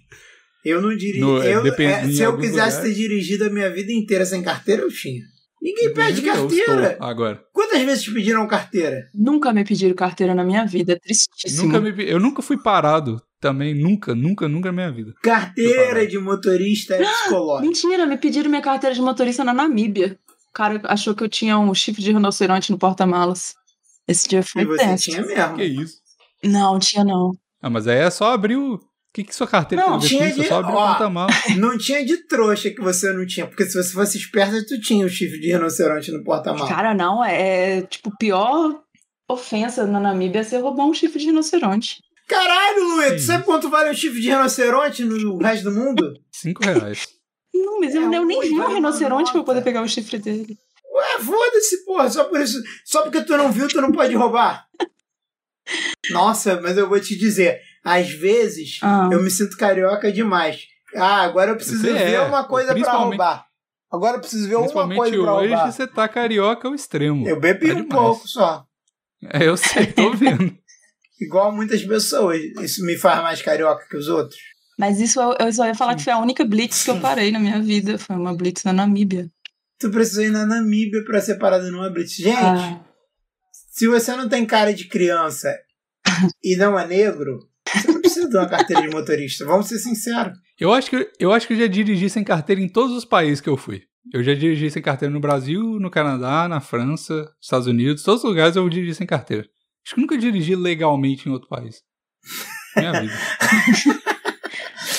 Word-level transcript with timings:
Eu 0.66 0.82
não 0.82 0.94
dirijo. 0.96 1.26
No- 1.26 1.42
é, 1.42 1.54
eu, 1.56 1.66
é, 1.66 2.04
se 2.10 2.22
eu 2.22 2.36
quisesse 2.36 2.52
lugares. 2.52 2.78
ter 2.80 2.94
dirigido 2.94 3.46
a 3.46 3.50
minha 3.50 3.70
vida 3.70 3.94
inteira 3.94 4.26
sem 4.26 4.44
carteira, 4.44 4.82
eu 4.82 4.90
tinha. 4.90 5.22
Ninguém 5.62 5.94
pede 5.94 6.22
carteira. 6.22 6.98
agora. 7.00 7.42
Quantas 7.54 7.82
vezes 7.82 8.04
te 8.04 8.12
pediram 8.14 8.46
carteira? 8.46 9.06
Nunca 9.16 9.54
me 9.54 9.64
pediram 9.64 9.96
carteira 9.96 10.36
na 10.36 10.44
minha 10.44 10.66
vida, 10.66 10.94
é 10.94 11.00
tristíssimo. 11.00 11.68
Nunca 11.68 11.80
me, 11.80 12.10
eu 12.10 12.20
nunca 12.20 12.42
fui 12.42 12.58
parado 12.62 13.22
também, 13.40 13.74
nunca, 13.74 14.14
nunca, 14.14 14.48
nunca 14.50 14.70
na 14.70 14.74
minha 14.74 14.92
vida. 14.92 15.14
Carteira 15.24 16.06
de 16.06 16.20
motorista 16.20 16.96
é 16.96 16.98
psicológica. 17.04 17.66
Mentira, 17.68 18.06
me 18.06 18.18
pediram 18.18 18.50
minha 18.50 18.62
carteira 18.62 18.94
de 18.94 19.02
motorista 19.02 19.44
na 19.44 19.54
Namíbia. 19.54 20.20
O 20.56 20.58
cara 20.58 20.82
achou 20.86 21.14
que 21.14 21.22
eu 21.22 21.28
tinha 21.28 21.60
um 21.60 21.74
chifre 21.76 22.02
de 22.02 22.14
rinoceronte 22.14 22.72
no 22.72 22.78
porta-malas. 22.78 23.54
Esse 24.08 24.26
dia 24.30 24.42
foi 24.42 24.62
E 24.62 24.66
você 24.66 24.86
tenso. 24.86 25.04
tinha 25.04 25.22
mesmo. 25.22 25.56
Que 25.58 25.64
isso? 25.66 25.98
Não, 26.42 26.80
tinha 26.80 27.04
não. 27.04 27.32
Ah, 27.62 27.70
mas 27.70 27.90
aí 27.90 27.98
é 27.98 28.10
só 28.10 28.32
abrir 28.32 28.56
o. 28.56 28.76
O 28.76 28.80
que, 29.14 29.26
que 29.26 29.36
sua 29.36 29.48
carteira 29.48 29.86
Não, 29.86 30.00
tinha? 30.00 30.28
É 30.28 30.32
de- 30.32 30.48
só 30.48 30.60
abrir 30.60 30.72
o 30.74 30.76
ó. 30.78 30.88
porta-mala. 30.88 31.30
Não 31.58 31.78
tinha 31.78 32.06
de 32.06 32.26
trouxa 32.28 32.70
que 32.70 32.82
você 32.82 33.12
não 33.12 33.26
tinha. 33.26 33.46
Porque 33.48 33.66
se 33.66 33.74
você 33.82 33.92
fosse 33.92 34.18
esperta, 34.18 34.66
tu 34.66 34.80
tinha 34.80 35.06
o 35.06 35.10
chifre 35.10 35.40
de 35.42 35.48
rinoceronte 35.52 36.10
no 36.12 36.24
porta-malas. 36.24 36.70
Cara, 36.70 36.94
não, 36.94 37.24
é, 37.24 37.78
é, 37.78 37.82
tipo, 37.84 38.12
pior 38.18 38.82
ofensa 39.30 39.86
na 39.86 40.00
Namíbia 40.00 40.40
é 40.40 40.44
você 40.44 40.58
roubar 40.58 40.86
um 40.86 40.94
chifre 40.94 41.20
de 41.20 41.26
rinoceronte. 41.28 41.98
Caralho, 42.28 42.96
Luiz, 42.96 43.22
tu 43.22 43.26
sabe 43.28 43.44
quanto 43.46 43.70
vale 43.70 43.90
um 43.90 43.94
chifre 43.94 44.20
de 44.22 44.28
rinoceronte 44.30 45.04
no 45.04 45.38
resto 45.38 45.66
do 45.70 45.72
mundo? 45.78 46.14
Cinco 46.32 46.64
reais. 46.64 47.08
Não, 47.64 47.80
mas 47.80 47.94
eu, 47.96 48.02
É, 48.02 48.18
eu 48.18 48.26
nem 48.26 48.38
hoje 48.40 48.50
vi 48.50 48.60
um 48.60 48.68
rinoceronte 48.68 49.32
pra 49.32 49.40
eu 49.42 49.46
poder 49.46 49.62
pegar 49.62 49.82
o 49.82 49.88
chifre 49.88 50.18
dele. 50.18 50.58
Ué, 50.94 51.20
foda-se, 51.24 51.86
porra. 51.86 52.10
Só 52.10 52.24
por 52.26 52.40
isso. 52.40 52.62
Só 52.86 53.02
porque 53.04 53.22
tu 53.24 53.36
não 53.38 53.52
viu, 53.52 53.68
tu 53.68 53.82
não 53.82 53.92
pode 53.92 54.14
roubar. 54.16 54.66
Nossa, 56.12 56.60
mas 56.62 56.78
eu 56.78 56.88
vou 56.88 57.00
te 57.00 57.16
dizer. 57.18 57.60
Às 57.84 58.10
vezes, 58.10 58.80
Ah. 58.82 59.10
eu 59.12 59.22
me 59.22 59.30
sinto 59.30 59.58
carioca 59.58 60.12
demais. 60.12 60.64
Ah, 60.96 61.22
agora 61.24 61.52
eu 61.52 61.56
preciso 61.56 61.82
Você 61.82 61.94
ver 61.94 62.14
é, 62.14 62.22
uma 62.22 62.44
coisa 62.46 62.74
pra 62.74 62.92
roubar. 62.94 63.46
Agora 63.92 64.18
eu 64.18 64.22
preciso 64.22 64.48
ver 64.48 64.56
uma 64.56 64.68
coisa 64.96 65.18
pra 65.22 65.34
hoje, 65.36 65.54
roubar. 65.54 65.72
você 65.72 65.88
tá 65.88 66.08
carioca 66.08 66.68
ao 66.68 66.74
extremo. 66.76 67.28
Eu 67.28 67.40
bebi 67.40 67.68
Tá 67.68 67.76
um 67.76 67.88
pouco 67.88 68.28
só. 68.28 68.66
É, 69.34 69.48
eu 69.48 69.58
sei, 69.58 69.88
tô 69.88 70.12
vendo. 70.12 70.56
Igual 71.20 71.52
muitas 71.52 71.84
pessoas. 71.84 72.42
Isso 72.62 72.84
me 72.86 72.98
faz 72.98 73.22
mais 73.22 73.42
carioca 73.42 73.86
que 73.90 73.96
os 73.98 74.08
outros. 74.08 74.40
Mas 74.78 75.00
isso 75.00 75.22
eu, 75.22 75.36
eu 75.40 75.52
só 75.54 75.66
ia 75.66 75.76
falar 75.76 75.96
que 75.96 76.04
foi 76.04 76.14
a 76.14 76.20
única 76.20 76.44
blitz 76.44 76.84
que 76.84 76.92
eu 76.92 77.00
parei 77.00 77.32
na 77.32 77.40
minha 77.40 77.62
vida. 77.62 77.98
Foi 77.98 78.16
uma 78.16 78.36
blitz 78.36 78.64
na 78.64 78.74
Namíbia. 78.74 79.30
Tu 79.80 79.90
precisou 79.90 80.24
ir 80.24 80.32
na 80.32 80.46
Namíbia 80.46 81.04
pra 81.06 81.22
ser 81.22 81.36
parado 81.36 81.72
numa 81.72 81.90
blitz. 81.90 82.16
Gente, 82.16 82.38
Ah, 82.38 82.80
se 83.72 83.88
você 83.88 84.16
não 84.16 84.28
tem 84.30 84.46
cara 84.46 84.74
de 84.74 84.86
criança 84.88 85.54
e 86.44 86.56
não 86.56 86.78
é 86.80 86.88
negro, 86.88 87.40
você 87.74 87.92
não 87.92 88.02
precisa 88.02 88.30
de 88.30 88.38
uma 88.38 88.48
carteira 88.48 88.82
de 88.82 88.90
motorista. 88.90 89.46
Vamos 89.46 89.68
ser 89.68 89.80
sinceros. 89.80 90.38
Eu 90.60 90.74
acho, 90.74 90.90
que, 90.90 91.10
eu 91.20 91.34
acho 91.34 91.48
que 91.48 91.54
eu 91.54 91.58
já 91.58 91.68
dirigi 91.68 92.10
sem 92.10 92.24
carteira 92.24 92.62
em 92.62 92.70
todos 92.70 92.96
os 92.96 93.04
países 93.04 93.42
que 93.42 93.50
eu 93.50 93.58
fui. 93.58 93.84
Eu 94.14 94.24
já 94.24 94.34
dirigi 94.34 94.70
sem 94.70 94.82
carteira 94.82 95.14
no 95.14 95.20
Brasil, 95.20 95.62
no 95.80 95.90
Canadá, 95.90 96.48
na 96.48 96.62
França, 96.62 97.30
Estados 97.42 97.68
Unidos, 97.68 98.04
todos 98.04 98.24
os 98.24 98.30
lugares 98.30 98.56
eu 98.56 98.70
dirigi 98.70 98.94
sem 98.96 99.08
carteira. 99.08 99.46
Acho 99.86 99.96
que 99.96 100.02
nunca 100.02 100.18
dirigi 100.18 100.56
legalmente 100.56 101.28
em 101.28 101.32
outro 101.32 101.50
país. 101.50 101.82
Minha 102.78 102.92
vida. 103.02 103.14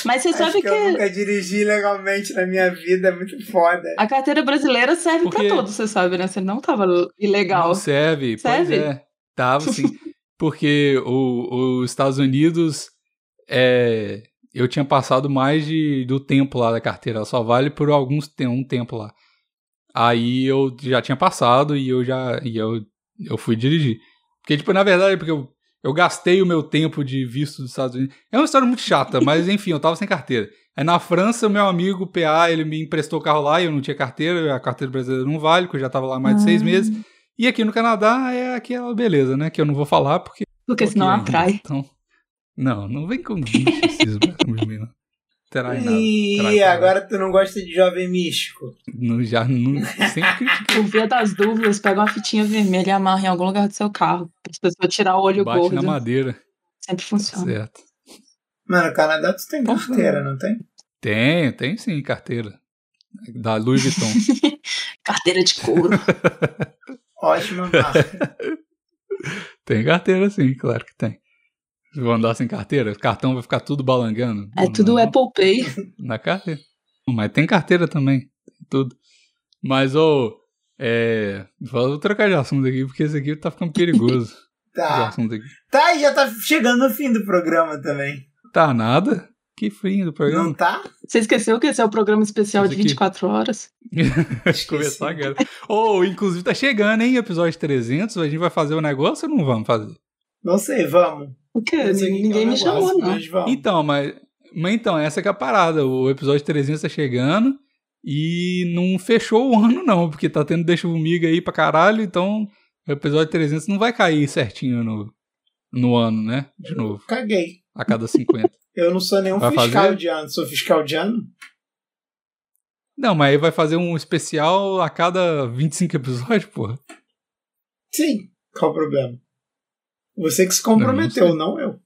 Mas 0.05 0.23
você 0.23 0.29
Acho 0.29 0.39
sabe 0.39 0.53
que, 0.55 0.63
que, 0.63 0.69
eu 0.69 0.91
nunca 0.93 1.11
dirigi 1.11 1.65
legalmente 1.65 2.33
na 2.35 2.47
minha 2.47 2.71
vida, 2.71 3.09
é 3.09 3.13
muito 3.13 3.45
foda. 3.51 3.83
a 3.99 4.07
carteira 4.07 4.43
brasileira 4.43 4.95
serve 4.97 5.25
Porque- 5.25 5.47
pra 5.47 5.57
todos, 5.57 5.75
você 5.75 5.87
sabe, 5.89 6.19
né? 6.19 6.27
Você 6.27 6.41
não 6.41 6.61
tava 6.61 6.87
ilegal. 7.19 7.69
Não 7.69 7.75
serve, 7.75 8.39
Serve? 8.39 8.67
pois 8.77 8.81
é. 8.81 9.03
Tava 9.35 9.73
sim. 9.73 9.85
Porque 10.39 11.01
o- 11.05 11.81
os 11.81 11.91
Estados 11.91 12.19
Unidos, 12.19 12.91
é, 13.49 14.23
eu 14.55 14.69
tinha 14.69 14.85
passado 14.85 15.31
mais 15.31 15.65
de, 15.67 16.05
do 16.07 16.21
tempo 16.21 16.59
lá 16.59 16.71
da 16.71 16.81
carteira. 16.81 17.21
Ela 17.21 17.27
só 17.27 17.43
vale 17.43 17.71
por 17.71 17.91
alguns 17.91 18.29
tem 18.29 18.47
um 18.47 18.63
tempo 18.67 18.97
lá. 18.97 19.13
Aí 19.95 20.45
eu 20.45 20.77
já 20.83 21.01
tinha 21.01 21.17
passado 21.17 21.75
e 21.77 21.89
eu 21.89 22.05
já 22.05 22.39
e 22.45 22.57
eu, 22.57 22.83
eu 23.19 23.39
fui 23.39 23.57
dirigir. 23.57 23.99
Porque, 24.43 24.59
tipo, 24.59 24.73
na 24.73 24.83
verdade, 24.83 25.17
porque 25.17 25.31
eu, 25.31 25.49
eu 25.85 25.93
gastei 25.93 26.43
o 26.43 26.47
meu 26.47 26.63
tempo 26.63 27.05
de 27.05 27.25
visto 27.25 27.63
dos 27.63 27.71
Estados 27.71 27.97
Unidos. 27.97 28.15
É 28.33 28.37
uma 28.39 28.45
história 28.45 28.67
muito 28.67 28.83
chata, 28.83 29.21
mas 29.21 29.49
enfim, 29.49 29.71
eu 29.71 29.81
tava 29.81 29.97
sem 29.97 30.07
carteira. 30.09 30.49
Aí 30.77 30.85
na 30.85 30.99
França, 30.99 31.47
o 31.47 31.51
meu 31.51 31.67
amigo 31.67 32.07
PA, 32.07 32.51
ele 32.51 32.65
me 32.65 32.83
emprestou 32.83 33.19
o 33.19 33.23
carro 33.23 33.41
lá 33.41 33.61
e 33.61 33.65
eu 33.65 33.73
não 33.73 33.81
tinha 33.81 33.97
carteira, 33.97 34.55
a 34.55 34.61
carteira 34.61 34.91
brasileira 34.93 35.25
não 35.25 35.39
vale, 35.39 35.67
porque 35.67 35.77
eu 35.77 35.81
já 35.81 35.89
tava 35.89 36.07
lá 36.07 36.21
mais 36.21 36.37
de 36.37 36.43
seis 36.43 36.61
Ah. 36.61 36.65
meses. 36.65 37.05
E 37.39 37.47
aqui 37.47 37.65
no 37.65 37.73
Canadá 37.73 38.33
é 38.33 38.55
aquela 38.55 38.95
beleza, 38.95 39.37
né? 39.37 39.49
Que 39.51 39.61
eu 39.61 39.65
não 39.67 39.75
vou 39.75 39.85
falar 39.87 40.21
porque. 40.21 40.45
Porque 40.67 40.87
senão 40.87 41.09
atrai. 41.09 41.61
Então, 41.65 41.85
não, 42.57 42.89
não 42.89 43.07
vem 43.07 43.23
com 43.23 43.35
misticismo 43.35 44.21
comigo, 44.45 44.73
não. 44.81 44.89
Terá 45.57 45.75
em 45.75 45.83
nada. 45.83 46.53
E 46.53 46.63
agora 46.63 47.01
tu 47.01 47.17
não 47.17 47.31
gosta 47.31 47.63
de 47.63 47.73
jovem 47.73 48.11
místico. 48.11 48.77
Não, 48.95 49.25
já 49.25 49.43
não, 49.43 49.83
sempre 50.13 50.37
critiquei. 50.37 50.77
Por 50.77 50.85
via 50.85 51.07
das 51.07 51.33
dúvidas, 51.35 51.79
pega 51.79 52.03
uma 52.03 52.13
fitinha 52.13 52.45
vermelha 52.45 52.89
e 52.89 52.91
amarra 52.91 53.23
em 53.23 53.27
algum 53.27 53.45
lugar 53.45 53.67
do 53.67 53.73
seu 53.73 53.89
carro. 53.89 54.31
Para 54.43 54.51
as 54.51 54.59
pessoas 54.59 54.95
tirar 54.95 55.17
o 55.17 55.23
olho 55.23 55.47
Bate 55.47 55.59
gordo. 55.59 55.77
na 55.77 55.81
madeira. 55.81 56.39
Sempre 56.79 57.07
funciona. 57.07 57.47
Certo. 57.47 57.81
Mano, 58.69 58.89
no 58.89 58.95
Canadá 58.95 59.33
tu 59.33 59.49
tem 59.49 59.65
carteira, 59.65 60.23
não 60.23 60.37
tem? 60.37 60.59
Tem, 61.01 61.53
tem 61.53 61.77
sim, 61.79 62.03
carteira. 62.03 62.61
Da 63.35 63.57
Louis 63.57 63.83
Vuitton. 63.83 64.61
Carteira 65.03 65.43
de 65.43 65.55
couro. 65.55 65.99
Ótima 67.17 67.71
marca. 67.73 68.37
tem 69.65 69.83
carteira 69.83 70.29
sim, 70.29 70.53
claro 70.53 70.85
que 70.85 70.95
tem. 70.97 71.19
Eu 71.97 72.11
andar 72.13 72.35
sem 72.35 72.47
carteira, 72.47 72.93
o 72.93 72.99
cartão 72.99 73.33
vai 73.35 73.43
ficar 73.43 73.61
tudo 73.61 73.83
balangando. 73.83 74.49
É 74.57 74.71
tudo 74.71 74.95
Não, 74.95 75.03
Apple 75.03 75.31
Pay. 75.35 75.65
Na 75.99 76.19
carteira. 76.19 76.61
Mas 77.09 77.33
tem 77.33 77.47
carteira 77.47 77.89
também. 77.89 78.21
Tem 78.21 78.67
tudo. 78.69 78.95
Mas, 79.63 79.95
ô. 79.95 80.37
é, 80.79 81.47
vou 81.61 81.99
trocar 81.99 82.29
de 82.29 82.35
assunto 82.35 82.67
aqui, 82.67 82.85
porque 82.85 83.05
esse 83.05 83.17
aqui 83.17 83.35
tá 83.37 83.51
ficando 83.51 83.73
perigoso. 83.73 84.35
Tá. 84.77 85.09
assunto 85.09 85.35
aqui. 85.35 85.45
Tá, 85.71 85.95
e 85.95 86.01
já 86.01 86.13
tá 86.13 86.31
chegando 86.47 86.87
no 86.87 86.93
fim 86.93 87.11
do 87.11 87.25
programa 87.25 87.81
também. 87.81 88.27
Tá 88.53 88.75
nada? 88.75 89.27
Que 89.57 89.71
fim 89.71 90.01
do 90.01 90.07
Não 90.07 90.13
programa. 90.13 90.55
tá? 90.55 90.83
Você 91.09 91.21
esqueceu 91.21 91.59
que 91.59 91.69
esse 91.69 91.81
é 91.81 91.85
o 91.87 91.89
programa 91.89 92.23
especial 92.23 92.67
Esse 92.67 92.75
de 92.75 92.81
aqui. 92.83 92.89
24 92.91 93.27
horas? 93.27 93.71
Esqueci. 94.45 94.67
Começar 94.67 95.09
agora. 95.13 95.35
Ou, 95.67 96.05
inclusive, 96.05 96.45
tá 96.45 96.53
chegando, 96.53 97.01
hein? 97.01 97.17
Episódio 97.17 97.59
300. 97.59 98.19
A 98.19 98.25
gente 98.27 98.37
vai 98.37 98.51
fazer 98.51 98.75
o 98.75 98.83
negócio 98.83 99.27
ou 99.27 99.35
não 99.35 99.47
vamos 99.47 99.67
fazer? 99.67 99.95
Não 100.45 100.59
sei, 100.59 100.87
vamos. 100.87 101.31
O 101.57 101.63
quê? 101.63 101.85
Ninguém 101.85 102.47
um 102.47 102.51
me 102.51 102.57
chamou, 102.59 102.99
não. 102.99 103.49
Então, 103.49 103.83
mas, 103.83 104.15
mas 104.55 104.75
então, 104.75 104.99
essa 104.99 105.23
que 105.23 105.29
é 105.29 105.31
a 105.31 105.35
parada. 105.35 105.87
O 105.87 106.11
episódio 106.11 106.45
300 106.45 106.83
tá 106.83 106.89
chegando 106.89 107.59
e 108.05 108.71
não 108.75 108.99
fechou 108.99 109.51
o 109.51 109.57
ano, 109.65 109.83
não, 109.83 110.11
porque 110.11 110.29
tá 110.29 110.45
tendo 110.45 110.65
Deixa 110.65 110.87
Vomiga 110.87 111.27
aí 111.27 111.41
pra 111.41 111.55
caralho, 111.55 112.03
então 112.03 112.47
o 112.87 112.93
episódio 112.93 113.33
300 113.33 113.69
não 113.69 113.79
vai 113.79 113.91
cair 113.91 114.29
certinho 114.29 114.85
no, 114.85 115.11
no 115.73 115.97
ano, 115.97 116.23
né? 116.23 116.51
De 116.59 116.75
novo, 116.75 117.03
Caguei. 117.07 117.61
a 117.75 117.87
cada 117.87 118.07
50. 118.07 118.51
Eu 118.77 118.93
não 118.93 119.01
sou 119.01 119.23
nenhum 119.23 119.39
Vai 119.39 119.53
fiscal 119.53 119.85
fazer? 119.85 119.97
de 119.97 120.09
ano. 120.09 120.29
Sou 120.29 120.45
fiscal 120.45 120.85
de 120.85 120.95
ano? 120.95 121.23
não, 122.99 123.15
mas 123.15 123.31
aí 123.31 123.39
vai 123.39 123.51
fazer 123.51 123.77
um 123.77 123.97
especial 123.97 124.83
a 124.83 124.91
cada 124.91 125.47
25 125.47 125.97
episódios, 125.97 126.45
porra. 126.53 126.79
Sim. 127.95 128.29
Qual 128.55 128.73
o 128.73 128.75
problema? 128.75 129.19
Você 130.17 130.47
que 130.47 130.55
se 130.55 130.63
comprometeu, 130.63 131.29
Não, 131.29 131.37
não, 131.37 131.61
eu. 131.61 131.81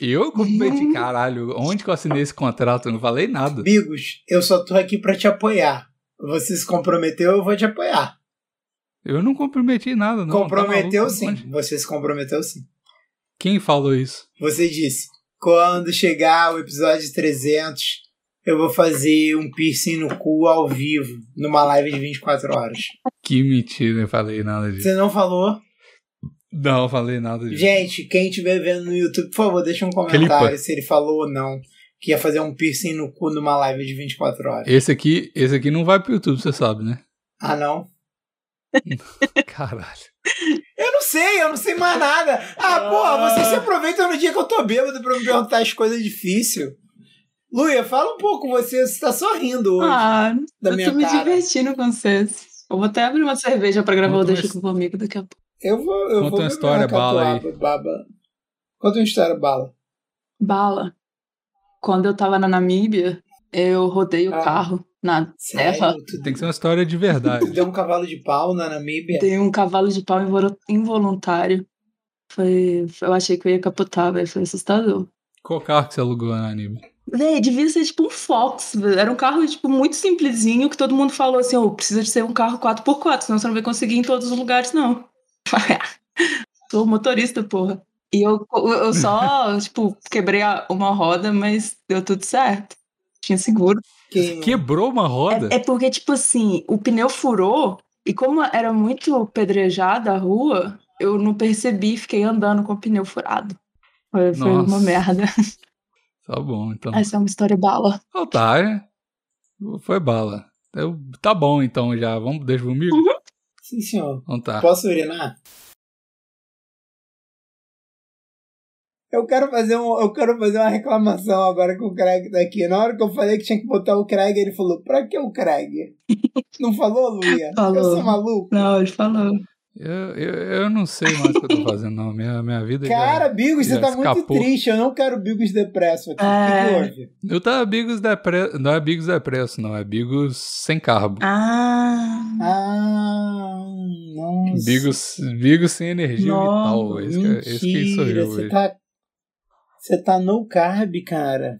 Eu 0.00 0.32
comprometi, 0.32 0.92
caralho, 0.92 1.54
onde 1.56 1.84
que 1.84 1.90
eu 1.90 1.94
assinei 1.94 2.22
esse 2.22 2.34
contrato? 2.34 2.88
Eu 2.88 2.92
não 2.92 3.00
falei 3.00 3.28
nada. 3.28 3.62
Bigos, 3.62 4.22
eu 4.28 4.42
só 4.42 4.64
tô 4.64 4.74
aqui 4.74 4.98
pra 4.98 5.16
te 5.16 5.28
apoiar. 5.28 5.88
Você 6.18 6.56
se 6.56 6.66
comprometeu, 6.66 7.32
eu 7.32 7.44
vou 7.44 7.56
te 7.56 7.64
apoiar. 7.64 8.16
Eu 9.04 9.22
não 9.22 9.34
comprometi 9.34 9.94
nada, 9.94 10.24
não. 10.24 10.32
comprometeu 10.42 11.04
Tá 11.04 11.10
sim. 11.10 11.26
maluco? 11.26 11.50
Você 11.50 11.78
se 11.78 11.86
comprometeu 11.86 12.42
sim. 12.42 12.60
Quem 13.38 13.60
falou 13.60 13.94
isso? 13.94 14.26
Você 14.40 14.68
disse: 14.68 15.08
quando 15.38 15.92
chegar 15.92 16.54
o 16.54 16.58
episódio 16.58 17.12
300, 17.12 18.02
eu 18.46 18.56
vou 18.56 18.70
fazer 18.70 19.36
um 19.36 19.50
piercing 19.50 19.98
no 19.98 20.16
cu 20.18 20.46
ao 20.46 20.68
vivo, 20.68 21.18
numa 21.36 21.62
live 21.64 21.92
de 21.92 21.98
24 21.98 22.54
horas. 22.54 22.78
Que 23.22 23.42
mentira, 23.42 24.00
eu 24.00 24.08
falei 24.08 24.42
nada 24.42 24.70
disso. 24.72 24.84
Você 24.84 24.94
não 24.94 25.10
falou? 25.10 25.60
Não, 26.54 26.84
eu 26.84 26.88
falei 26.88 27.18
nada 27.20 27.44
disso. 27.48 27.60
Gente, 27.60 28.04
quem 28.04 28.28
estiver 28.28 28.58
vendo 28.60 28.84
no 28.86 28.94
YouTube, 28.94 29.28
por 29.30 29.36
favor, 29.36 29.62
deixa 29.62 29.84
um 29.86 29.90
comentário 29.90 30.28
Clipa. 30.28 30.58
se 30.58 30.72
ele 30.72 30.82
falou 30.82 31.22
ou 31.22 31.30
não 31.30 31.60
que 32.00 32.10
ia 32.10 32.18
fazer 32.18 32.38
um 32.40 32.54
piercing 32.54 32.92
no 32.94 33.10
cu 33.12 33.30
numa 33.30 33.56
live 33.56 33.84
de 33.84 33.94
24 33.94 34.50
horas. 34.50 34.66
Esse 34.68 34.92
aqui, 34.92 35.32
esse 35.34 35.54
aqui 35.54 35.70
não 35.70 35.84
vai 35.84 36.00
pro 36.02 36.12
YouTube, 36.12 36.40
você 36.40 36.52
sabe, 36.52 36.84
né? 36.84 37.00
Ah, 37.40 37.56
não? 37.56 37.86
Caralho. 39.46 39.84
Eu 40.76 40.92
não 40.92 41.02
sei, 41.02 41.42
eu 41.42 41.48
não 41.48 41.56
sei 41.56 41.74
mais 41.74 41.98
nada. 41.98 42.40
Ah, 42.56 42.80
porra, 42.90 43.30
você 43.30 43.44
se 43.48 43.54
aproveita 43.54 44.06
no 44.08 44.18
dia 44.18 44.32
que 44.32 44.38
eu 44.38 44.44
tô 44.44 44.62
bêbado 44.64 45.00
pra 45.02 45.16
me 45.18 45.24
perguntar 45.24 45.58
as 45.58 45.72
coisas 45.72 46.02
difíceis. 46.02 46.70
Luia, 47.52 47.84
fala 47.84 48.14
um 48.14 48.18
pouco, 48.18 48.48
você, 48.48 48.84
você 48.86 48.98
tá 48.98 49.12
só 49.12 49.36
rindo 49.38 49.76
hoje 49.76 49.88
Ah, 49.88 50.34
da 50.60 50.70
eu 50.70 50.76
minha 50.76 50.90
tô 50.90 50.96
me 50.96 51.04
cara. 51.04 51.18
divertindo 51.18 51.74
com 51.74 51.90
vocês. 51.92 52.46
Eu 52.70 52.76
vou 52.76 52.86
até 52.86 53.04
abrir 53.04 53.22
uma 53.22 53.36
cerveja 53.36 53.82
pra 53.82 53.94
gravar 53.94 54.16
o 54.16 54.18
Conta 54.20 54.32
uma 54.32 54.34
Deixa 54.40 54.56
his- 54.56 54.60
comigo 54.60 54.96
daqui 54.98 55.18
a 55.18 55.20
pouco. 55.22 55.43
Eu 55.60 55.82
vou, 55.84 56.10
eu 56.10 56.20
Conta 56.22 56.30
vou 56.30 56.40
uma 56.40 56.48
história, 56.48 56.88
bala 56.88 57.32
aí. 57.34 57.52
baba. 57.52 58.06
Conta 58.78 58.98
uma 58.98 59.04
história, 59.04 59.34
bala. 59.38 59.72
Bala. 60.40 60.94
Quando 61.80 62.06
eu 62.06 62.14
tava 62.16 62.38
na 62.38 62.48
Namíbia, 62.48 63.22
eu 63.52 63.86
rodei 63.88 64.28
o 64.28 64.34
Ah. 64.34 64.42
carro 64.42 64.84
na 65.02 65.26
terra. 65.52 65.74
Sério? 65.74 66.04
Tu, 66.06 66.22
Tem 66.22 66.32
que 66.32 66.38
ser 66.38 66.44
uma 66.44 66.50
história 66.50 66.84
de 66.84 66.96
verdade. 66.96 67.50
deu 67.50 67.66
um 67.66 67.72
cavalo 67.72 68.06
de 68.06 68.16
pau 68.22 68.54
na 68.54 68.68
Namíbia? 68.68 69.18
Dei 69.20 69.38
um 69.38 69.50
cavalo 69.50 69.88
de 69.88 70.02
pau 70.02 70.20
involu- 70.22 70.56
involuntário. 70.68 71.66
Foi, 72.30 72.86
eu 73.00 73.12
achei 73.12 73.36
que 73.36 73.46
eu 73.48 73.52
ia 73.52 73.60
capotar, 73.60 74.12
velho. 74.12 74.26
Foi 74.26 74.42
assustador. 74.42 75.06
Qual 75.42 75.60
carro 75.60 75.86
que 75.88 75.94
você 75.94 76.00
alugou 76.00 76.30
na 76.30 76.48
Anime? 76.48 76.80
Véi, 77.06 77.38
devia 77.40 77.68
ser 77.68 77.84
tipo 77.84 78.06
um 78.06 78.10
Fox, 78.10 78.74
velho. 78.74 78.98
Era 78.98 79.12
um 79.12 79.14
carro, 79.16 79.46
tipo, 79.46 79.68
muito 79.68 79.94
simplesinho 79.94 80.70
que 80.70 80.76
todo 80.76 80.94
mundo 80.94 81.12
falou 81.12 81.38
assim, 81.38 81.54
ô, 81.56 81.70
precisa 81.70 82.02
de 82.02 82.08
ser 82.10 82.24
um 82.24 82.32
carro 82.32 82.58
4x4, 82.58 83.22
senão 83.26 83.38
você 83.38 83.46
não 83.46 83.54
vai 83.54 83.62
conseguir 83.62 83.94
ir 83.94 83.98
em 83.98 84.02
todos 84.02 84.30
os 84.32 84.36
lugares, 84.38 84.72
não. 84.72 85.04
Sou 86.70 86.86
motorista, 86.86 87.42
porra. 87.42 87.82
E 88.12 88.22
eu, 88.22 88.46
eu 88.54 88.92
só, 88.94 89.58
tipo, 89.60 89.96
quebrei 90.10 90.42
uma 90.70 90.90
roda, 90.90 91.32
mas 91.32 91.76
deu 91.88 92.02
tudo 92.04 92.24
certo. 92.24 92.76
Tinha 93.20 93.38
seguro. 93.38 93.80
Quem- 94.10 94.40
Quebrou 94.40 94.90
uma 94.90 95.06
roda? 95.06 95.48
É, 95.50 95.56
é 95.56 95.58
porque, 95.58 95.90
tipo 95.90 96.12
assim, 96.12 96.64
o 96.68 96.78
pneu 96.78 97.08
furou 97.08 97.78
e 98.06 98.12
como 98.14 98.42
era 98.42 98.72
muito 98.72 99.26
pedrejada 99.26 100.12
a 100.12 100.18
rua, 100.18 100.78
eu 101.00 101.18
não 101.18 101.34
percebi, 101.34 101.96
fiquei 101.96 102.22
andando 102.22 102.62
com 102.62 102.74
o 102.74 102.80
pneu 102.80 103.04
furado. 103.04 103.58
Foi, 104.10 104.32
foi 104.34 104.50
uma 104.52 104.62
Nossa. 104.62 104.80
merda. 104.80 105.24
Tá 106.26 106.40
bom, 106.40 106.72
então. 106.72 106.94
Essa 106.94 107.16
é 107.16 107.18
uma 107.18 107.26
história 107.26 107.56
bala. 107.56 108.00
Oh, 108.14 108.26
tá, 108.26 108.58
é. 108.58 108.84
Foi 109.80 109.98
bala. 109.98 110.46
Eu- 110.74 110.98
tá 111.20 111.34
bom, 111.34 111.62
então, 111.62 111.96
já. 111.96 112.18
Vamos, 112.18 112.44
deixa 112.46 112.64
comigo? 112.64 112.94
Uhum. 112.96 113.13
Sim, 113.64 113.80
senhor. 113.80 114.20
Então 114.22 114.42
tá. 114.42 114.60
Posso 114.60 114.86
urinar? 114.86 115.40
Eu 119.10 119.24
quero 119.26 119.50
fazer 119.50 119.76
um, 119.76 119.98
eu 120.00 120.12
quero 120.12 120.38
fazer 120.38 120.58
uma 120.58 120.68
reclamação 120.68 121.44
agora 121.44 121.74
que 121.74 121.82
o 121.82 121.94
Craig 121.94 122.30
tá 122.30 122.40
aqui. 122.40 122.68
Na 122.68 122.78
hora 122.78 122.94
que 122.94 123.02
eu 123.02 123.14
falei 123.14 123.38
que 123.38 123.44
tinha 123.44 123.58
que 123.58 123.66
botar 123.66 123.96
o 123.96 124.04
Craig, 124.04 124.36
ele 124.36 124.52
falou: 124.52 124.82
"Pra 124.82 125.06
que 125.06 125.18
o 125.18 125.32
Craig?" 125.32 125.96
Não 126.60 126.74
falou, 126.74 127.08
Luia? 127.08 127.52
Falou. 127.56 127.76
Eu 127.76 127.84
sou 127.84 128.02
maluco. 128.02 128.48
Não, 128.52 128.78
ele 128.78 128.86
falou. 128.86 129.32
Eu, 129.76 129.90
eu, 130.14 130.34
eu 130.62 130.70
não 130.70 130.86
sei 130.86 131.12
mais 131.18 131.34
o 131.34 131.40
que 131.40 131.44
eu 131.46 131.48
tô 131.48 131.64
fazendo, 131.68 131.94
não. 131.96 132.12
Minha, 132.12 132.40
minha 132.44 132.64
vida 132.64 132.86
Cara, 132.86 133.28
Bigos, 133.28 133.66
você 133.66 133.74
já 133.74 133.80
tá 133.80 133.90
muito 133.96 134.08
escapou. 134.08 134.38
triste. 134.38 134.70
Eu 134.70 134.76
não 134.76 134.94
quero 134.94 135.18
Bigos 135.20 135.52
depresso 135.52 136.12
aqui. 136.12 136.22
O 136.22 136.26
É. 136.26 136.62
que, 136.62 136.68
que 136.68 136.74
houve? 136.76 137.10
já. 137.24 137.34
Eu 137.34 137.40
tava 137.40 137.66
Bigos 137.66 138.00
Depresso. 138.00 138.58
Não 138.60 138.72
é 138.72 138.80
Bigos 138.80 139.06
Depresso, 139.06 139.60
não. 139.60 139.76
É 139.76 139.82
Bigos 139.82 140.36
sem 140.36 140.78
carbo. 140.78 141.18
Ah. 141.22 142.20
Ah, 142.40 143.64
nossa. 144.14 144.64
Bigos, 144.64 145.16
Bigos 145.40 145.72
sem 145.72 145.88
energia 145.88 146.28
Nossa, 146.32 147.00
vital. 147.00 147.00
Esse, 147.00 147.18
que- 147.42 147.48
esse 147.50 147.60
que 147.66 147.94
sou 147.94 148.04
Mentira, 148.04 148.20
eu 148.20 148.26
você 148.26 148.40
hoje. 148.42 148.50
tá, 148.50 148.74
você 149.78 150.02
tá 150.02 150.18
no 150.20 150.46
carb, 150.46 150.92
cara. 151.06 151.58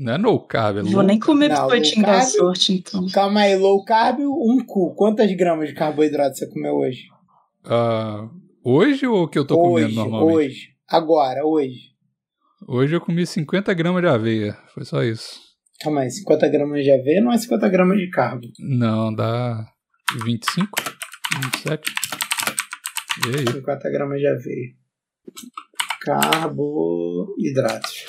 Não 0.00 0.14
é 0.14 0.18
no 0.18 0.40
carb, 0.40 0.78
é 0.78 0.82
Vou 0.82 0.94
low 0.94 1.02
nem 1.02 1.20
comer 1.20 1.48
Não, 1.48 1.56
biscoitinho 1.56 2.06
low 2.06 2.14
da 2.16 2.22
sorte, 2.22 2.72
então. 2.72 3.06
Calma 3.12 3.40
aí, 3.40 3.54
low 3.54 3.84
carb, 3.84 4.20
um 4.20 4.64
cu. 4.66 4.94
Quantas 4.94 5.30
gramas 5.36 5.68
de 5.68 5.74
carboidrato 5.74 6.38
você 6.38 6.48
comeu 6.48 6.76
hoje? 6.76 7.02
Ah, 7.62 8.26
hoje 8.64 9.06
ou 9.06 9.28
que 9.28 9.38
eu 9.38 9.46
tô 9.46 9.60
hoje, 9.60 9.84
comendo 9.84 9.94
normalmente? 9.96 10.36
hoje. 10.36 10.68
Agora, 10.88 11.44
hoje. 11.44 11.90
Hoje 12.66 12.96
eu 12.96 13.00
comi 13.02 13.26
50 13.26 13.74
gramas 13.74 14.00
de 14.00 14.08
aveia. 14.08 14.56
Foi 14.72 14.86
só 14.86 15.02
isso. 15.02 15.38
Calma 15.82 16.00
aí, 16.00 16.10
50 16.10 16.48
gramas 16.48 16.82
de 16.82 16.90
aveia 16.90 17.20
não 17.20 17.30
é 17.30 17.36
50 17.36 17.68
gramas 17.68 17.98
de 17.98 18.08
carbo. 18.08 18.46
Não, 18.58 19.14
dá 19.14 19.66
25, 20.24 20.78
27. 21.44 21.92
E 23.26 23.38
aí? 23.38 23.52
50 23.52 23.90
gramas 23.90 24.18
de 24.18 24.26
aveia. 24.26 24.70
Carboidratos. 26.00 28.06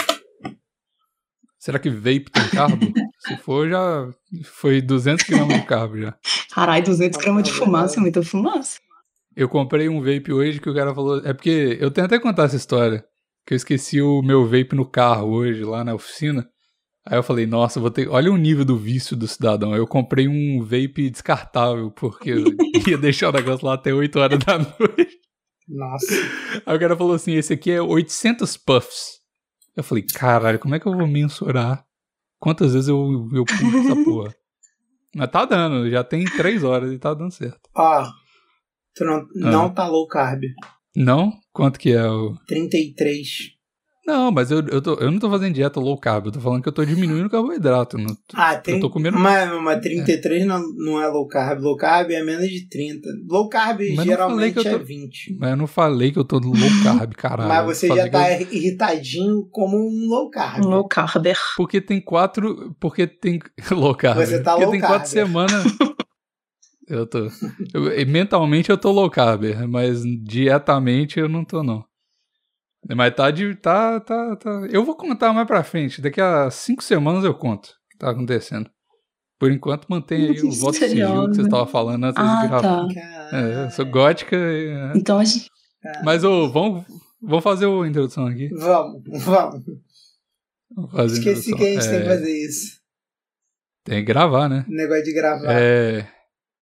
Será 1.61 1.77
que 1.77 1.91
vape 1.91 2.31
tem 2.31 2.49
carbo? 2.49 2.91
Se 3.21 3.37
for, 3.37 3.69
já 3.69 4.11
foi 4.45 4.81
200 4.81 5.23
gramas 5.27 5.59
de 5.59 5.65
carbo 5.67 5.95
já. 5.95 6.17
Caralho, 6.51 6.83
200 6.83 7.21
gramas 7.21 7.43
de 7.43 7.51
fumaça 7.51 7.99
é 7.99 8.01
muita 8.01 8.23
fumaça. 8.23 8.79
Eu 9.35 9.47
comprei 9.47 9.87
um 9.87 9.99
vape 9.99 10.33
hoje 10.33 10.59
que 10.59 10.67
o 10.67 10.73
cara 10.73 10.93
falou. 10.95 11.23
É 11.23 11.33
porque 11.33 11.77
eu 11.79 11.91
tenho 11.91 12.07
até 12.07 12.17
que 12.17 12.23
contar 12.23 12.45
essa 12.45 12.55
história. 12.55 13.05
Que 13.45 13.53
eu 13.53 13.55
esqueci 13.57 14.01
o 14.01 14.23
meu 14.23 14.43
vape 14.43 14.75
no 14.75 14.89
carro 14.89 15.29
hoje, 15.29 15.63
lá 15.63 15.83
na 15.83 15.93
oficina. 15.93 16.49
Aí 17.05 17.19
eu 17.19 17.23
falei, 17.23 17.45
nossa, 17.45 17.79
vou 17.79 17.91
ter. 17.91 18.09
Olha 18.09 18.31
o 18.31 18.37
nível 18.37 18.65
do 18.65 18.75
vício 18.75 19.15
do 19.15 19.27
cidadão. 19.27 19.75
Eu 19.75 19.85
comprei 19.85 20.27
um 20.27 20.63
vape 20.63 21.11
descartável, 21.11 21.91
porque 21.91 22.31
eu 22.31 22.45
ia 22.89 22.97
deixar 22.97 23.29
o 23.29 23.33
negócio 23.33 23.67
lá 23.67 23.75
até 23.75 23.93
8 23.93 24.17
horas 24.17 24.39
da 24.39 24.57
noite. 24.57 25.15
Nossa. 25.69 26.15
Aí 26.65 26.75
o 26.75 26.79
cara 26.79 26.97
falou 26.97 27.13
assim: 27.13 27.33
esse 27.33 27.53
aqui 27.53 27.69
é 27.69 27.79
800 27.79 28.57
puffs. 28.57 29.20
Eu 29.75 29.83
falei, 29.83 30.03
caralho, 30.03 30.59
como 30.59 30.75
é 30.75 30.79
que 30.79 30.87
eu 30.87 30.95
vou 30.95 31.07
mensurar 31.07 31.85
quantas 32.39 32.73
vezes 32.73 32.89
eu, 32.89 33.29
eu 33.33 33.45
pulo 33.45 33.79
essa 33.79 33.95
porra? 34.03 34.35
Mas 35.15 35.29
tá 35.29 35.45
dando, 35.45 35.89
já 35.89 36.03
tem 36.03 36.25
3 36.25 36.63
horas 36.63 36.91
e 36.91 36.99
tá 36.99 37.13
dando 37.13 37.31
certo. 37.31 37.69
Ó, 37.75 38.05
tu 38.95 39.05
não, 39.05 39.27
não 39.35 39.73
tá 39.73 39.87
low 39.87 40.07
carb. 40.07 40.43
Não? 40.95 41.33
Quanto 41.53 41.79
que 41.79 41.91
é 41.91 42.05
o. 42.05 42.35
33. 42.47 43.60
Não, 44.05 44.31
mas 44.31 44.49
eu, 44.49 44.65
eu, 44.67 44.81
tô, 44.81 44.95
eu 44.95 45.11
não 45.11 45.19
tô 45.19 45.29
fazendo 45.29 45.53
dieta 45.53 45.79
low 45.79 45.95
carb, 45.95 46.25
eu 46.25 46.31
tô 46.31 46.39
falando 46.41 46.63
que 46.63 46.67
eu 46.67 46.73
tô 46.73 46.83
diminuindo 46.83 47.27
o 47.27 47.29
carboidrato. 47.29 47.99
Não, 47.99 48.17
Ah, 48.33 48.55
tem. 48.57 48.79
tô 48.79 48.89
comendo- 48.89 49.19
Mas, 49.19 49.61
mas 49.61 49.79
33 49.79 50.45
não, 50.45 50.59
não 50.75 50.99
é 50.99 51.07
low 51.07 51.27
carb. 51.27 51.61
Low 51.61 51.77
carb 51.77 52.09
é 52.09 52.23
menos 52.23 52.47
de 52.49 52.67
30. 52.67 53.07
Low 53.29 53.47
carb 53.47 53.77
falei 53.77 53.95
geralmente 54.03 54.53
que 54.53 54.59
eu 54.59 54.63
tô- 54.63 54.69
é 54.69 54.77
20. 54.79 55.37
Mas 55.39 55.51
eu 55.51 55.55
não 55.57 55.67
falei 55.67 56.11
que 56.11 56.17
eu 56.17 56.23
tô 56.25 56.39
low 56.39 56.53
carb, 56.83 57.13
caralho. 57.13 57.47
Mas 57.47 57.65
você 57.65 57.91
Eu 57.91 57.95
já 57.95 58.01
que 58.09 58.15
eu- 58.15 58.19
tá 58.19 58.41
irritadinho 58.41 59.47
como 59.51 59.77
um 59.77 60.07
low 60.09 60.29
carb. 60.31 60.65
Um 60.65 60.69
low 60.69 60.87
carber. 60.87 61.37
Porque 61.55 61.79
tem 61.79 62.01
quatro. 62.01 62.75
Porque 62.79 63.05
tem. 63.05 63.39
low 63.71 63.93
carb. 63.93 64.17
Você 64.25 64.41
tá 64.41 64.51
porque 64.53 64.63
low 64.65 64.71
tem 64.71 64.81
carb. 64.81 64.93
quatro 64.93 65.09
semanas. 65.11 65.63
eu 66.89 67.05
tô. 67.05 67.19
eu- 67.73 68.07
mentalmente 68.07 68.71
eu 68.71 68.77
tô 68.79 68.91
low 68.91 69.09
carb, 69.11 69.43
mas 69.69 70.01
dietamente 70.23 71.19
eu 71.19 71.29
não 71.29 71.45
tô, 71.45 71.61
não. 71.63 71.83
Mas 72.95 73.13
tá 73.15 73.29
de. 73.31 73.55
Tá, 73.55 73.99
tá, 73.99 74.35
tá. 74.35 74.49
Eu 74.71 74.83
vou 74.83 74.95
contar 74.95 75.31
mais 75.33 75.45
pra 75.47 75.63
frente. 75.63 76.01
Daqui 76.01 76.19
a 76.19 76.49
cinco 76.49 76.83
semanas 76.83 77.23
eu 77.23 77.33
conto 77.33 77.67
o 77.67 77.89
que 77.91 77.97
tá 77.97 78.09
acontecendo. 78.09 78.69
Por 79.39 79.51
enquanto, 79.51 79.87
mantém 79.87 80.29
aí 80.29 80.41
o 80.41 80.51
voto 80.51 80.73
de 80.79 80.87
sigilo 80.89 81.29
que 81.29 81.35
você 81.35 81.41
estava 81.43 81.65
falando 81.65 82.03
antes 82.05 82.21
de 82.21 82.29
Ah, 82.29 82.47
gravar. 82.47 82.87
tá. 82.87 82.87
É, 83.37 83.65
eu 83.65 83.71
sou 83.71 83.85
gótica. 83.85 84.35
e, 84.35 84.67
é. 84.69 84.93
Então 84.95 85.17
a 85.19 85.23
gente. 85.23 85.47
Mas 86.03 86.23
ô, 86.23 86.51
vamos, 86.51 86.85
vamos 87.21 87.43
fazer 87.43 87.65
a 87.65 87.87
introdução 87.87 88.27
aqui. 88.27 88.49
Vamos, 88.53 89.01
vamos. 89.23 89.63
Vamos 90.75 90.91
fazer 90.91 91.17
Esqueci 91.19 91.51
introdução. 91.51 91.57
que 91.57 91.63
a 91.65 91.81
gente 91.81 91.89
tem 91.89 91.97
É, 91.97 92.01
que 92.01 92.07
fazer 92.07 92.45
isso. 92.45 92.81
Tem 93.83 93.97
que 93.97 94.03
gravar, 94.05 94.47
né? 94.47 94.63
Negócio 94.67 95.03
de 95.03 95.13
gravar. 95.13 95.51
É, 95.51 96.07